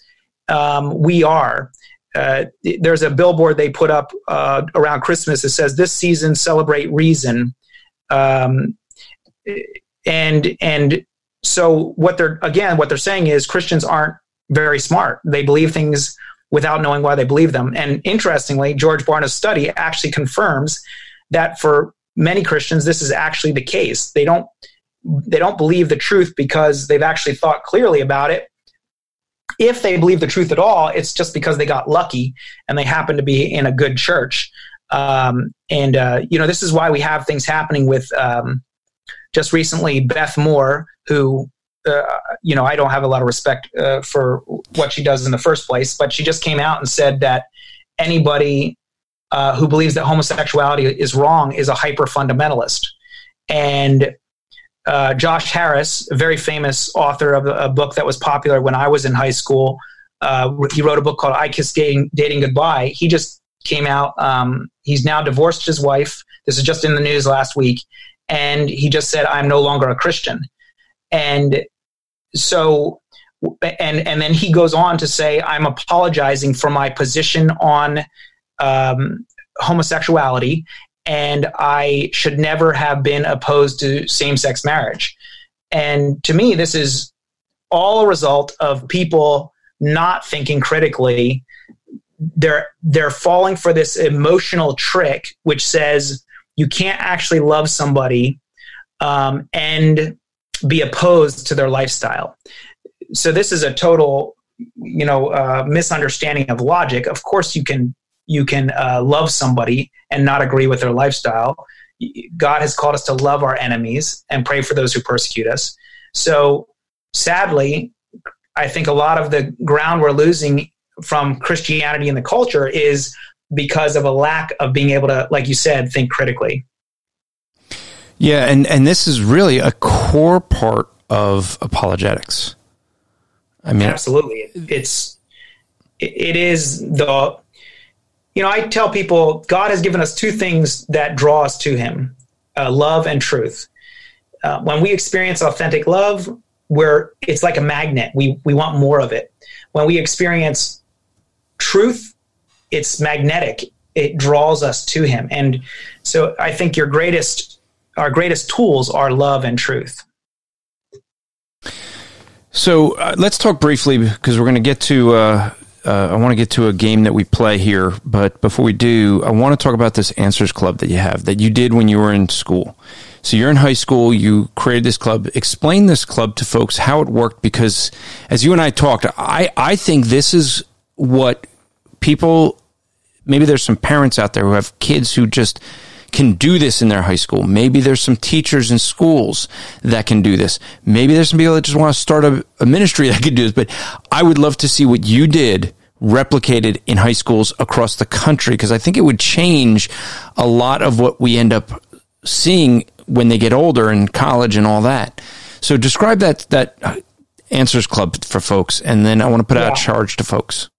Um, 0.49 0.97
we 0.97 1.24
are. 1.24 1.72
Uh, 2.15 2.45
there's 2.80 3.03
a 3.03 3.11
billboard 3.11 3.57
they 3.57 3.70
put 3.70 3.91
up 3.91 4.11
uh, 4.28 4.63
around 4.74 5.01
Christmas 5.01 5.41
that 5.43 5.49
says, 5.49 5.76
This 5.76 5.93
season, 5.93 6.34
celebrate 6.34 6.91
reason. 6.91 7.53
Um, 8.09 8.78
and 10.05 10.57
and 10.61 11.05
so 11.43 11.93
what 11.95 12.18
they're 12.18 12.39
again 12.41 12.78
what 12.78 12.89
they're 12.89 12.97
saying 12.97 13.28
is 13.28 13.45
Christians 13.45 13.84
aren't 13.84 14.15
very 14.50 14.80
smart. 14.80 15.20
They 15.26 15.43
believe 15.43 15.72
things 15.72 16.16
without 16.52 16.82
knowing 16.82 17.04
why 17.04 17.16
they 17.16 17.26
believe 17.26 17.52
them. 17.52 17.74
And 17.76 18.02
interestingly, 18.04 18.74
George 18.74 19.06
Barna's 19.06 19.34
study 19.34 19.70
actually 19.72 20.12
confirms 20.12 20.82
that 21.32 21.60
for 21.60 21.93
many 22.16 22.43
Christians, 22.43 22.86
this 22.86 23.02
is 23.02 23.12
actually 23.12 23.52
the 23.52 23.62
case. 23.62 24.12
They 24.12 24.26
don't 24.26 24.48
they 25.04 25.39
don't 25.39 25.58
believe 25.58 25.88
the 25.88 25.95
truth 25.95 26.34
because 26.36 26.88
they've 26.88 27.02
actually 27.02 27.36
thought 27.36 27.64
clearly 27.64 28.02
about 28.02 28.32
it. 28.32 28.50
If 29.58 29.82
they 29.82 29.98
believe 29.98 30.20
the 30.20 30.28
truth 30.28 30.52
at 30.52 30.60
all, 30.60 30.89
it's 30.89 31.14
just 31.14 31.34
because 31.34 31.58
they 31.58 31.66
got 31.66 31.89
lucky 31.89 32.34
and 32.68 32.78
they 32.78 32.84
happen 32.84 33.16
to 33.16 33.24
be 33.24 33.54
in 33.54 33.66
a 33.66 33.72
good 33.72 33.98
church. 33.98 34.52
Um, 34.91 35.54
and 35.70 35.95
uh, 35.95 36.22
you 36.30 36.38
know, 36.38 36.48
this 36.48 36.64
is 36.64 36.74
why 36.74 36.89
we 36.89 37.00
have 37.00 37.26
things 37.26 37.45
happening 37.45 37.86
with 37.86 38.12
um, 38.14 38.64
just 39.34 39.54
recently 39.54 40.02
Beth 40.02 40.38
Moore, 40.38 40.88
who 41.08 41.50
uh, 41.88 42.02
you 42.44 42.56
know 42.56 42.66
I 42.66 42.76
don't 42.76 42.90
have 42.90 43.04
a 43.04 43.08
lot 43.08 43.22
of 43.22 43.26
respect 43.26 43.70
uh, 43.78 44.02
for 44.02 44.44
what 44.76 44.92
she 44.94 45.04
does 45.04 45.26
in 45.26 45.32
the 45.32 45.38
first 45.38 45.68
place, 45.68 45.96
but 45.96 46.12
she 46.14 46.24
just 46.24 46.44
came 46.44 46.60
out 46.60 46.80
and 46.80 46.90
said 46.90 47.20
that 47.22 47.46
anybody 47.98 48.78
uh, 49.32 49.56
who 49.56 49.68
believes 49.68 49.94
that 49.96 50.06
homosexuality 50.06 50.86
is 50.86 51.14
wrong 51.14 51.52
is 51.52 51.70
a 51.70 51.74
hyper 51.74 52.06
fundamentalist. 52.06 52.88
And 53.50 54.16
uh, 54.86 55.14
Josh 55.14 55.52
Harris, 55.52 56.10
a 56.12 56.16
very 56.16 56.38
famous 56.38 56.94
author 56.96 57.34
of 57.34 57.46
a, 57.46 57.70
book 57.70 57.96
that 57.96 58.06
was 58.06 58.16
popular 58.18 58.62
when 58.62 58.74
I 58.74 58.88
was 58.88 59.04
in 59.06 59.14
high 59.14 59.32
school, 59.32 59.78
uh, 60.22 60.56
he 60.74 60.82
wrote 60.82 60.98
a 60.98 61.02
book 61.02 61.20
called 61.20 61.36
"I 61.36 61.50
Kiss 61.50 61.74
Dating, 61.74 62.10
Dating 62.16 62.40
Goodbye." 62.40 62.88
He 62.96 63.08
just 63.08 63.42
came 63.66 63.86
out. 63.86 64.14
Um, 64.18 64.70
he's 64.84 65.04
now 65.04 65.22
divorced 65.22 65.66
his 65.66 65.82
wife. 65.82 66.24
This 66.46 66.58
is 66.58 66.64
just 66.64 66.86
in 66.86 66.96
the 66.96 67.02
news 67.02 67.28
last 67.28 67.56
week, 67.56 67.82
and 68.30 68.70
he 68.70 68.90
just 68.90 69.12
said, 69.12 69.26
"I'm 69.26 69.48
no 69.48 69.60
longer 69.62 69.90
a 69.90 69.96
Christian." 69.96 70.40
And 71.12 71.64
so, 72.40 73.02
and 73.62 74.08
and 74.08 74.22
then 74.22 74.34
he 74.34 74.52
goes 74.52 74.74
on 74.74 74.98
to 75.00 75.08
say, 75.08 75.42
"I'm 75.42 75.66
apologizing 75.66 76.54
for 76.54 76.70
my 76.70 76.90
position 76.90 77.52
on." 77.62 78.00
Um, 78.60 79.26
homosexuality 79.60 80.64
and 81.08 81.48
I 81.58 82.10
should 82.14 82.38
never 82.38 82.74
have 82.74 83.02
been 83.02 83.26
opposed 83.26 83.80
to 83.80 84.08
same 84.08 84.36
sex 84.36 84.66
marriage. 84.66 85.16
And 85.72 86.22
to 86.26 86.34
me, 86.34 86.54
this 86.54 86.76
is 86.76 87.12
all 87.72 88.02
a 88.02 88.08
result 88.08 88.54
of 88.60 88.88
people 88.88 89.54
not 89.80 90.26
thinking 90.26 90.60
critically. 90.60 91.44
They're 92.20 92.68
they're 92.84 93.10
falling 93.10 93.56
for 93.56 93.74
this 93.74 93.96
emotional 93.96 94.74
trick, 94.74 95.36
which 95.44 95.66
says 95.66 96.26
you 96.58 96.68
can't 96.68 97.00
actually 97.00 97.40
love 97.40 97.70
somebody 97.70 98.40
um, 99.00 99.48
and 99.54 100.18
be 100.66 100.82
opposed 100.82 101.47
to 101.47 101.55
their 101.55 101.70
lifestyle. 101.70 102.36
So 103.14 103.32
this 103.32 103.51
is 103.51 103.64
a 103.64 103.74
total, 103.74 104.36
you 104.76 105.05
know, 105.05 105.28
uh, 105.28 105.64
misunderstanding 105.68 106.49
of 106.49 106.62
logic. 106.62 107.08
Of 107.08 107.24
course, 107.24 107.55
you 107.55 107.64
can 107.64 107.95
you 108.28 108.45
can 108.45 108.72
uh, 108.72 109.01
love 109.03 109.32
somebody 109.32 109.91
and 110.12 110.26
not 110.26 110.41
agree 110.41 110.68
with 110.68 110.82
their 110.82 110.91
lifestyle. 110.91 111.55
God 112.36 112.62
has 112.62 112.76
called 112.76 112.93
us 112.93 113.05
to 113.05 113.14
love 113.14 113.41
our 113.41 113.55
enemies 113.55 114.24
and 114.30 114.45
pray 114.45 114.62
for 114.62 114.74
those 114.74 114.93
who 114.93 115.01
persecute 115.01 115.47
us. 115.47 115.76
So, 116.14 116.68
sadly, 117.14 117.93
I 118.55 118.68
think 118.68 118.88
a 118.88 118.93
lot 118.93 119.18
of 119.18 119.32
the 119.32 119.55
ground 119.64 120.01
we're 120.01 120.12
losing 120.12 120.70
from 121.03 121.39
Christianity 121.39 122.10
in 122.10 122.16
the 122.16 122.22
culture 122.22 122.68
is 122.68 123.16
because 123.53 123.95
of 123.95 124.03
a 124.03 124.12
lack 124.12 124.53
of 124.60 124.74
being 124.74 124.89
able 124.91 125.08
to, 125.08 125.28
like 125.32 125.47
you 125.47 125.53
said, 125.53 125.91
think 125.91 126.12
critically. 126.12 126.66
Yeah, 128.18 128.45
and, 128.45 128.65
and 128.65 128.88
this 128.88 129.07
is 129.07 129.22
really 129.22 129.59
a 129.59 129.72
core 129.72 130.39
part 130.39 130.89
of 131.09 131.57
apologetics. 131.61 132.55
I 133.63 133.74
mean, 133.74 133.84
absolutely, 133.84 134.49
it's 134.70 135.18
it 135.99 136.36
is 136.36 136.80
the 136.80 137.38
you 138.38 138.43
know, 138.43 138.49
I 138.49 138.68
tell 138.68 138.91
people 138.91 139.43
God 139.47 139.72
has 139.72 139.82
given 139.82 139.99
us 139.99 140.13
two 140.13 140.32
things 140.32 140.86
that 140.88 141.15
draw 141.15 141.41
us 141.41 141.57
to 141.57 141.76
Him 141.76 142.15
uh, 142.55 142.72
love 142.72 143.07
and 143.07 143.20
truth. 143.20 143.68
Uh, 144.43 144.61
when 144.61 144.84
we 144.84 144.91
experience 144.91 145.41
authentic 145.41 145.88
love, 145.88 146.30
where 146.68 147.13
it's 147.26 147.41
like 147.41 147.57
a 147.57 147.61
magnet, 147.61 148.11
we, 148.13 148.39
we 148.45 148.53
want 148.53 148.78
more 148.78 148.99
of 148.99 149.11
it. 149.11 149.34
When 149.72 149.88
we 149.88 149.97
experience 149.97 150.84
truth, 151.57 152.13
it's 152.70 153.01
magnetic, 153.01 153.63
it 153.95 154.18
draws 154.18 154.61
us 154.61 154.86
to 154.86 155.01
Him. 155.01 155.28
And 155.32 155.63
so 156.03 156.36
I 156.39 156.51
think 156.51 156.78
your 156.78 156.86
greatest, 156.86 157.57
our 157.98 158.12
greatest 158.12 158.50
tools 158.50 158.89
are 158.89 159.12
love 159.12 159.43
and 159.43 159.58
truth. 159.58 160.04
So 162.52 162.98
uh, 162.98 163.16
let's 163.18 163.38
talk 163.38 163.60
briefly 163.60 163.98
because 163.98 164.39
we're 164.39 164.45
going 164.45 164.56
to 164.56 164.62
get 164.62 164.80
to 164.82 165.14
uh, 165.14 165.54
uh, 165.88 166.10
I 166.12 166.16
want 166.16 166.32
to 166.32 166.36
get 166.36 166.50
to 166.52 166.68
a 166.68 166.74
game 166.74 167.04
that 167.04 167.14
we 167.14 167.24
play 167.24 167.58
here, 167.58 167.93
but 168.04 168.41
before 168.41 168.66
we 168.66 168.74
do, 168.74 169.24
I 169.24 169.32
want 169.32 169.58
to 169.58 169.64
talk 169.64 169.74
about 169.74 169.93
this 169.93 170.12
Answers 170.12 170.52
Club 170.52 170.80
that 170.80 170.89
you 170.89 170.98
have 170.98 171.24
that 171.26 171.39
you 171.39 171.50
did 171.50 171.74
when 171.74 171.88
you 171.88 171.98
were 171.98 172.12
in 172.12 172.28
school. 172.28 172.78
So 173.22 173.38
you're 173.38 173.50
in 173.50 173.56
high 173.56 173.74
school, 173.74 174.14
you 174.14 174.50
created 174.56 174.84
this 174.84 174.98
club. 174.98 175.28
Explain 175.34 175.86
this 175.86 176.04
club 176.04 176.36
to 176.38 176.45
folks 176.45 176.78
how 176.78 177.02
it 177.02 177.08
worked 177.08 177.41
because 177.41 177.89
as 178.30 178.43
you 178.43 178.52
and 178.52 178.62
I 178.62 178.70
talked, 178.70 179.06
I, 179.18 179.50
I 179.56 179.76
think 179.78 180.08
this 180.08 180.34
is 180.34 180.64
what 180.95 181.48
people 182.00 182.62
maybe 183.26 183.45
there's 183.45 183.64
some 183.64 183.76
parents 183.78 184.20
out 184.20 184.34
there 184.34 184.43
who 184.43 184.54
have 184.54 184.78
kids 184.80 185.14
who 185.14 185.26
just 185.28 185.62
can 186.18 186.34
do 186.34 186.57
this 186.57 186.82
in 186.82 186.88
their 186.88 187.03
high 187.03 187.15
school. 187.15 187.43
Maybe 187.43 187.80
there's 187.80 188.01
some 188.01 188.15
teachers 188.15 188.72
in 188.72 188.80
schools 188.80 189.47
that 189.84 190.07
can 190.07 190.24
do 190.24 190.36
this. 190.36 190.57
Maybe 190.84 191.13
there's 191.13 191.30
some 191.30 191.38
people 191.38 191.53
that 191.53 191.63
just 191.63 191.78
want 191.78 191.93
to 191.93 191.99
start 191.99 192.26
a, 192.26 192.43
a 192.59 192.65
ministry 192.65 193.07
that 193.09 193.22
could 193.22 193.36
do 193.36 193.43
this. 193.43 193.51
But 193.51 193.70
I 194.11 194.24
would 194.24 194.39
love 194.39 194.57
to 194.57 194.68
see 194.68 194.84
what 194.84 195.05
you 195.05 195.28
did 195.28 195.76
replicated 196.01 196.82
in 196.88 196.97
high 196.97 197.13
schools 197.13 197.53
across 197.59 197.97
the 197.97 198.05
country 198.05 198.55
because 198.55 198.72
I 198.72 198.80
think 198.80 198.97
it 198.97 199.01
would 199.01 199.20
change 199.20 199.91
a 200.36 200.47
lot 200.47 200.82
of 200.82 200.99
what 200.99 201.22
we 201.22 201.38
end 201.38 201.53
up 201.53 201.84
seeing 202.26 202.86
when 203.05 203.28
they 203.28 203.38
get 203.38 203.53
older 203.53 203.91
in 203.91 204.07
college 204.07 204.55
and 204.55 204.65
all 204.65 204.82
that. 204.82 205.22
So 205.61 205.78
describe 205.78 206.20
that 206.20 206.47
that 206.49 206.78
uh, 206.82 206.95
answers 207.51 207.86
club 207.86 208.26
for 208.26 208.39
folks 208.39 208.82
and 208.82 209.05
then 209.05 209.22
I 209.22 209.28
want 209.28 209.41
to 209.41 209.45
put 209.45 209.57
yeah. 209.57 209.68
out 209.68 209.78
a 209.78 209.82
charge 209.82 210.18
to 210.18 210.24
folks. 210.24 210.70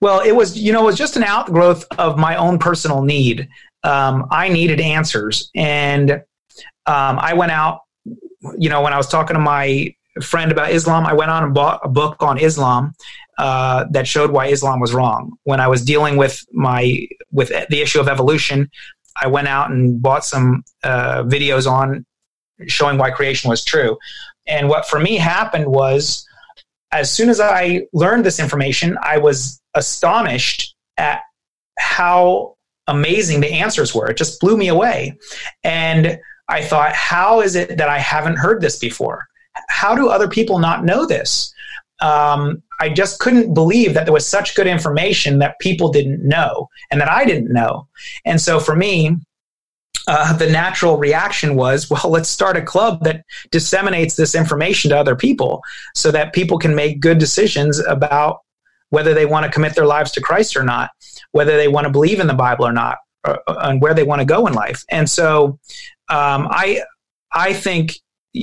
Well, 0.00 0.20
it 0.20 0.32
was 0.32 0.58
you 0.58 0.72
know 0.72 0.82
it 0.82 0.86
was 0.86 0.98
just 0.98 1.16
an 1.16 1.24
outgrowth 1.24 1.84
of 1.98 2.18
my 2.18 2.36
own 2.36 2.58
personal 2.58 3.02
need. 3.02 3.48
Um, 3.86 4.26
I 4.30 4.48
needed 4.48 4.80
answers 4.80 5.50
and 5.54 6.10
um, 6.10 7.18
I 7.18 7.34
went 7.34 7.52
out 7.52 7.80
you 8.58 8.68
know 8.68 8.82
when 8.82 8.92
I 8.92 8.96
was 8.96 9.08
talking 9.08 9.34
to 9.34 9.40
my 9.40 9.94
friend 10.22 10.50
about 10.50 10.70
Islam, 10.70 11.06
I 11.06 11.12
went 11.12 11.30
on 11.30 11.44
and 11.44 11.54
bought 11.54 11.80
a 11.82 11.88
book 11.88 12.22
on 12.22 12.38
Islam 12.38 12.94
uh, 13.38 13.84
that 13.90 14.06
showed 14.06 14.30
why 14.30 14.46
Islam 14.46 14.80
was 14.80 14.94
wrong. 14.94 15.36
When 15.44 15.60
I 15.60 15.68
was 15.68 15.82
dealing 15.84 16.16
with 16.16 16.44
my 16.52 17.06
with 17.30 17.48
the 17.48 17.82
issue 17.82 18.00
of 18.00 18.08
evolution, 18.08 18.70
I 19.20 19.26
went 19.26 19.48
out 19.48 19.70
and 19.70 20.00
bought 20.00 20.24
some 20.24 20.64
uh, 20.82 21.22
videos 21.24 21.70
on 21.70 22.04
showing 22.66 22.98
why 22.98 23.10
creation 23.10 23.50
was 23.50 23.64
true. 23.64 23.96
And 24.46 24.68
what 24.68 24.86
for 24.86 24.98
me 24.98 25.16
happened 25.16 25.66
was, 25.66 26.26
as 26.92 27.10
soon 27.10 27.28
as 27.28 27.40
I 27.40 27.82
learned 27.92 28.24
this 28.24 28.40
information, 28.40 28.96
I 29.02 29.18
was 29.18 29.60
astonished 29.74 30.74
at 30.96 31.20
how 31.78 32.55
amazing 32.88 33.40
the 33.40 33.52
answers 33.52 33.94
were. 33.94 34.10
It 34.10 34.16
just 34.16 34.40
blew 34.40 34.56
me 34.56 34.68
away. 34.68 35.18
And 35.64 36.18
I 36.48 36.62
thought, 36.62 36.92
how 36.92 37.40
is 37.40 37.56
it 37.56 37.76
that 37.78 37.88
I 37.88 37.98
haven't 37.98 38.36
heard 38.36 38.60
this 38.60 38.78
before? 38.78 39.26
How 39.68 39.94
do 39.94 40.08
other 40.08 40.28
people 40.28 40.58
not 40.58 40.84
know 40.84 41.06
this? 41.06 41.52
um, 42.00 42.62
I 42.80 42.90
just 42.90 43.20
couldn't 43.20 43.54
believe 43.54 43.94
that 43.94 44.04
there 44.04 44.12
was 44.12 44.26
such 44.26 44.54
good 44.54 44.66
information 44.66 45.38
that 45.38 45.58
people 45.60 45.90
didn't 45.90 46.26
know 46.26 46.68
and 46.90 47.00
that 47.00 47.10
I 47.10 47.24
didn't 47.24 47.52
know. 47.52 47.88
And 48.24 48.40
so 48.40 48.60
for 48.60 48.76
me, 48.76 49.16
uh, 50.08 50.34
the 50.34 50.48
natural 50.48 50.98
reaction 50.98 51.56
was, 51.56 51.90
well, 51.90 52.10
let's 52.10 52.28
start 52.28 52.56
a 52.56 52.62
club 52.62 53.02
that 53.04 53.24
disseminates 53.50 54.16
this 54.16 54.34
information 54.34 54.90
to 54.90 54.98
other 54.98 55.16
people 55.16 55.62
so 55.94 56.10
that 56.10 56.34
people 56.34 56.58
can 56.58 56.74
make 56.74 57.00
good 57.00 57.18
decisions 57.18 57.78
about 57.78 58.40
whether 58.90 59.14
they 59.14 59.26
want 59.26 59.44
to 59.44 59.52
commit 59.52 59.74
their 59.74 59.86
lives 59.86 60.12
to 60.12 60.20
Christ 60.20 60.56
or 60.56 60.62
not, 60.62 60.90
whether 61.32 61.56
they 61.56 61.68
want 61.68 61.86
to 61.86 61.92
believe 61.92 62.20
in 62.20 62.26
the 62.26 62.34
Bible 62.34 62.66
or 62.66 62.72
not, 62.72 62.98
or, 63.26 63.40
and 63.46 63.80
where 63.80 63.94
they 63.94 64.04
want 64.04 64.20
to 64.20 64.26
go 64.26 64.46
in 64.46 64.52
life. 64.52 64.84
And 64.90 65.08
so 65.08 65.58
um, 66.08 66.48
I, 66.50 66.82
I 67.32 67.52
think 67.52 67.92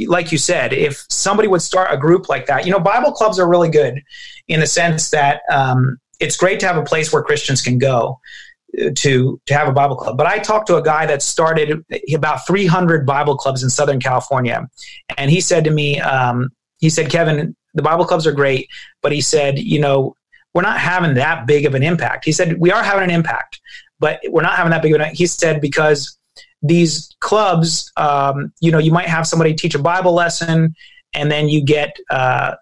like 0.07 0.31
you 0.31 0.37
said, 0.37 0.73
if 0.73 1.05
somebody 1.09 1.47
would 1.47 1.61
start 1.61 1.93
a 1.93 1.97
group 1.97 2.29
like 2.29 2.47
that, 2.47 2.65
you 2.65 2.71
know, 2.71 2.79
Bible 2.79 3.11
clubs 3.11 3.39
are 3.39 3.47
really 3.47 3.69
good 3.69 4.01
in 4.47 4.59
the 4.59 4.67
sense 4.67 5.11
that 5.11 5.41
um, 5.51 5.97
it's 6.19 6.37
great 6.37 6.59
to 6.61 6.67
have 6.67 6.77
a 6.77 6.83
place 6.83 7.13
where 7.13 7.21
Christians 7.21 7.61
can 7.61 7.77
go 7.77 8.19
uh, 8.81 8.89
to 8.95 9.39
to 9.45 9.53
have 9.53 9.67
a 9.67 9.71
Bible 9.71 9.95
club. 9.95 10.17
But 10.17 10.27
I 10.27 10.39
talked 10.39 10.67
to 10.67 10.77
a 10.77 10.83
guy 10.83 11.05
that 11.05 11.21
started 11.21 11.83
about 12.13 12.47
300 12.47 13.05
Bible 13.05 13.37
clubs 13.37 13.63
in 13.63 13.69
Southern 13.69 13.99
California, 13.99 14.67
and 15.17 15.29
he 15.29 15.41
said 15.41 15.63
to 15.65 15.71
me, 15.71 15.99
um, 15.99 16.49
he 16.79 16.89
said, 16.89 17.09
Kevin, 17.09 17.55
the 17.73 17.81
Bible 17.83 18.05
clubs 18.05 18.27
are 18.27 18.31
great, 18.31 18.67
but 19.01 19.11
he 19.11 19.21
said, 19.21 19.59
you 19.59 19.79
know, 19.79 20.15
we're 20.53 20.61
not 20.61 20.79
having 20.79 21.15
that 21.15 21.47
big 21.47 21.65
of 21.65 21.75
an 21.75 21.83
impact. 21.83 22.25
He 22.25 22.31
said 22.31 22.59
we 22.59 22.71
are 22.71 22.83
having 22.83 23.03
an 23.03 23.09
impact, 23.09 23.59
but 23.99 24.19
we're 24.29 24.41
not 24.41 24.55
having 24.55 24.71
that 24.71 24.81
big 24.81 24.91
of 24.91 24.95
an. 24.95 25.01
Impact. 25.01 25.17
He 25.17 25.25
said 25.25 25.61
because 25.61 26.17
these 26.61 27.13
clubs, 27.19 27.91
um, 27.97 28.53
you 28.61 28.71
know, 28.71 28.79
you 28.79 28.91
might 28.91 29.07
have 29.07 29.27
somebody 29.27 29.53
teach 29.53 29.75
a 29.75 29.79
Bible 29.79 30.13
lesson, 30.13 30.75
and 31.13 31.31
then 31.31 31.49
you 31.49 31.63
get 31.63 31.95
uh, 32.09 32.55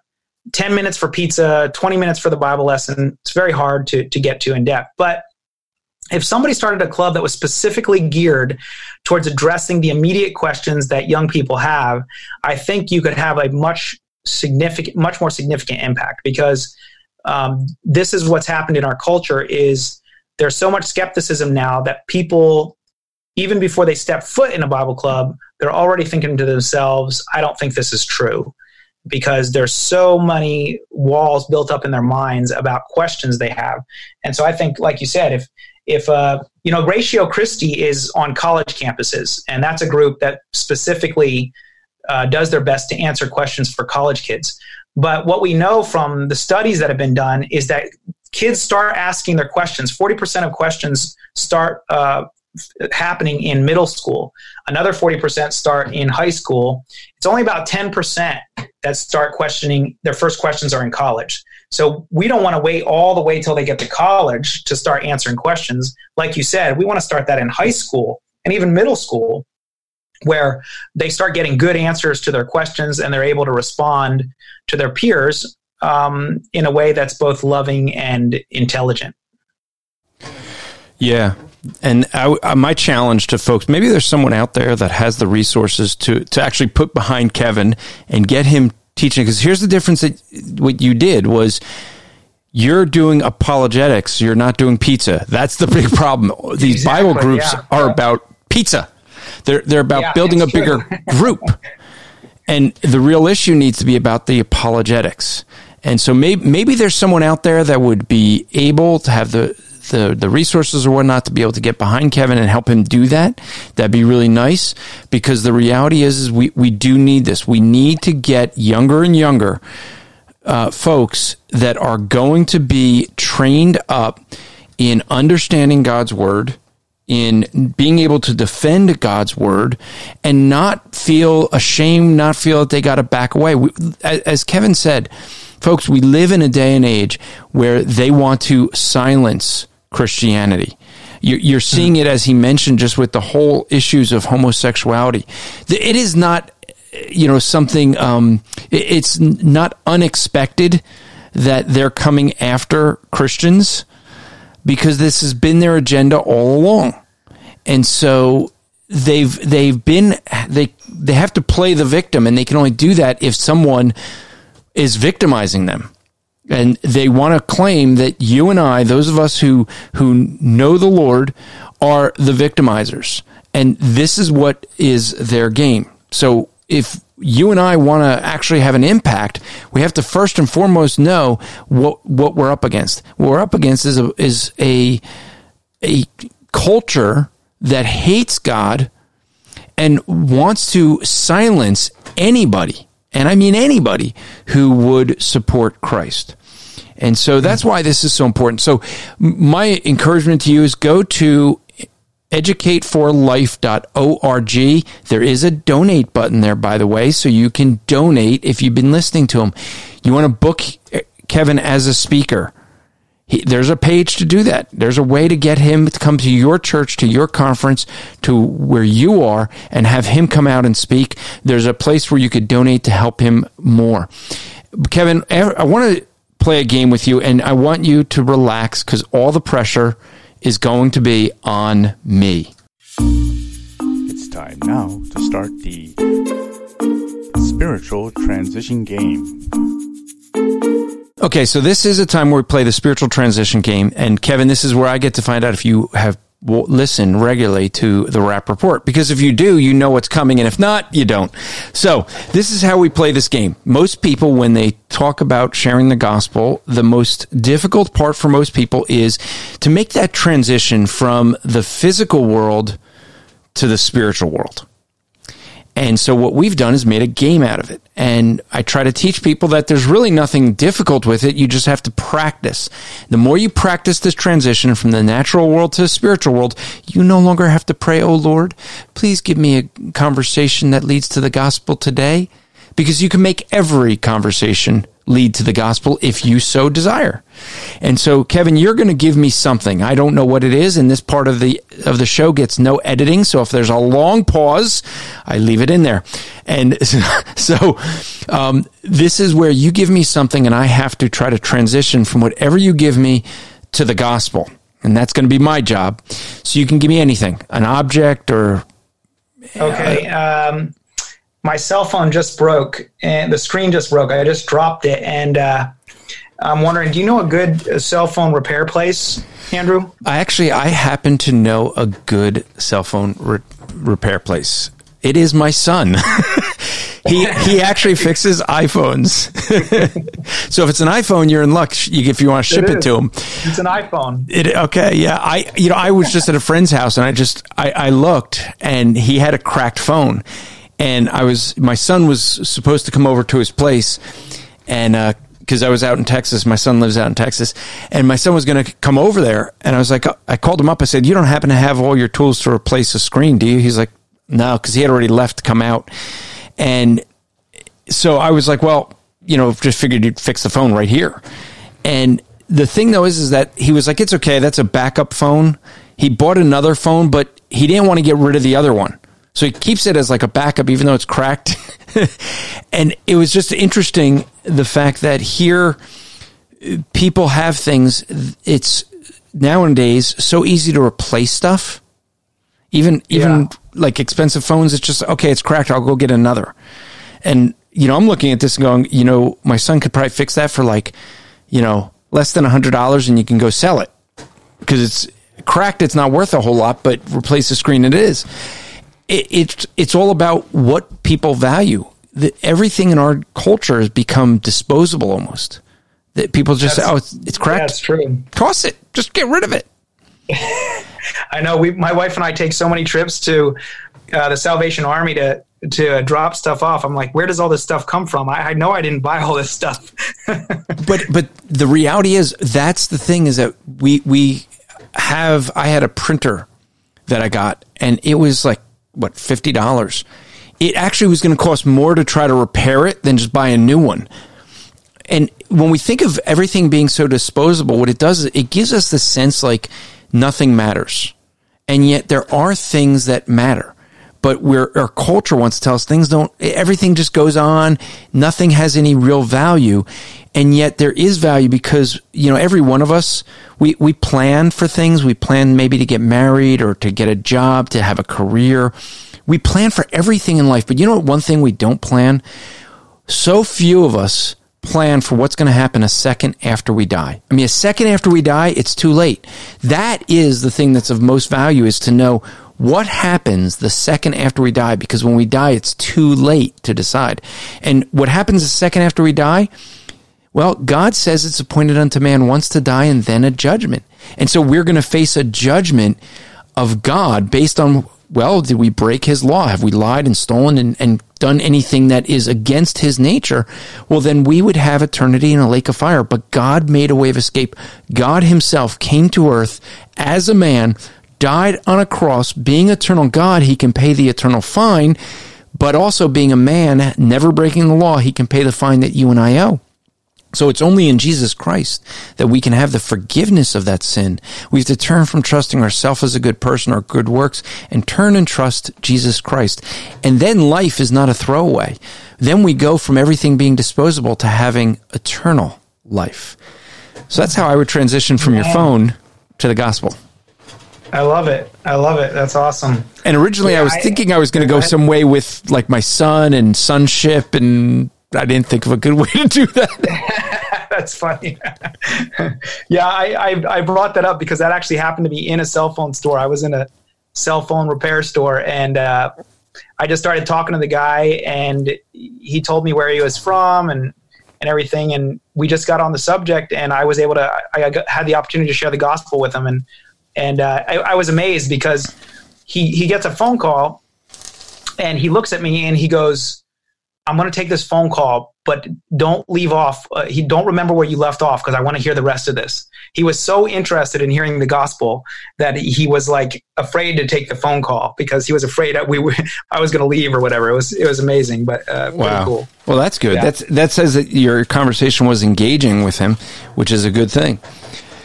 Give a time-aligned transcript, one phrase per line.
[0.52, 3.16] 10 minutes for pizza, 20 minutes for the Bible lesson.
[3.22, 4.90] It's very hard to, to get to in depth.
[4.98, 5.22] But
[6.10, 8.58] if somebody started a club that was specifically geared
[9.04, 12.02] towards addressing the immediate questions that young people have,
[12.42, 16.76] I think you could have a much significant, much more significant impact because
[17.24, 20.00] um, this is what's happened in our culture is
[20.38, 22.76] there's so much skepticism now that people
[23.36, 27.40] even before they step foot in a bible club they're already thinking to themselves i
[27.40, 28.54] don't think this is true.
[29.08, 33.80] Because there's so many walls built up in their minds about questions they have.
[34.22, 35.48] And so i think like you said if
[35.86, 40.40] if uh, you know ratio christi is on college campuses and that's a group that
[40.52, 41.52] specifically
[42.08, 44.58] uh, does their best to answer questions for college kids
[44.96, 47.88] but what we know from the studies that have been done is that
[48.32, 52.24] kids start asking their questions 40% of questions start uh,
[52.92, 54.32] happening in middle school.
[54.66, 56.84] Another 40% start in high school.
[57.16, 58.38] It's only about 10%
[58.82, 61.42] that start questioning, their first questions are in college.
[61.70, 64.76] So we don't want to wait all the way till they get to college to
[64.76, 65.94] start answering questions.
[66.18, 69.46] Like you said, we want to start that in high school and even middle school
[70.24, 70.62] where
[70.94, 74.24] they start getting good answers to their questions and they're able to respond
[74.68, 79.14] to their peers um, in a way that's both loving and intelligent.
[80.98, 81.34] Yeah,
[81.82, 85.26] and I, uh, my challenge to folks, maybe there's someone out there that has the
[85.26, 87.76] resources to to actually put behind Kevin
[88.08, 89.24] and get him teaching.
[89.24, 90.20] Because here's the difference: that
[90.58, 91.60] what you did was
[92.52, 94.20] you're doing apologetics.
[94.20, 95.24] You're not doing pizza.
[95.28, 96.32] That's the big problem.
[96.56, 98.88] These exactly, Bible groups yeah, are about pizza.
[99.44, 100.78] They're they're about yeah, building a bigger
[101.10, 101.42] group.
[102.48, 105.44] And the real issue needs to be about the apologetics.
[105.84, 109.56] And so maybe maybe there's someone out there that would be able to have the
[109.90, 112.84] the the resources or whatnot to be able to get behind Kevin and help him
[112.84, 113.40] do that,
[113.76, 114.74] that'd be really nice.
[115.10, 117.46] Because the reality is, is we we do need this.
[117.46, 119.60] We need to get younger and younger
[120.44, 124.20] uh, folks that are going to be trained up
[124.78, 126.56] in understanding God's word
[127.08, 129.76] in being able to defend God's word
[130.22, 133.54] and not feel ashamed, not feel that they got to back away.
[133.54, 133.70] We,
[134.02, 135.12] as Kevin said,
[135.60, 137.18] folks, we live in a day and age
[137.50, 140.78] where they want to silence Christianity.
[141.20, 145.24] You're seeing it, as he mentioned, just with the whole issues of homosexuality.
[145.68, 146.50] It is not,
[147.08, 148.42] you know, something, um,
[148.72, 150.82] it's not unexpected
[151.32, 153.84] that they're coming after Christians
[154.64, 156.94] because this has been their agenda all along.
[157.66, 158.52] And so
[158.88, 160.16] they've they've been
[160.48, 163.94] they they have to play the victim and they can only do that if someone
[164.74, 165.90] is victimizing them
[166.48, 170.78] and they want to claim that you and I, those of us who who know
[170.78, 171.34] the Lord,
[171.80, 173.22] are the victimizers,
[173.54, 175.90] and this is what is their game.
[176.10, 179.40] So if you and I want to actually have an impact,
[179.72, 183.04] we have to first and foremost know what what we're up against.
[183.16, 185.00] What we're up against is a is a
[185.82, 186.04] a
[186.52, 188.90] culture that hates God
[189.76, 194.14] and wants to silence anybody, and I mean anybody,
[194.48, 196.36] who would support Christ.
[196.96, 198.60] And so that's why this is so important.
[198.60, 198.80] So
[199.18, 201.60] my encouragement to you is go to
[202.32, 204.86] educateforlife.org.
[205.08, 208.74] There is a donate button there, by the way, so you can donate if you've
[208.74, 209.52] been listening to him.
[210.02, 210.62] You want to book
[210.92, 212.54] eh, Kevin as a speaker.
[213.26, 214.68] He, there's a page to do that.
[214.72, 217.86] There's a way to get him to come to your church, to your conference,
[218.22, 221.16] to where you are, and have him come out and speak.
[221.44, 224.08] There's a place where you could donate to help him more.
[224.90, 226.06] Kevin, eh, I want to
[226.38, 229.96] play a game with you, and I want you to relax because all the pressure
[230.42, 232.54] is going to be on me.
[232.98, 235.94] It's time now to start the
[237.48, 239.48] spiritual transition game.
[241.22, 243.92] Okay, so this is a time where we play the spiritual transition game.
[243.94, 247.68] And Kevin, this is where I get to find out if you have listen regularly
[247.68, 250.40] to the rap report because if you do, you know what's coming.
[250.40, 251.32] And if not, you don't.
[251.72, 253.56] So this is how we play this game.
[253.64, 258.54] Most people, when they talk about sharing the gospel, the most difficult part for most
[258.54, 259.18] people is
[259.60, 262.78] to make that transition from the physical world
[263.54, 264.66] to the spiritual world.
[265.76, 267.81] And so what we've done is made a game out of it.
[267.94, 271.36] And I try to teach people that there's really nothing difficult with it.
[271.36, 272.70] You just have to practice.
[273.10, 276.54] The more you practice this transition from the natural world to the spiritual world,
[276.86, 278.54] you no longer have to pray, Oh Lord,
[278.94, 282.28] please give me a conversation that leads to the gospel today.
[282.74, 287.22] Because you can make every conversation lead to the gospel if you so desire.
[287.80, 289.82] And so Kevin, you're going to give me something.
[289.82, 292.58] I don't know what it is and this part of the of the show gets
[292.58, 294.82] no editing, so if there's a long pause,
[295.24, 296.04] I leave it in there.
[296.46, 296.78] And
[297.36, 297.78] so
[298.28, 302.04] um, this is where you give me something and I have to try to transition
[302.04, 303.24] from whatever you give me
[303.72, 304.50] to the gospel.
[304.82, 306.02] and that's going to be my job.
[306.08, 308.64] So you can give me anything, an object or.
[309.56, 310.06] Okay.
[310.06, 310.74] Um,
[311.42, 314.10] my cell phone just broke, and the screen just broke.
[314.10, 315.70] I just dropped it, and uh,
[316.40, 319.90] I'm wondering, do you know a good uh, cell phone repair place, Andrew?
[320.06, 323.40] I actually, I happen to know a good cell phone re-
[323.74, 324.70] repair place.
[325.02, 325.94] It is my son.
[327.08, 329.32] he he actually fixes iPhones.
[330.52, 331.72] so if it's an iPhone, you're in luck.
[331.88, 333.10] If you want to ship it, it to him,
[333.42, 334.26] it's an iPhone.
[334.28, 335.18] It okay, yeah.
[335.20, 337.90] I you know I was just at a friend's house and I just I, I
[337.90, 340.22] looked and he had a cracked phone,
[340.78, 343.98] and I was my son was supposed to come over to his place,
[344.66, 346.46] and uh, because I was out in Texas.
[346.46, 347.52] My son lives out in Texas,
[347.90, 349.52] and my son was going to come over there.
[349.60, 350.80] And I was like, I called him up.
[350.82, 353.46] I said, "You don't happen to have all your tools to replace a screen, do
[353.46, 353.90] you?" He's like,
[354.28, 355.90] "No," because he had already left to come out.
[356.58, 357.04] And
[357.88, 358.92] so I was like, "Well,
[359.26, 361.20] you know, just figured you'd fix the phone right here."
[361.84, 364.38] And the thing though is, is that he was like, "It's okay.
[364.38, 365.58] That's a backup phone."
[365.96, 368.98] He bought another phone, but he didn't want to get rid of the other one.
[369.34, 371.56] So he keeps it as like a backup, even though it's cracked.
[372.72, 375.78] and it was just interesting the fact that here
[376.92, 378.04] people have things.
[378.44, 378.84] It's
[379.32, 381.80] nowadays so easy to replace stuff.
[382.72, 383.48] Even even yeah.
[383.74, 385.30] like expensive phones, it's just okay.
[385.30, 385.70] It's cracked.
[385.70, 386.54] I'll go get another.
[387.24, 390.10] And you know, I'm looking at this and going, you know, my son could probably
[390.10, 390.92] fix that for like,
[391.48, 393.90] you know, less than a hundred dollars, and you can go sell it
[394.60, 395.08] because it's
[395.46, 395.80] cracked.
[395.80, 398.26] It's not worth a whole lot, but replace the screen, it is
[399.08, 401.84] it, it's it's all about what people value.
[402.14, 405.60] The, everything in our culture has become disposable almost.
[406.14, 408.22] That people just that's, say, "Oh, it's, it's cracked." That's true.
[408.32, 408.76] Toss it.
[408.92, 409.66] Just get rid of it.
[411.32, 411.56] I know.
[411.56, 413.56] We, my wife and I, take so many trips to
[414.12, 416.84] uh, the Salvation Army to to uh, drop stuff off.
[416.84, 418.28] I'm like, where does all this stuff come from?
[418.28, 419.92] I, I know I didn't buy all this stuff.
[420.26, 424.46] but but the reality is, that's the thing is that we we
[424.94, 425.50] have.
[425.56, 426.46] I had a printer
[427.06, 428.60] that I got, and it was like
[428.92, 430.04] what fifty dollars.
[430.60, 433.48] It actually was going to cost more to try to repair it than just buy
[433.48, 434.08] a new one.
[435.06, 438.72] And when we think of everything being so disposable, what it does is it gives
[438.72, 439.68] us the sense like
[440.12, 441.14] nothing matters,
[441.66, 443.71] and yet there are things that matter.
[444.22, 444.42] But
[444.76, 447.76] our culture wants to tell us things don't, everything just goes on.
[448.12, 449.84] Nothing has any real value.
[450.32, 453.24] And yet there is value because, you know, every one of us,
[453.58, 455.04] we, we plan for things.
[455.04, 458.72] We plan maybe to get married or to get a job, to have a career.
[459.26, 460.66] We plan for everything in life.
[460.66, 461.04] But you know what?
[461.04, 462.22] One thing we don't plan?
[463.08, 467.20] So few of us plan for what's going to happen a second after we die.
[467.30, 469.26] I mean, a second after we die, it's too late.
[469.62, 472.22] That is the thing that's of most value is to know
[472.62, 476.72] what happens the second after we die because when we die, it's too late to
[476.72, 477.20] decide.
[477.60, 479.48] And what happens the second after we die?
[480.32, 483.82] Well, God says it's appointed unto man once to die and then a judgment.
[484.16, 485.98] And so we're going to face a judgment
[486.56, 489.48] of God based on, well, did we break his law?
[489.48, 493.44] Have we lied and stolen and, and done anything that is against his nature?
[493.88, 496.04] Well, then we would have eternity in a lake of fire.
[496.04, 497.56] But God made a way of escape.
[497.92, 499.60] God himself came to earth
[499.96, 500.76] as a man,
[501.22, 504.96] died on a cross, being eternal God, he can pay the eternal fine.
[505.56, 508.96] But also being a man, never breaking the law, he can pay the fine that
[508.96, 509.60] you and I owe.
[510.34, 514.18] So it's only in Jesus Christ that we can have the forgiveness of that sin.
[514.50, 517.86] We have to turn from trusting ourselves as a good person or good works and
[517.86, 519.62] turn and trust Jesus Christ.
[520.02, 521.76] And then life is not a throwaway.
[522.18, 526.36] Then we go from everything being disposable to having eternal life.
[527.06, 528.94] So that's how I would transition from your phone
[529.38, 529.94] to the gospel.
[530.92, 531.50] I love it.
[531.64, 532.12] I love it.
[532.12, 532.84] That's awesome.
[533.04, 535.50] And originally yeah, I was I, thinking I was going to go some way with
[535.50, 539.46] like my son and sonship and I didn't think of a good way to do
[539.46, 540.68] that.
[540.70, 541.38] That's funny.
[542.68, 545.44] yeah, I, I, I brought that up because that actually happened to be in a
[545.44, 546.18] cell phone store.
[546.18, 546.66] I was in a
[547.14, 549.12] cell phone repair store, and uh,
[549.78, 553.70] I just started talking to the guy, and he told me where he was from
[553.70, 553.92] and
[554.40, 557.30] and everything, and we just got on the subject, and I was able to.
[557.54, 559.64] I had the opportunity to share the gospel with him, and
[560.16, 561.94] and uh, I, I was amazed because
[562.44, 563.82] he he gets a phone call,
[564.78, 566.42] and he looks at me and he goes
[567.06, 569.88] I'm going to take this phone call, but don't leave off.
[569.90, 572.28] Uh, he don't remember where you left off because I want to hear the rest
[572.28, 572.68] of this.
[572.92, 575.02] He was so interested in hearing the gospel
[575.38, 578.88] that he was like afraid to take the phone call because he was afraid that
[578.88, 579.14] we were,
[579.50, 580.48] I was going to leave or whatever.
[580.48, 582.24] It was it was amazing, but uh, wow.
[582.24, 582.48] cool.
[582.66, 583.14] Well, that's good.
[583.14, 583.22] Yeah.
[583.22, 586.14] That's that says that your conversation was engaging with him,
[586.54, 587.40] which is a good thing.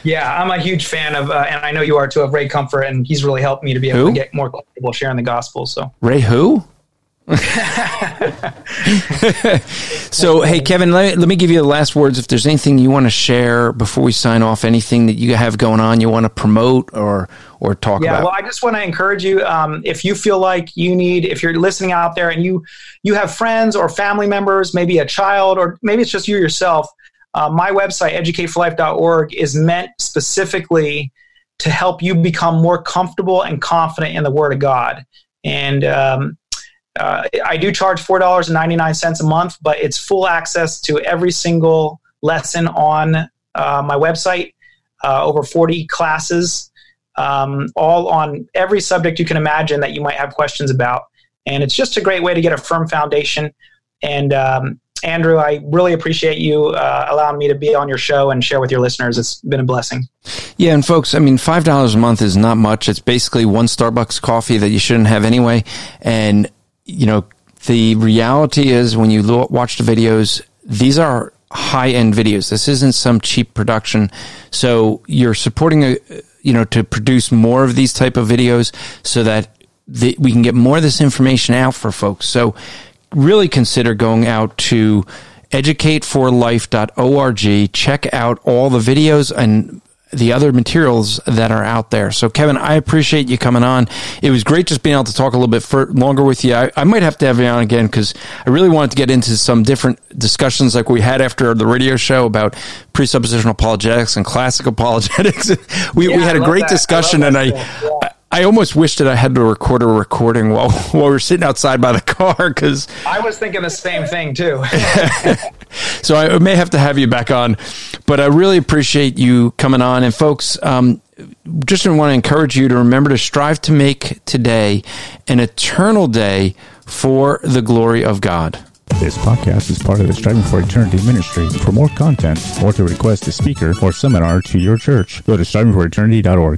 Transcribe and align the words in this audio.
Yeah, 0.03 0.41
I'm 0.41 0.51
a 0.51 0.59
huge 0.61 0.85
fan 0.85 1.15
of, 1.15 1.29
uh, 1.29 1.45
and 1.49 1.65
I 1.65 1.71
know 1.71 1.81
you 1.81 1.97
are 1.97 2.07
too, 2.07 2.21
of 2.21 2.33
Ray 2.33 2.47
Comfort, 2.47 2.81
and 2.81 3.05
he's 3.05 3.23
really 3.23 3.41
helped 3.41 3.63
me 3.63 3.73
to 3.73 3.79
be 3.79 3.89
able 3.89 3.99
who? 3.99 4.07
to 4.07 4.13
get 4.13 4.33
more 4.33 4.49
comfortable 4.49 4.91
sharing 4.93 5.17
the 5.17 5.23
gospel. 5.23 5.65
So 5.65 5.91
Ray, 6.01 6.21
who? 6.21 6.63
so, 10.11 10.41
hey, 10.43 10.61
Kevin, 10.61 10.93
let, 10.93 11.17
let, 11.17 11.27
me 11.27 11.35
give 11.35 11.51
you 11.51 11.57
the 11.57 11.67
last 11.67 11.93
words. 11.93 12.17
If 12.17 12.27
there's 12.27 12.47
anything 12.47 12.77
you 12.77 12.89
want 12.89 13.05
to 13.05 13.09
share 13.09 13.73
before 13.73 14.01
we 14.01 14.13
sign 14.13 14.41
off, 14.41 14.63
anything 14.63 15.07
that 15.07 15.15
you 15.15 15.35
have 15.35 15.57
going 15.57 15.81
on 15.81 15.99
you 15.99 16.07
want 16.07 16.23
to 16.23 16.29
promote 16.29 16.89
or 16.93 17.27
or 17.59 17.75
talk 17.75 17.99
about. 17.99 18.05
yeah, 18.05 18.13
about. 18.19 18.23
well, 18.27 18.33
I 18.33 18.41
just 18.43 18.63
want 18.63 18.77
to 18.77 18.83
encourage 18.83 19.25
you. 19.25 19.43
Um, 19.45 19.81
if 19.83 20.05
you 20.05 20.15
feel 20.15 20.39
like 20.39 20.77
you 20.77 20.95
need, 20.95 21.25
if 21.25 21.43
you're 21.43 21.59
listening 21.59 21.91
out 21.91 22.15
there 22.15 22.29
and 22.29 22.45
you 22.45 22.63
you 23.03 23.13
have 23.15 23.35
friends 23.35 23.75
or 23.75 23.89
family 23.89 24.27
members, 24.27 24.73
maybe 24.73 24.99
a 24.99 25.05
child, 25.05 25.57
or 25.57 25.77
maybe 25.81 26.03
it's 26.03 26.11
just 26.11 26.29
you 26.29 26.37
yourself. 26.37 26.87
Uh, 27.37 27.51
my 27.51 27.69
website, 27.69 28.17
educateforlife.org, 28.19 29.35
is 29.35 29.55
meant 29.55 29.91
specifically 29.99 31.11
to 31.59 31.69
help 31.69 32.01
you 32.01 32.15
become 32.15 32.59
more 32.59 32.81
comfortable 32.81 33.43
and 33.43 33.61
confident 33.61 34.15
in 34.15 34.23
the 34.23 34.31
Word 34.31 34.53
of 34.53 34.57
God. 34.59 35.05
And 35.43 35.83
um, 35.83 36.37
uh, 36.99 37.27
I 37.45 37.57
do 37.57 37.71
charge 37.71 38.01
four 38.01 38.17
dollars 38.17 38.47
and 38.47 38.55
ninety 38.55 38.75
nine 38.75 38.95
cents 38.95 39.21
a 39.21 39.23
month, 39.23 39.55
but 39.61 39.77
it's 39.77 39.99
full 39.99 40.27
access 40.27 40.81
to 40.81 40.99
every 41.01 41.29
single 41.29 42.01
lesson 42.23 42.67
on 42.69 43.29
uh, 43.53 43.83
my 43.85 43.95
website. 43.95 44.55
Uh, 45.03 45.23
over 45.23 45.43
forty 45.43 45.85
classes, 45.85 46.71
um, 47.17 47.67
all 47.75 48.07
on 48.07 48.49
every 48.55 48.81
subject 48.81 49.19
you 49.19 49.25
can 49.25 49.37
imagine 49.37 49.79
that 49.81 49.93
you 49.93 50.01
might 50.01 50.15
have 50.15 50.33
questions 50.33 50.71
about, 50.71 51.03
and 51.45 51.61
it's 51.61 51.75
just 51.75 51.97
a 51.97 52.01
great 52.01 52.23
way 52.23 52.33
to 52.33 52.41
get 52.41 52.51
a 52.51 52.57
firm 52.57 52.87
foundation. 52.87 53.53
And 54.01 54.33
um, 54.33 54.79
Andrew, 55.03 55.37
I 55.37 55.61
really 55.65 55.93
appreciate 55.93 56.37
you 56.37 56.67
uh, 56.67 57.07
allowing 57.09 57.37
me 57.37 57.47
to 57.47 57.55
be 57.55 57.75
on 57.75 57.87
your 57.87 57.97
show 57.97 58.31
and 58.31 58.43
share 58.43 58.59
with 58.59 58.71
your 58.71 58.81
listeners. 58.81 59.17
It's 59.17 59.41
been 59.41 59.59
a 59.59 59.63
blessing. 59.63 60.07
Yeah, 60.57 60.73
and 60.73 60.85
folks, 60.85 61.13
I 61.15 61.19
mean, 61.19 61.37
five 61.37 61.63
dollars 61.63 61.95
a 61.95 61.97
month 61.97 62.21
is 62.21 62.35
not 62.35 62.57
much. 62.57 62.89
It's 62.89 62.99
basically 62.99 63.45
one 63.45 63.65
Starbucks 63.65 64.21
coffee 64.21 64.57
that 64.57 64.69
you 64.69 64.79
shouldn't 64.79 65.07
have 65.07 65.23
anyway, 65.23 65.63
and 66.01 66.49
you 66.85 67.05
know, 67.05 67.25
the 67.65 67.95
reality 67.95 68.69
is 68.69 68.95
when 68.95 69.11
you 69.11 69.47
watch 69.49 69.77
the 69.77 69.83
videos, 69.83 70.41
these 70.63 70.97
are 70.97 71.33
high 71.51 71.89
end 71.89 72.13
videos. 72.13 72.49
This 72.49 72.67
isn't 72.67 72.93
some 72.93 73.21
cheap 73.21 73.53
production. 73.53 74.11
So 74.51 75.01
you're 75.07 75.33
supporting 75.33 75.83
a, 75.83 75.97
you 76.41 76.53
know, 76.53 76.65
to 76.65 76.83
produce 76.83 77.31
more 77.31 77.63
of 77.63 77.75
these 77.75 77.93
type 77.93 78.17
of 78.17 78.27
videos 78.27 78.73
so 79.05 79.23
that 79.23 79.49
the, 79.87 80.15
we 80.19 80.31
can 80.31 80.41
get 80.41 80.55
more 80.55 80.77
of 80.77 80.83
this 80.83 81.01
information 81.01 81.55
out 81.55 81.73
for 81.73 81.91
folks. 81.91 82.27
So 82.27 82.55
really 83.13 83.47
consider 83.47 83.93
going 83.93 84.27
out 84.27 84.57
to 84.57 85.05
educateforlife.org. 85.51 87.73
Check 87.73 88.13
out 88.13 88.39
all 88.43 88.69
the 88.69 88.79
videos 88.79 89.31
and 89.35 89.81
the 90.13 90.31
other 90.31 90.53
materials 90.53 91.19
that 91.27 91.51
are 91.51 91.63
out 91.63 91.91
there. 91.91 92.11
So, 92.11 92.29
Kevin, 92.29 92.57
I 92.57 92.75
appreciate 92.75 93.27
you 93.27 93.37
coming 93.37 93.63
on. 93.63 93.87
It 94.21 94.31
was 94.31 94.43
great 94.43 94.67
just 94.67 94.81
being 94.81 94.93
able 94.93 95.03
to 95.05 95.13
talk 95.13 95.33
a 95.33 95.37
little 95.37 95.49
bit 95.49 95.63
for, 95.63 95.87
longer 95.87 96.23
with 96.23 96.45
you. 96.45 96.53
I, 96.53 96.71
I 96.77 96.83
might 96.85 97.03
have 97.03 97.17
to 97.17 97.25
have 97.25 97.39
you 97.39 97.45
on 97.45 97.61
again 97.61 97.87
because 97.87 98.13
I 98.45 98.49
really 98.49 98.69
wanted 98.69 98.91
to 98.91 98.97
get 98.97 99.11
into 99.11 99.35
some 99.35 99.63
different 99.63 99.99
discussions 100.17 100.75
like 100.75 100.89
we 100.89 101.01
had 101.01 101.21
after 101.21 101.53
the 101.53 101.65
radio 101.65 101.97
show 101.97 102.25
about 102.25 102.53
presuppositional 102.93 103.51
apologetics 103.51 104.15
and 104.15 104.25
classic 104.25 104.65
apologetics. 104.75 105.49
we, 105.93 106.09
yeah, 106.09 106.15
we 106.15 106.23
had 106.23 106.37
a 106.37 106.41
great 106.41 106.61
that. 106.61 106.69
discussion, 106.69 107.23
I 107.23 107.27
and 107.27 107.37
I. 107.37 108.13
I 108.31 108.43
almost 108.43 108.75
wished 108.75 108.97
that 108.97 109.07
I 109.07 109.15
had 109.15 109.35
to 109.35 109.41
record 109.41 109.81
a 109.81 109.87
recording 109.87 110.49
while 110.49 110.69
while 110.91 111.09
we 111.09 111.15
are 111.15 111.19
sitting 111.19 111.43
outside 111.43 111.81
by 111.81 111.93
the 111.93 112.01
car 112.01 112.49
because 112.49 112.87
I 113.05 113.19
was 113.19 113.37
thinking 113.37 113.61
the 113.61 113.69
same 113.69 114.05
thing 114.05 114.33
too. 114.33 114.63
so 116.01 116.15
I 116.15 116.37
may 116.39 116.55
have 116.55 116.69
to 116.71 116.79
have 116.79 116.97
you 116.97 117.07
back 117.07 117.31
on, 117.31 117.57
but 118.05 118.19
I 118.19 118.25
really 118.25 118.57
appreciate 118.57 119.17
you 119.17 119.51
coming 119.51 119.81
on. 119.81 120.03
And 120.03 120.13
folks, 120.13 120.61
um, 120.61 121.01
just 121.65 121.87
want 121.87 122.09
to 122.09 122.13
encourage 122.13 122.57
you 122.57 122.67
to 122.67 122.75
remember 122.75 123.09
to 123.09 123.17
strive 123.17 123.61
to 123.61 123.71
make 123.71 124.23
today 124.25 124.83
an 125.27 125.39
eternal 125.39 126.07
day 126.07 126.55
for 126.85 127.39
the 127.43 127.61
glory 127.61 128.03
of 128.03 128.21
God. 128.21 128.59
This 128.99 129.17
podcast 129.17 129.69
is 129.69 129.79
part 129.79 129.99
of 129.99 130.07
the 130.07 130.13
Striving 130.13 130.43
for 130.43 130.59
Eternity 130.59 130.97
ministry. 131.05 131.49
For 131.49 131.71
more 131.71 131.89
content 131.89 132.39
or 132.63 132.73
to 132.73 132.83
request 132.83 133.27
a 133.27 133.31
speaker 133.31 133.73
or 133.81 133.91
seminar 133.91 134.41
to 134.43 134.57
your 134.57 134.77
church, 134.77 135.23
go 135.25 135.37
to 135.37 135.43
strivingforeternity.org. 135.43 136.57